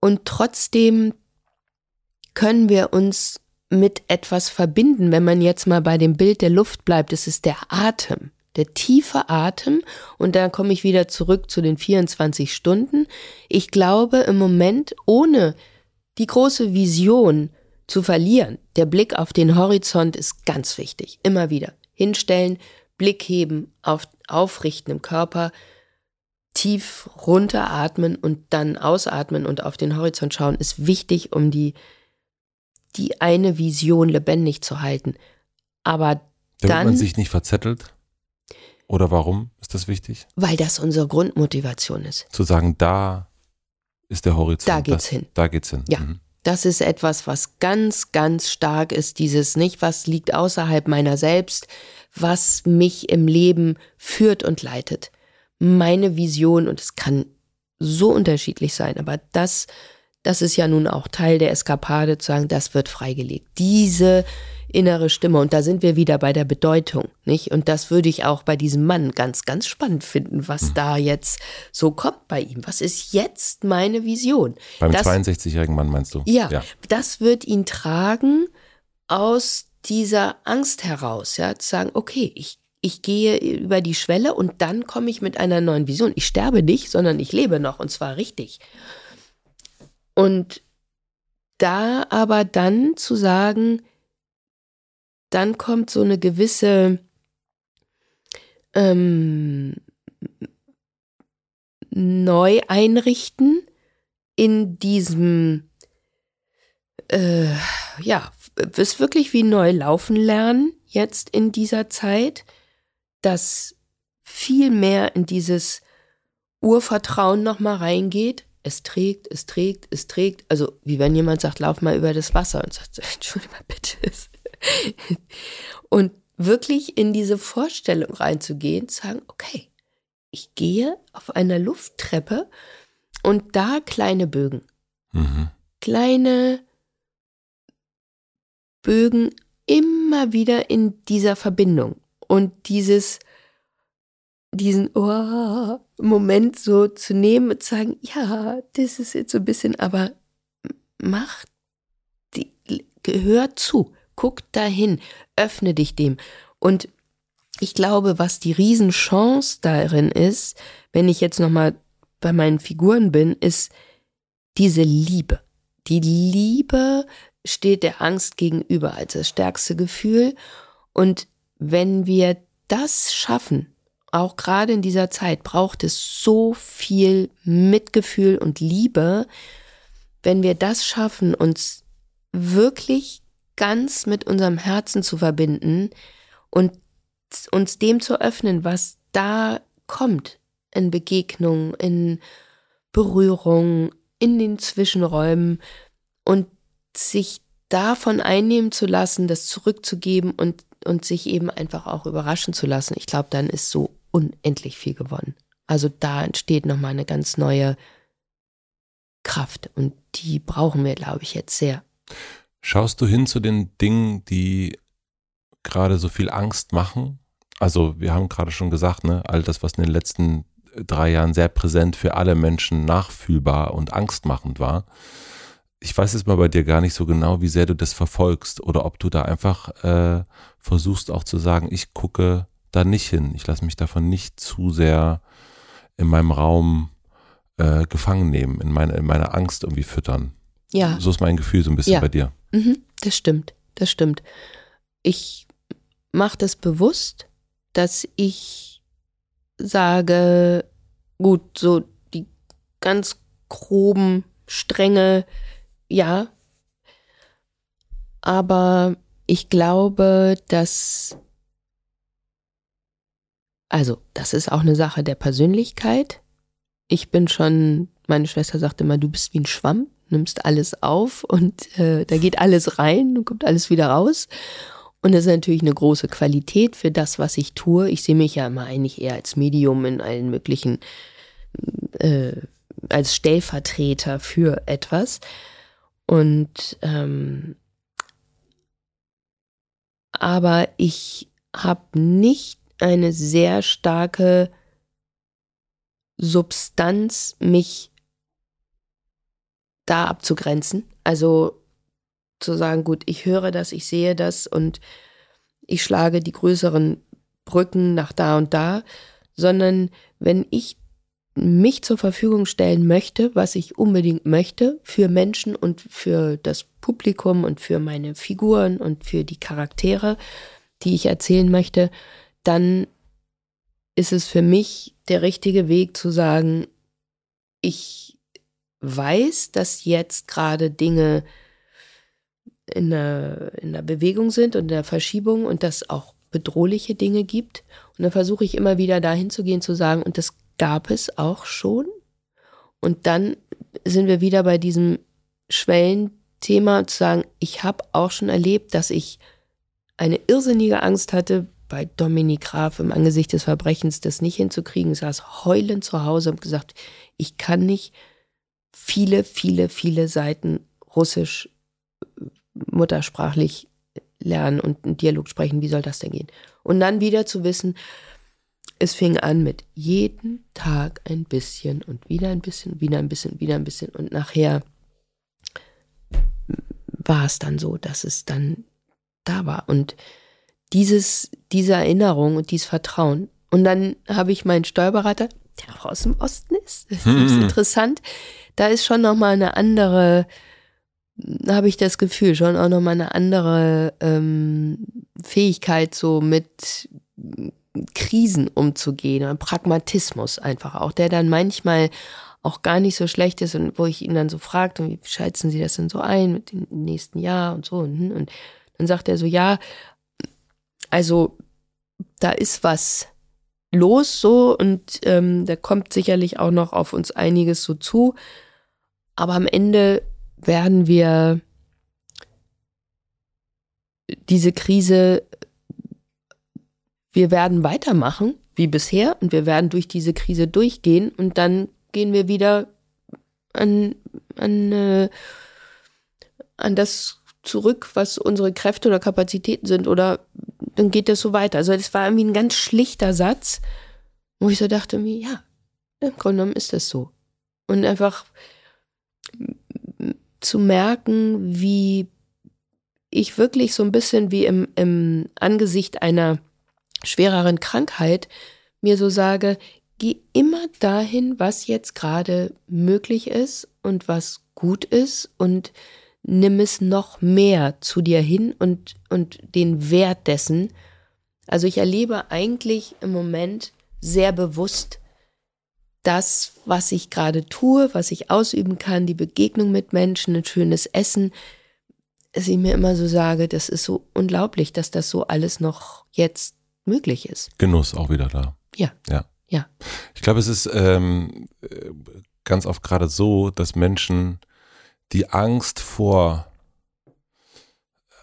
[0.00, 1.14] Und trotzdem
[2.34, 6.84] können wir uns mit etwas verbinden, wenn man jetzt mal bei dem Bild der Luft
[6.84, 7.12] bleibt.
[7.12, 9.82] Das ist der Atem, der tiefe Atem.
[10.16, 13.06] Und da komme ich wieder zurück zu den 24 Stunden.
[13.48, 15.54] Ich glaube im Moment, ohne
[16.18, 17.50] die große Vision
[17.86, 21.18] zu verlieren, der Blick auf den Horizont ist ganz wichtig.
[21.22, 22.58] Immer wieder hinstellen,
[22.96, 25.52] Blick heben, auf, aufrichten im Körper,
[26.58, 31.74] tief runteratmen und dann ausatmen und auf den Horizont schauen, ist wichtig, um die,
[32.96, 35.14] die eine Vision lebendig zu halten.
[35.84, 36.20] Aber
[36.60, 36.86] Damit dann.
[36.86, 37.94] man sich nicht verzettelt?
[38.88, 40.26] Oder warum ist das wichtig?
[40.34, 42.26] Weil das unsere Grundmotivation ist.
[42.32, 43.28] Zu sagen, da
[44.08, 44.68] ist der Horizont.
[44.68, 45.26] Da geht's das, hin.
[45.34, 45.84] Da geht's hin.
[45.88, 46.00] Ja.
[46.00, 46.18] Mhm.
[46.42, 51.68] Das ist etwas, was ganz, ganz stark ist, dieses nicht, was liegt außerhalb meiner selbst,
[52.16, 55.12] was mich im Leben führt und leitet.
[55.58, 57.26] Meine Vision, und es kann
[57.78, 59.66] so unterschiedlich sein, aber das,
[60.22, 63.46] das ist ja nun auch Teil der Eskapade, zu sagen, das wird freigelegt.
[63.58, 64.24] Diese
[64.68, 67.50] innere Stimme, und da sind wir wieder bei der Bedeutung, nicht?
[67.50, 71.40] Und das würde ich auch bei diesem Mann ganz, ganz spannend finden, was da jetzt
[71.72, 72.66] so kommt bei ihm.
[72.66, 74.54] Was ist jetzt meine Vision?
[74.78, 76.22] Beim 62-jährigen Mann meinst du?
[76.26, 78.46] Ja, ja, das wird ihn tragen
[79.06, 84.62] aus dieser Angst heraus, ja, zu sagen, okay, ich, ich gehe über die Schwelle und
[84.62, 86.12] dann komme ich mit einer neuen Vision.
[86.14, 88.60] Ich sterbe nicht, sondern ich lebe noch und zwar richtig.
[90.14, 90.62] Und
[91.58, 93.82] da aber dann zu sagen,
[95.30, 97.00] dann kommt so eine gewisse
[98.74, 99.74] ähm,
[101.90, 103.66] Neueinrichten
[104.36, 105.68] in diesem,
[107.08, 107.52] äh,
[108.00, 108.30] ja,
[108.76, 112.44] es wirklich wie neu laufen lernen jetzt in dieser Zeit,
[113.22, 113.76] dass
[114.22, 115.80] viel mehr in dieses
[116.60, 118.44] Urvertrauen nochmal reingeht.
[118.62, 120.44] Es trägt, es trägt, es trägt.
[120.48, 123.96] Also wie wenn jemand sagt, lauf mal über das Wasser und sagt, Entschuldigung mal bitte.
[125.88, 129.68] und wirklich in diese Vorstellung reinzugehen, zu sagen, okay,
[130.30, 132.48] ich gehe auf einer Lufttreppe
[133.22, 134.62] und da kleine Bögen.
[135.12, 135.50] Mhm.
[135.80, 136.64] Kleine
[138.82, 139.34] Bögen
[139.66, 142.00] immer wieder in dieser Verbindung.
[142.28, 143.18] Und dieses,
[144.52, 149.44] diesen oh, Moment so zu nehmen und zu sagen, ja, das ist jetzt so ein
[149.44, 150.12] bisschen, aber
[151.02, 151.44] mach,
[152.34, 152.52] die,
[153.02, 155.00] gehör zu, guck dahin,
[155.36, 156.16] öffne dich dem.
[156.60, 156.88] Und
[157.60, 160.56] ich glaube, was die Riesenchance darin ist,
[160.92, 161.74] wenn ich jetzt nochmal
[162.20, 163.72] bei meinen Figuren bin, ist
[164.56, 165.40] diese Liebe.
[165.86, 167.06] Die Liebe
[167.44, 170.34] steht der Angst gegenüber als das stärkste Gefühl.
[170.92, 171.26] Und
[171.58, 172.36] wenn wir
[172.68, 173.74] das schaffen,
[174.10, 179.26] auch gerade in dieser Zeit braucht es so viel Mitgefühl und Liebe.
[180.22, 181.84] Wenn wir das schaffen, uns
[182.32, 183.22] wirklich
[183.56, 185.90] ganz mit unserem Herzen zu verbinden
[186.50, 186.72] und
[187.50, 190.38] uns dem zu öffnen, was da kommt
[190.72, 192.20] in Begegnungen, in
[192.92, 195.60] Berührung, in den Zwischenräumen
[196.24, 196.46] und
[196.96, 202.66] sich davon einnehmen zu lassen, das zurückzugeben und, und sich eben einfach auch überraschen zu
[202.66, 202.94] lassen.
[202.96, 205.34] Ich glaube, dann ist so unendlich viel gewonnen.
[205.66, 207.76] Also da entsteht nochmal eine ganz neue
[209.22, 211.82] Kraft und die brauchen wir, glaube ich, jetzt sehr.
[212.62, 214.78] Schaust du hin zu den Dingen, die
[215.62, 217.18] gerade so viel Angst machen?
[217.60, 220.44] Also wir haben gerade schon gesagt, ne, all das, was in den letzten
[220.86, 224.86] drei Jahren sehr präsent für alle Menschen nachfühlbar und angstmachend war.
[225.80, 228.60] Ich weiß jetzt mal bei dir gar nicht so genau, wie sehr du das verfolgst
[228.60, 230.24] oder ob du da einfach äh,
[230.58, 233.32] versuchst auch zu sagen, ich gucke da nicht hin.
[233.34, 235.20] Ich lasse mich davon nicht zu sehr
[235.96, 236.90] in meinem Raum
[237.58, 240.32] äh, gefangen nehmen, in, meine, in meiner Angst irgendwie füttern.
[240.72, 240.98] Ja.
[241.00, 242.00] So ist mein Gefühl so ein bisschen ja.
[242.00, 242.32] bei dir.
[242.52, 244.22] Mhm, das stimmt, das stimmt.
[245.02, 245.46] Ich
[246.12, 247.26] mache das bewusst,
[247.72, 248.82] dass ich
[249.58, 250.64] sage,
[251.18, 251.84] gut, so
[252.14, 252.26] die
[252.80, 255.26] ganz groben Stränge,
[255.88, 256.28] ja.
[258.20, 258.96] Aber
[259.26, 261.18] ich glaube, dass
[263.68, 266.20] also, das ist auch eine Sache der Persönlichkeit.
[266.88, 271.24] Ich bin schon, meine Schwester sagt immer, du bist wie ein Schwamm, nimmst alles auf
[271.24, 274.28] und äh, da geht alles rein und kommt alles wieder raus.
[275.02, 277.90] Und das ist natürlich eine große Qualität für das, was ich tue.
[277.90, 280.80] Ich sehe mich ja immer eigentlich eher als Medium in allen möglichen,
[281.98, 282.32] äh,
[282.88, 285.20] als Stellvertreter für etwas.
[286.08, 287.54] Und ähm,
[290.10, 294.50] aber ich habe nicht eine sehr starke
[296.16, 297.92] Substanz, mich
[299.84, 300.88] da abzugrenzen.
[301.04, 301.62] Also
[302.40, 304.80] zu sagen, gut, ich höre das, ich sehe das und
[305.66, 307.02] ich schlage die größeren
[307.44, 308.82] Brücken nach da und da,
[309.34, 310.78] sondern wenn ich
[311.38, 317.44] mich zur Verfügung stellen möchte, was ich unbedingt möchte, für Menschen und für das Publikum
[317.44, 320.16] und für meine Figuren und für die Charaktere,
[320.82, 321.90] die ich erzählen möchte,
[322.44, 322.86] dann
[323.94, 326.66] ist es für mich der richtige Weg zu sagen,
[327.60, 328.18] ich
[328.80, 331.24] weiß, dass jetzt gerade Dinge
[332.72, 337.24] in der, in der Bewegung sind und in der Verschiebung und dass auch bedrohliche Dinge
[337.24, 337.64] gibt.
[337.96, 341.16] Und dann versuche ich immer wieder dahin zu gehen, zu sagen, und das gab es
[341.18, 341.86] auch schon.
[342.80, 343.36] Und dann
[343.84, 344.98] sind wir wieder bei diesem
[345.48, 349.18] Schwellenthema zu sagen, ich habe auch schon erlebt, dass ich
[349.96, 355.44] eine irrsinnige Angst hatte, bei Dominik Graf im Angesicht des Verbrechens das nicht hinzukriegen, saß
[355.44, 356.74] heulend zu Hause und gesagt,
[357.16, 357.94] ich kann nicht
[358.74, 360.60] viele, viele, viele Seiten
[360.94, 361.50] Russisch
[362.00, 362.24] äh,
[362.70, 363.68] muttersprachlich
[364.18, 365.60] lernen und einen Dialog sprechen.
[365.60, 366.28] Wie soll das denn gehen?
[366.62, 367.76] Und dann wieder zu wissen,
[368.78, 373.40] es fing an mit jeden Tag ein bisschen und wieder ein bisschen, wieder ein bisschen,
[373.40, 373.90] wieder ein bisschen.
[373.90, 374.62] Und nachher
[376.90, 378.64] war es dann so, dass es dann
[379.24, 379.64] da war.
[379.68, 379.96] Und
[380.72, 383.28] dieses, diese Erinnerung und dieses Vertrauen.
[383.50, 385.28] Und dann habe ich meinen Steuerberater,
[385.60, 387.42] der auch aus dem Osten ist, das ist hm.
[387.42, 388.02] interessant.
[388.54, 390.26] Da ist schon nochmal eine andere
[391.48, 394.86] habe ich das Gefühl, schon auch nochmal eine andere ähm,
[395.22, 396.88] Fähigkeit, so mit
[397.94, 401.90] Krisen umzugehen, ein Pragmatismus einfach auch, der dann manchmal
[402.42, 405.50] auch gar nicht so schlecht ist und wo ich ihn dann so fragte, wie schätzen
[405.50, 408.30] Sie das denn so ein mit dem nächsten Jahr und so und, und
[408.76, 409.58] dann sagt er so, ja,
[410.90, 411.36] also
[412.20, 413.08] da ist was
[413.72, 418.14] los so und ähm, da kommt sicherlich auch noch auf uns einiges so zu,
[419.16, 420.02] aber am Ende
[420.36, 421.40] werden wir
[424.28, 425.22] diese Krise,
[427.18, 432.12] wir werden weitermachen wie bisher und wir werden durch diese Krise durchgehen und dann gehen
[432.12, 432.68] wir wieder
[433.52, 433.96] an,
[434.36, 435.08] an, äh,
[436.56, 440.20] an das zurück, was unsere Kräfte oder Kapazitäten sind oder
[440.76, 441.58] dann geht das so weiter.
[441.58, 443.62] Also das war irgendwie ein ganz schlichter Satz,
[444.38, 445.42] wo ich so dachte, ja,
[445.98, 447.10] im Grunde genommen ist das so.
[447.66, 448.26] Und einfach
[450.38, 452.06] zu merken, wie
[453.10, 456.38] ich wirklich so ein bisschen wie im, im Angesicht einer
[457.04, 458.28] schwereren Krankheit
[458.80, 459.58] mir so sage,
[459.98, 465.72] geh immer dahin, was jetzt gerade möglich ist und was gut ist und
[466.22, 470.72] nimm es noch mehr zu dir hin und, und den Wert dessen.
[471.46, 475.00] Also ich erlebe eigentlich im Moment sehr bewusst,
[476.02, 480.86] das, was ich gerade tue, was ich ausüben kann, die Begegnung mit Menschen, ein schönes
[480.86, 481.32] Essen,
[482.32, 486.04] dass ich mir immer so sage, das ist so unglaublich, dass das so alles noch
[486.12, 486.54] jetzt
[486.88, 487.56] möglich ist.
[487.58, 488.56] Genuss auch wieder da.
[488.76, 488.92] Ja.
[489.08, 489.24] Ja.
[489.48, 489.66] Ja.
[490.14, 491.48] Ich glaube, es ist ähm,
[492.44, 494.40] ganz oft gerade so, dass Menschen
[495.12, 496.52] die Angst vor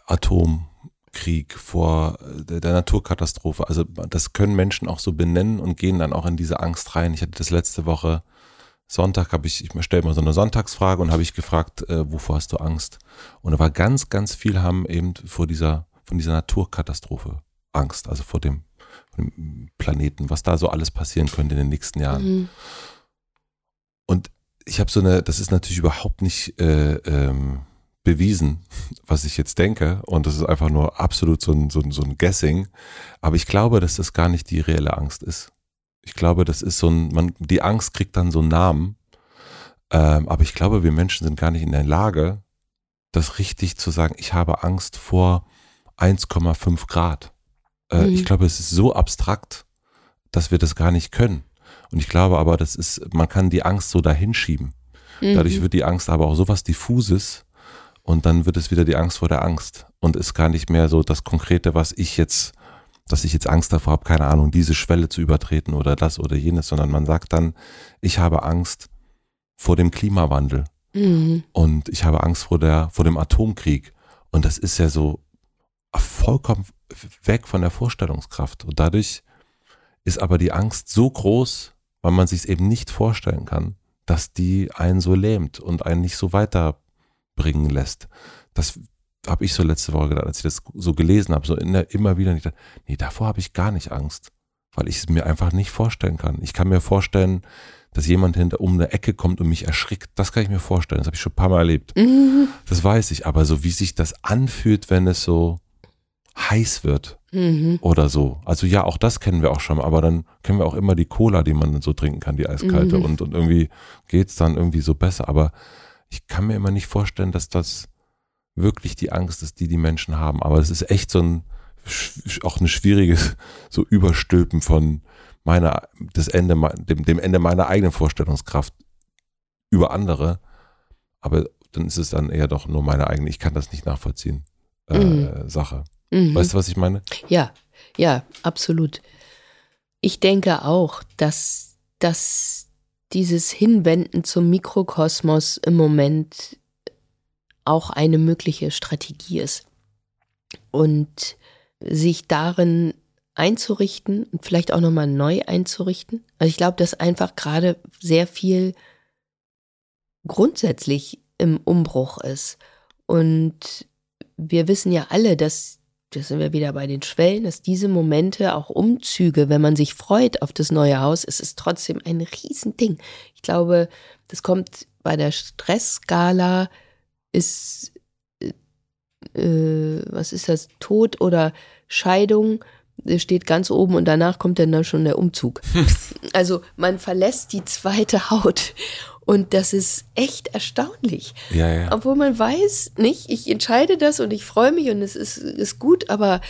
[0.06, 0.68] Atom,
[1.12, 3.68] Krieg, vor äh, der Naturkatastrophe.
[3.68, 7.14] Also das können Menschen auch so benennen und gehen dann auch in diese Angst rein.
[7.14, 8.22] Ich hatte das letzte Woche
[8.88, 12.36] Sonntag habe ich, ich stelle mal so eine Sonntagsfrage und habe ich gefragt, äh, wovor
[12.36, 13.00] hast du Angst?
[13.42, 17.42] Und da war ganz, ganz viel haben eben vor dieser, von dieser Naturkatastrophe
[17.76, 18.64] Angst, also vor dem,
[19.12, 22.24] vor dem Planeten, was da so alles passieren könnte in den nächsten Jahren.
[22.24, 22.50] Mhm.
[24.06, 24.32] Und
[24.66, 27.62] ich habe so eine, das ist natürlich überhaupt nicht äh, ähm,
[28.04, 28.62] bewiesen,
[29.06, 30.02] was ich jetzt denke.
[30.06, 32.68] Und das ist einfach nur absolut so ein, so, ein, so ein Guessing.
[33.22, 35.52] Aber ich glaube, dass das gar nicht die reelle Angst ist.
[36.02, 38.96] Ich glaube, das ist so ein, man, die Angst kriegt dann so einen Namen.
[39.92, 42.42] Ähm, aber ich glaube, wir Menschen sind gar nicht in der Lage,
[43.12, 45.46] das richtig zu sagen, ich habe Angst vor
[45.98, 47.34] 1,5 Grad.
[47.90, 48.14] Äh, mhm.
[48.14, 49.66] Ich glaube, es ist so abstrakt,
[50.32, 51.44] dass wir das gar nicht können.
[51.92, 54.74] Und ich glaube aber, das ist, man kann die Angst so dahinschieben.
[55.22, 55.36] Mhm.
[55.36, 57.46] Dadurch wird die Angst aber auch sowas diffuses,
[58.06, 60.90] und dann wird es wieder die Angst vor der Angst und ist gar nicht mehr
[60.90, 62.54] so das Konkrete, was ich jetzt,
[63.08, 66.36] dass ich jetzt Angst davor habe, keine Ahnung, diese Schwelle zu übertreten oder das oder
[66.36, 67.56] jenes, sondern man sagt dann,
[68.02, 68.90] ich habe Angst
[69.56, 71.44] vor dem Klimawandel mhm.
[71.52, 73.92] und ich habe Angst vor der, vor dem Atomkrieg.
[74.32, 75.22] Und das ist ja so
[75.96, 76.66] vollkommen
[77.24, 78.66] weg von der Vorstellungskraft.
[78.66, 79.24] Und dadurch
[80.04, 83.76] ist aber die Angst so groß, weil man sich es eben nicht vorstellen kann,
[84.06, 86.80] dass die einen so lähmt und einen nicht so weiter
[87.36, 88.08] bringen lässt.
[88.54, 88.80] Das
[89.28, 92.18] habe ich so letzte Woche gedacht, als ich das so gelesen habe, so der, immer
[92.18, 92.50] wieder nicht.
[92.88, 94.32] Nee, davor habe ich gar nicht Angst,
[94.76, 96.38] weil ich es mir einfach nicht vorstellen kann.
[96.42, 97.42] Ich kann mir vorstellen,
[97.94, 100.12] dass jemand hinter um eine Ecke kommt und mich erschrickt.
[100.16, 101.00] Das kann ich mir vorstellen.
[101.00, 101.96] Das habe ich schon ein paar Mal erlebt.
[101.98, 102.50] Mhm.
[102.68, 103.26] Das weiß ich.
[103.26, 105.60] Aber so wie sich das anfühlt, wenn es so
[106.38, 107.80] heiß wird mhm.
[107.82, 108.42] oder so.
[108.46, 109.80] Also ja, auch das kennen wir auch schon.
[109.80, 112.98] Aber dann kennen wir auch immer die Cola, die man so trinken kann, die eiskalte.
[112.98, 113.06] Mhm.
[113.06, 113.70] Und, und irgendwie
[114.08, 115.30] geht's dann irgendwie so besser.
[115.30, 115.52] Aber
[116.10, 117.88] ich kann mir immer nicht vorstellen, dass das
[118.56, 120.42] wirklich die Angst ist, die die Menschen haben.
[120.44, 121.44] Aber es ist echt so ein,
[122.44, 123.36] auch ein schwieriges,
[123.70, 125.02] so Überstülpen von
[125.44, 125.84] meiner,
[126.14, 128.74] das Ende, dem, dem Ende meiner eigenen Vorstellungskraft
[129.70, 130.40] über andere.
[131.22, 134.46] Aber dann ist es dann eher doch nur meine eigene, ich kann das nicht nachvollziehen,
[134.88, 135.50] äh, mhm.
[135.50, 135.84] Sache.
[136.12, 136.36] Mhm.
[136.36, 137.02] Weißt du, was ich meine?
[137.28, 137.54] Ja,
[137.98, 139.02] ja, absolut.
[140.02, 142.68] Ich denke auch, dass, dass
[143.14, 146.58] dieses Hinwenden zum Mikrokosmos im Moment
[147.64, 149.66] auch eine mögliche Strategie ist.
[150.72, 151.38] Und
[151.80, 152.94] sich darin
[153.36, 156.24] einzurichten und vielleicht auch nochmal neu einzurichten.
[156.40, 158.74] Also ich glaube, dass einfach gerade sehr viel
[160.26, 162.58] grundsätzlich im Umbruch ist.
[163.06, 163.88] Und
[164.38, 165.80] wir wissen ja alle, dass
[166.16, 169.94] da sind wir wieder bei den Schwellen, dass diese Momente, auch Umzüge, wenn man sich
[169.94, 172.98] freut auf das neue Haus, ist es trotzdem ein Riesending.
[173.36, 173.90] Ich glaube,
[174.30, 176.70] das kommt bei der Stressskala,
[177.34, 177.92] ist,
[179.34, 181.52] äh, was ist das, Tod oder
[181.88, 182.64] Scheidung,
[183.18, 185.62] steht ganz oben und danach kommt dann, dann schon der Umzug.
[186.34, 188.74] Also man verlässt die zweite Haut
[189.26, 191.34] und das ist echt erstaunlich.
[191.50, 191.92] Ja, ja.
[191.92, 195.80] Obwohl man weiß, nicht, ich entscheide das und ich freue mich und es ist, ist
[195.80, 196.42] gut, aber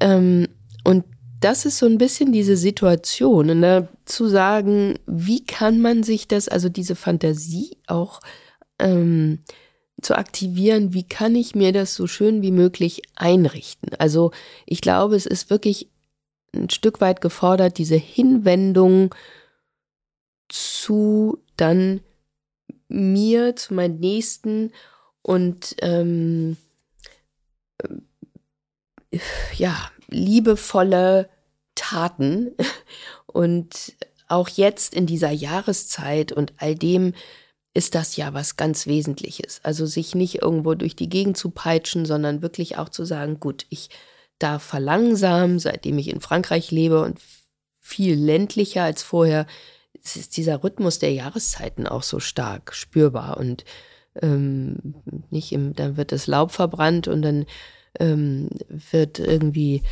[0.00, 0.48] ähm,
[0.84, 1.04] und
[1.40, 6.28] das ist so ein bisschen diese Situation, und ne, zu sagen, wie kann man sich
[6.28, 8.20] das, also diese Fantasie auch
[8.78, 9.40] ähm,
[10.02, 13.90] zu aktivieren, wie kann ich mir das so schön wie möglich einrichten.
[13.98, 14.30] Also
[14.66, 15.88] ich glaube, es ist wirklich
[16.54, 19.14] ein Stück weit gefordert, diese Hinwendung
[20.48, 22.00] zu dann
[22.88, 24.72] mir, zu meinen Nächsten
[25.22, 26.56] und ähm,
[27.78, 29.18] äh,
[29.56, 31.28] ja, liebevolle
[31.74, 32.52] Taten
[33.26, 33.94] und
[34.28, 37.14] auch jetzt in dieser Jahreszeit und all dem
[37.74, 39.60] ist das ja was ganz Wesentliches.
[39.62, 43.66] Also sich nicht irgendwo durch die Gegend zu peitschen, sondern wirklich auch zu sagen, gut,
[43.68, 43.90] ich
[44.38, 47.18] darf verlangsamen, seitdem ich in Frankreich lebe und
[47.80, 49.46] viel ländlicher als vorher,
[50.02, 53.64] ist dieser Rhythmus der Jahreszeiten auch so stark spürbar und
[54.22, 54.94] ähm,
[55.30, 57.46] nicht im, dann wird das Laub verbrannt und dann
[57.98, 58.48] ähm,
[58.90, 59.82] wird irgendwie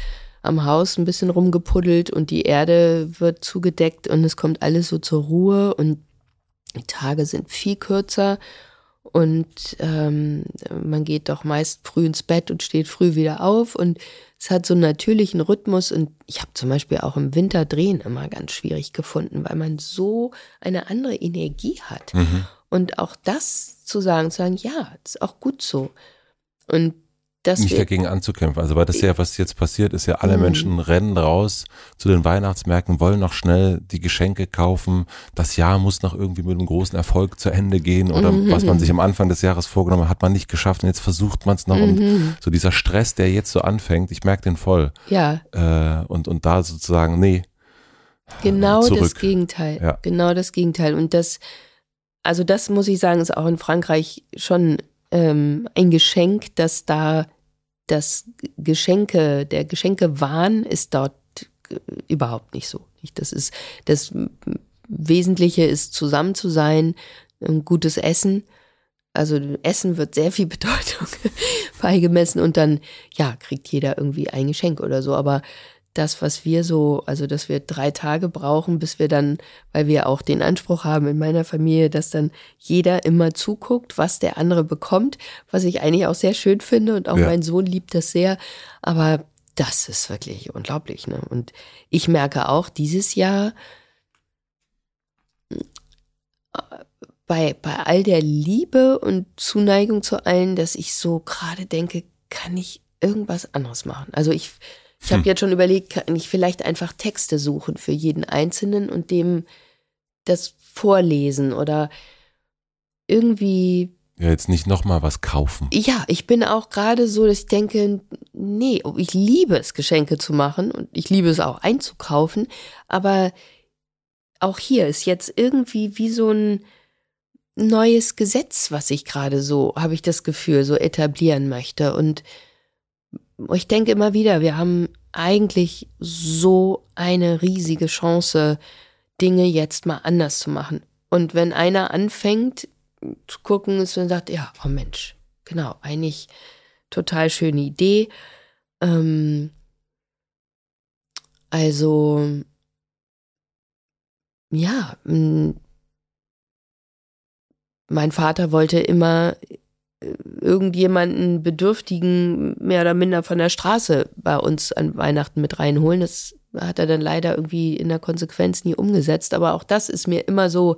[0.43, 4.98] am Haus ein bisschen rumgepuddelt und die Erde wird zugedeckt und es kommt alles so
[4.98, 5.98] zur Ruhe und
[6.75, 8.39] die Tage sind viel kürzer
[9.03, 13.99] und ähm, man geht doch meist früh ins Bett und steht früh wieder auf und
[14.39, 18.01] es hat so einen natürlichen Rhythmus und ich habe zum Beispiel auch im Winter Drehen
[18.01, 22.13] immer ganz schwierig gefunden, weil man so eine andere Energie hat.
[22.13, 22.47] Mhm.
[22.69, 25.91] Und auch das zu sagen, zu sagen, ja, ist auch gut so.
[26.67, 26.95] Und
[27.47, 28.60] das nicht dagegen anzukämpfen.
[28.60, 30.43] Also weil das ja, was jetzt passiert, ist ja, alle mhm.
[30.43, 31.64] Menschen rennen raus
[31.97, 35.06] zu den Weihnachtsmärkten, wollen noch schnell die Geschenke kaufen.
[35.35, 38.51] Das Jahr muss noch irgendwie mit einem großen Erfolg zu Ende gehen oder mhm.
[38.51, 41.01] was man sich am Anfang des Jahres vorgenommen hat, hat man nicht geschafft und jetzt
[41.01, 41.77] versucht man es noch.
[41.77, 41.82] Mhm.
[41.82, 44.93] Und so dieser Stress, der jetzt so anfängt, ich merke den voll.
[45.09, 45.40] Ja.
[45.52, 47.43] Äh, und, und da sozusagen, nee.
[48.43, 49.01] Genau zurück.
[49.01, 49.78] das Gegenteil.
[49.81, 49.98] Ja.
[50.02, 50.94] Genau das Gegenteil.
[50.94, 51.39] Und das,
[52.23, 54.78] also das muss ich sagen, ist auch in Frankreich schon
[55.10, 57.27] ähm, ein Geschenk, dass da
[57.87, 58.25] das
[58.57, 61.15] Geschenke, der Geschenkewahn ist dort
[62.09, 62.87] überhaupt nicht so.
[63.15, 63.53] Das ist,
[63.85, 64.13] das
[64.89, 66.95] Wesentliche ist zusammen zu sein,
[67.41, 68.45] ein gutes Essen.
[69.13, 71.07] Also Essen wird sehr viel Bedeutung
[71.81, 72.81] beigemessen und dann,
[73.15, 75.15] ja, kriegt jeder irgendwie ein Geschenk oder so.
[75.15, 75.43] Aber
[75.98, 79.39] das, was wir so, also dass wir drei Tage brauchen, bis wir dann,
[79.73, 84.18] weil wir auch den Anspruch haben in meiner Familie, dass dann jeder immer zuguckt, was
[84.18, 85.18] der andere bekommt,
[85.51, 87.27] was ich eigentlich auch sehr schön finde und auch ja.
[87.27, 88.39] mein Sohn liebt das sehr.
[88.82, 89.24] Aber
[89.55, 91.06] das ist wirklich unglaublich.
[91.06, 91.20] Ne?
[91.28, 91.52] Und
[91.89, 93.52] ich merke auch dieses Jahr,
[97.27, 102.56] bei, bei all der Liebe und Zuneigung zu allen, dass ich so gerade denke, kann
[102.56, 104.12] ich irgendwas anderes machen?
[104.12, 104.52] Also ich,
[105.02, 105.27] ich habe hm.
[105.27, 109.44] jetzt schon überlegt, kann ich vielleicht einfach Texte suchen für jeden Einzelnen und dem
[110.24, 111.90] das vorlesen oder
[113.06, 113.94] irgendwie.
[114.18, 115.68] Ja, jetzt nicht nochmal was kaufen.
[115.73, 118.01] Ja, ich bin auch gerade so, dass ich denke,
[118.32, 122.48] nee, ich liebe es, Geschenke zu machen und ich liebe es auch einzukaufen,
[122.89, 123.32] aber
[124.40, 126.64] auch hier ist jetzt irgendwie wie so ein
[127.56, 132.23] neues Gesetz, was ich gerade so, habe ich das Gefühl, so etablieren möchte und
[133.53, 138.59] ich denke immer wieder, wir haben eigentlich so eine riesige Chance,
[139.21, 140.83] Dinge jetzt mal anders zu machen.
[141.09, 142.69] Und wenn einer anfängt
[143.27, 146.29] zu gucken, ist und sagt, ja, oh Mensch, genau, eigentlich
[146.91, 148.09] total schöne Idee.
[148.81, 149.51] Ähm,
[151.51, 152.43] also,
[154.51, 155.61] ja, mein
[158.13, 159.37] Vater wollte immer
[160.41, 166.01] irgendjemanden Bedürftigen mehr oder minder von der Straße bei uns an Weihnachten mit reinholen.
[166.01, 169.35] Das hat er dann leider irgendwie in der Konsequenz nie umgesetzt.
[169.35, 170.77] Aber auch das ist mir immer so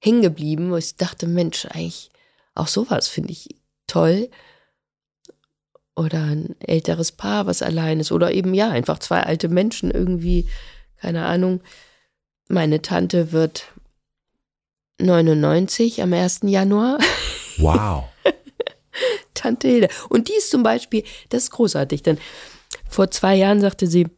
[0.00, 2.10] hängen geblieben, wo ich dachte, Mensch, eigentlich
[2.54, 3.48] auch sowas finde ich
[3.86, 4.30] toll.
[5.96, 8.12] Oder ein älteres Paar, was allein ist.
[8.12, 10.48] Oder eben, ja, einfach zwei alte Menschen irgendwie,
[10.96, 11.60] keine Ahnung.
[12.48, 13.72] Meine Tante wird
[14.98, 16.40] 99 am 1.
[16.42, 16.98] Januar.
[17.58, 18.04] Wow.
[19.34, 19.88] Tante Hilde.
[20.08, 22.18] Und die ist zum Beispiel, das ist großartig, denn
[22.88, 24.08] vor zwei Jahren sagte sie,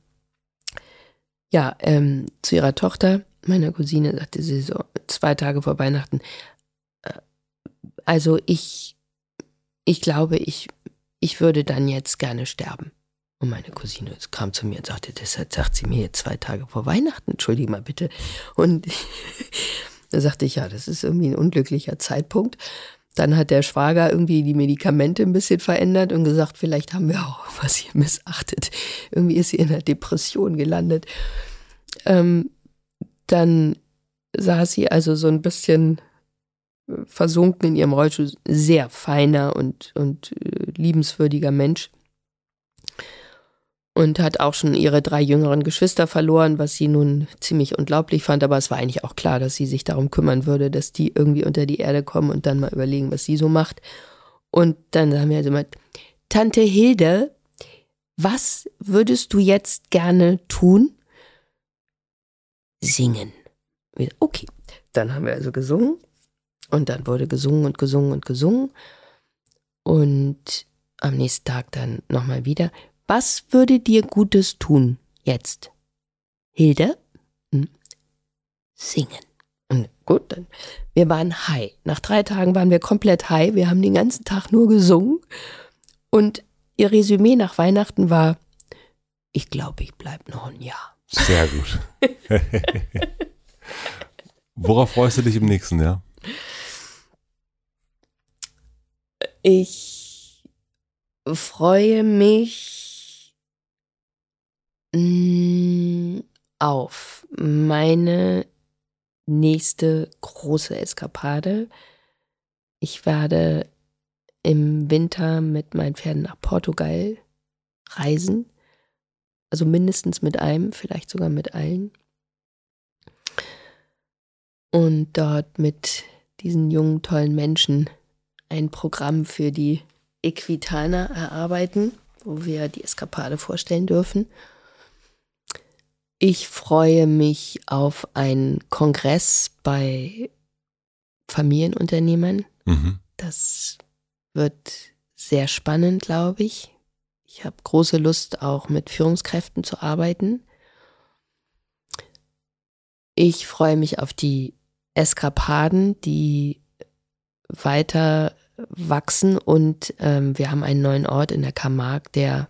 [1.53, 6.21] ja, ähm, zu ihrer Tochter, meiner Cousine, sagte sie so, zwei Tage vor Weihnachten,
[7.03, 7.13] äh,
[8.05, 8.97] also ich,
[9.85, 10.69] ich glaube, ich,
[11.21, 12.93] ich würde dann jetzt gerne sterben.
[13.39, 16.67] Und meine Cousine kam zu mir und sagte, deshalb sagt sie mir jetzt zwei Tage
[16.67, 18.09] vor Weihnachten, entschuldige mal bitte.
[18.55, 18.87] Und
[20.11, 22.57] da sagte ich, ja, das ist irgendwie ein unglücklicher Zeitpunkt.
[23.17, 27.21] Dann hat der Schwager irgendwie die Medikamente ein bisschen verändert und gesagt, vielleicht haben wir
[27.21, 28.71] auch was hier missachtet.
[29.11, 31.07] Irgendwie ist sie in einer Depression gelandet.
[32.05, 32.51] Ähm,
[33.27, 33.77] dann
[34.37, 36.01] saß sie also so ein bisschen
[37.07, 41.91] versunken in ihrem Rollstuhl, sehr feiner und, und äh, liebenswürdiger Mensch.
[43.97, 48.45] Und hat auch schon ihre drei jüngeren Geschwister verloren, was sie nun ziemlich unglaublich fand.
[48.45, 51.47] Aber es war eigentlich auch klar, dass sie sich darum kümmern würde, dass die irgendwie
[51.47, 53.81] unter die Erde kommen und dann mal überlegen, was sie so macht.
[54.51, 55.67] Und dann haben wir also mal,
[56.29, 57.35] Tante Hilde,
[58.19, 60.95] was würdest du jetzt gerne tun?
[62.83, 63.33] Singen.
[64.21, 64.47] Okay,
[64.93, 65.97] dann haben wir also gesungen
[66.71, 68.73] und dann wurde gesungen und gesungen und gesungen.
[69.85, 70.67] Und
[71.01, 72.71] am nächsten Tag dann nochmal wieder.
[73.07, 75.71] Was würde dir Gutes tun jetzt?
[76.51, 76.99] Hilde?
[77.53, 77.69] Hm?
[78.75, 79.25] Singen.
[79.69, 80.47] Und gut, dann.
[80.95, 81.73] Wir waren high.
[81.85, 83.55] Nach drei Tagen waren wir komplett high.
[83.55, 85.21] Wir haben den ganzen Tag nur gesungen.
[86.11, 86.43] Und
[86.77, 88.39] ihr Resümee nach Weihnachten war,
[89.33, 90.97] ich glaube, ich bleibe noch ein Jahr.
[91.07, 91.79] Sehr gut.
[94.55, 96.03] Worauf freust du dich im nächsten Jahr?
[99.43, 100.43] Ich
[101.35, 102.86] freue mich
[106.59, 108.47] auf meine
[109.27, 111.69] nächste große Eskapade.
[112.81, 113.69] Ich werde
[114.43, 117.17] im Winter mit meinen Pferden nach Portugal
[117.91, 118.47] reisen.
[119.51, 121.93] Also mindestens mit einem, vielleicht sogar mit allen.
[124.71, 126.05] Und dort mit
[126.41, 127.89] diesen jungen, tollen Menschen
[128.49, 129.83] ein Programm für die
[130.23, 131.93] Equitaner erarbeiten,
[132.25, 134.27] wo wir die Eskapade vorstellen dürfen.
[136.19, 140.31] Ich freue mich auf einen Kongress bei
[141.29, 142.47] Familienunternehmern.
[142.65, 143.01] Mhm.
[143.17, 143.79] Das
[144.33, 144.73] wird
[145.15, 146.73] sehr spannend, glaube ich.
[147.25, 150.43] Ich habe große Lust, auch mit Führungskräften zu arbeiten.
[153.15, 154.55] Ich freue mich auf die
[154.95, 156.63] Eskapaden, die
[157.49, 158.35] weiter
[158.69, 162.49] wachsen und ähm, wir haben einen neuen Ort in der Camargue, der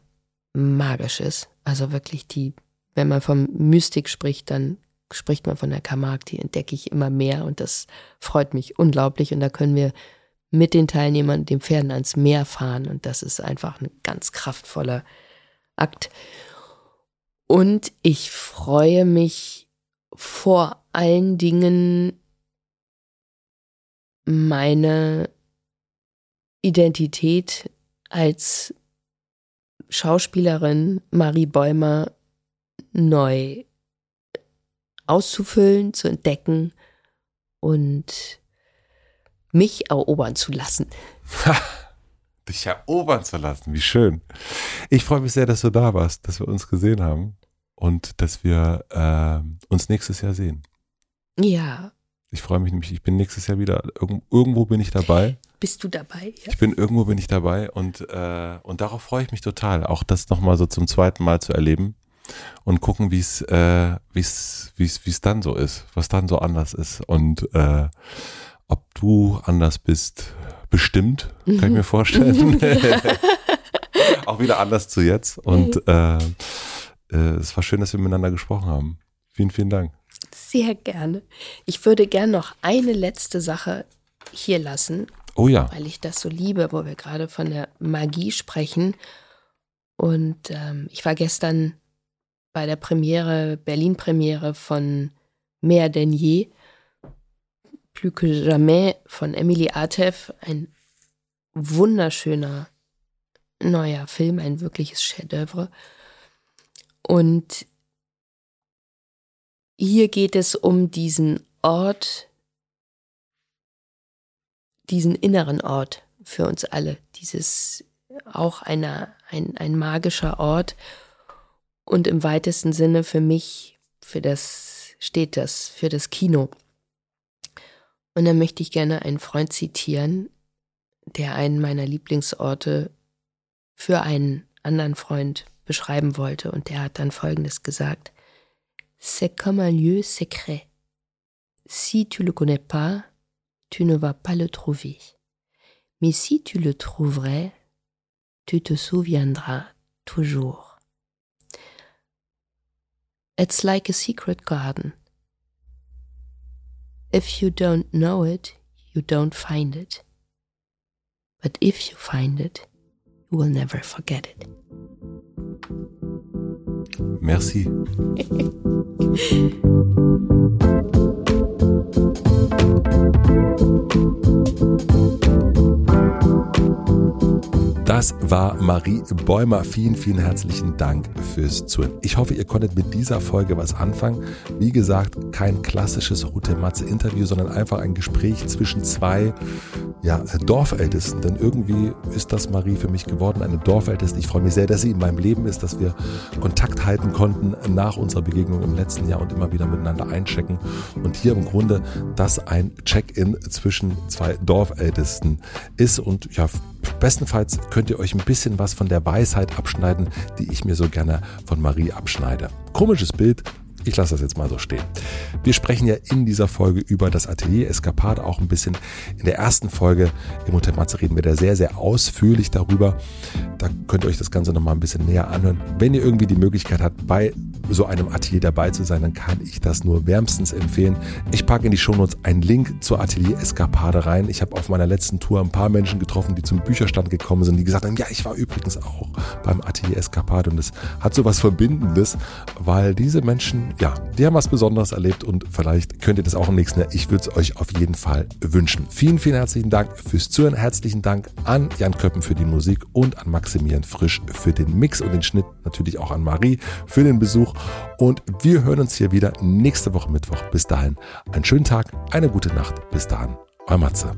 [0.55, 1.49] magisch ist.
[1.65, 2.55] Also wirklich die,
[2.97, 4.79] wenn man vom Mystik spricht, dann
[5.13, 7.87] spricht man von der Camargue, die entdecke ich immer mehr und das
[8.19, 9.93] freut mich unglaublich und da können wir
[10.51, 15.05] mit den Teilnehmern, den Pferden ans Meer fahren und das ist einfach ein ganz kraftvoller
[15.77, 16.11] Akt.
[17.47, 19.69] Und ich freue mich
[20.15, 22.19] vor allen Dingen
[24.25, 25.31] meine
[26.63, 27.71] Identität
[28.09, 28.75] als
[29.89, 32.11] Schauspielerin Marie Bäumer
[32.97, 33.65] neu
[35.07, 36.73] auszufüllen, zu entdecken
[37.61, 38.41] und
[39.53, 40.87] mich erobern zu lassen.
[42.49, 44.21] Dich erobern zu lassen, wie schön.
[44.89, 47.37] Ich freue mich sehr, dass du da warst, dass wir uns gesehen haben
[47.75, 50.63] und dass wir äh, uns nächstes Jahr sehen.
[51.39, 51.93] Ja,
[52.31, 53.83] ich freue mich nämlich, ich bin nächstes Jahr wieder,
[54.31, 55.39] irgendwo bin ich dabei.
[55.59, 56.35] Bist du dabei?
[56.45, 56.53] Ja.
[56.53, 60.03] Ich bin irgendwo bin ich dabei und, äh, und darauf freue ich mich total, auch
[60.03, 61.95] das nochmal so zum zweiten Mal zu erleben
[62.65, 66.09] und gucken, wie es äh, wie es wie es wie es dann so ist, was
[66.09, 67.89] dann so anders ist und äh,
[68.69, 70.35] ob du anders bist,
[70.71, 72.61] bestimmt, kann ich mir vorstellen.
[74.27, 76.19] auch wieder anders zu jetzt und äh,
[77.13, 78.99] äh, es war schön, dass wir miteinander gesprochen haben.
[79.29, 79.93] Vielen, vielen Dank
[80.35, 81.23] sehr gerne.
[81.65, 83.85] Ich würde gern noch eine letzte Sache
[84.33, 85.07] hier lassen.
[85.35, 85.71] Oh ja.
[85.73, 88.95] Weil ich das so liebe, wo wir gerade von der Magie sprechen.
[89.97, 91.75] Und ähm, ich war gestern
[92.57, 95.11] bei der Premiere, Berlin-Premiere von
[95.61, 96.49] Mehr denn je.
[97.93, 100.33] Plus que jamais von Emily Artev.
[100.41, 100.75] Ein
[101.53, 102.71] wunderschöner
[103.63, 105.71] neuer Film, ein wirkliches Chef-d'oeuvre.
[107.07, 107.67] Und
[109.79, 112.31] hier geht es um diesen Ort,
[114.89, 117.85] diesen inneren Ort für uns alle, dieses
[118.25, 120.75] auch einer, ein, ein magischer Ort
[121.87, 126.51] und im weitesten Sinne für mich, für das steht das, für das Kino.
[128.15, 130.29] Und dann möchte ich gerne einen Freund zitieren,
[131.07, 132.91] der einen meiner Lieblingsorte
[133.75, 138.13] für einen anderen Freund beschreiben wollte und der hat dann Folgendes gesagt
[138.99, 140.69] c'est comme un lieu secret.
[141.67, 143.05] Si tu le connais pas,
[143.71, 144.99] tu ne vas pas le trouver.
[146.01, 147.53] Mais si tu le trouverais,
[148.47, 149.65] tu te souviendras
[150.05, 150.76] toujours.
[153.39, 154.95] It's like a secret garden.
[157.13, 158.55] If you don't know it,
[158.95, 160.03] you don't find it.
[161.43, 162.67] But if you find it,
[163.31, 164.49] you will never forget it.
[167.21, 167.67] Merci.
[178.21, 179.65] war Marie Bäumer.
[179.65, 181.93] Vielen, vielen herzlichen Dank fürs Zuhören.
[182.03, 184.23] Ich hoffe, ihr konntet mit dieser Folge was anfangen.
[184.59, 189.33] Wie gesagt, kein klassisches Route Matze Interview, sondern einfach ein Gespräch zwischen zwei
[190.03, 191.23] ja, Dorfältesten.
[191.23, 194.19] Denn irgendwie ist das Marie für mich geworden, eine Dorfälteste.
[194.19, 195.95] Ich freue mich sehr, dass sie in meinem Leben ist, dass wir
[196.39, 200.59] Kontakt halten konnten nach unserer Begegnung im letzten Jahr und immer wieder miteinander einchecken.
[201.03, 201.81] Und hier im Grunde
[202.15, 205.39] das ein Check-in zwischen zwei Dorfältesten
[205.79, 205.99] ist.
[205.99, 206.47] Und ja,
[207.01, 210.09] bestenfalls könnt ihr euch ein bisschen was von der Weisheit abschneiden,
[210.39, 212.49] die ich mir so gerne von Marie abschneide.
[212.73, 213.43] Komisches Bild,
[213.87, 214.83] ich lasse das jetzt mal so stehen.
[215.45, 218.77] Wir sprechen ja in dieser Folge über das Atelier Escapade auch ein bisschen.
[219.17, 220.11] In der ersten Folge
[220.47, 222.99] im Hotel Matze reden wir da sehr, sehr ausführlich darüber.
[223.59, 225.61] Da könnt ihr euch das Ganze nochmal ein bisschen näher anhören.
[225.79, 227.33] Wenn ihr irgendwie die Möglichkeit habt, bei
[227.71, 230.97] so einem Atelier dabei zu sein, dann kann ich das nur wärmstens empfehlen.
[231.33, 234.29] Ich packe in die Shownotes einen Link zur Atelier Escapade rein.
[234.29, 237.57] Ich habe auf meiner letzten Tour ein paar Menschen getroffen, die zum Bücherstand gekommen sind,
[237.57, 239.09] die gesagt haben, ja, ich war übrigens auch
[239.45, 242.17] beim Atelier Escapade und es hat so was Verbindendes,
[242.59, 246.49] weil diese Menschen, ja, die haben was Besonderes erlebt und vielleicht könnt ihr das auch
[246.49, 246.89] im nächsten Jahr.
[246.93, 248.87] Ich würde es euch auf jeden Fall wünschen.
[248.91, 250.55] Vielen, vielen herzlichen Dank fürs Zuhören.
[250.55, 255.01] Herzlichen Dank an Jan Köppen für die Musik und an Maximilian Frisch für den Mix
[255.01, 255.45] und den Schnitt.
[255.65, 257.55] Natürlich auch an Marie für den Besuch.
[257.99, 260.43] Und wir hören uns hier wieder nächste Woche Mittwoch.
[260.51, 260.97] Bis dahin
[261.33, 262.91] einen schönen Tag, eine gute Nacht.
[262.91, 264.17] Bis dahin, euer Matze.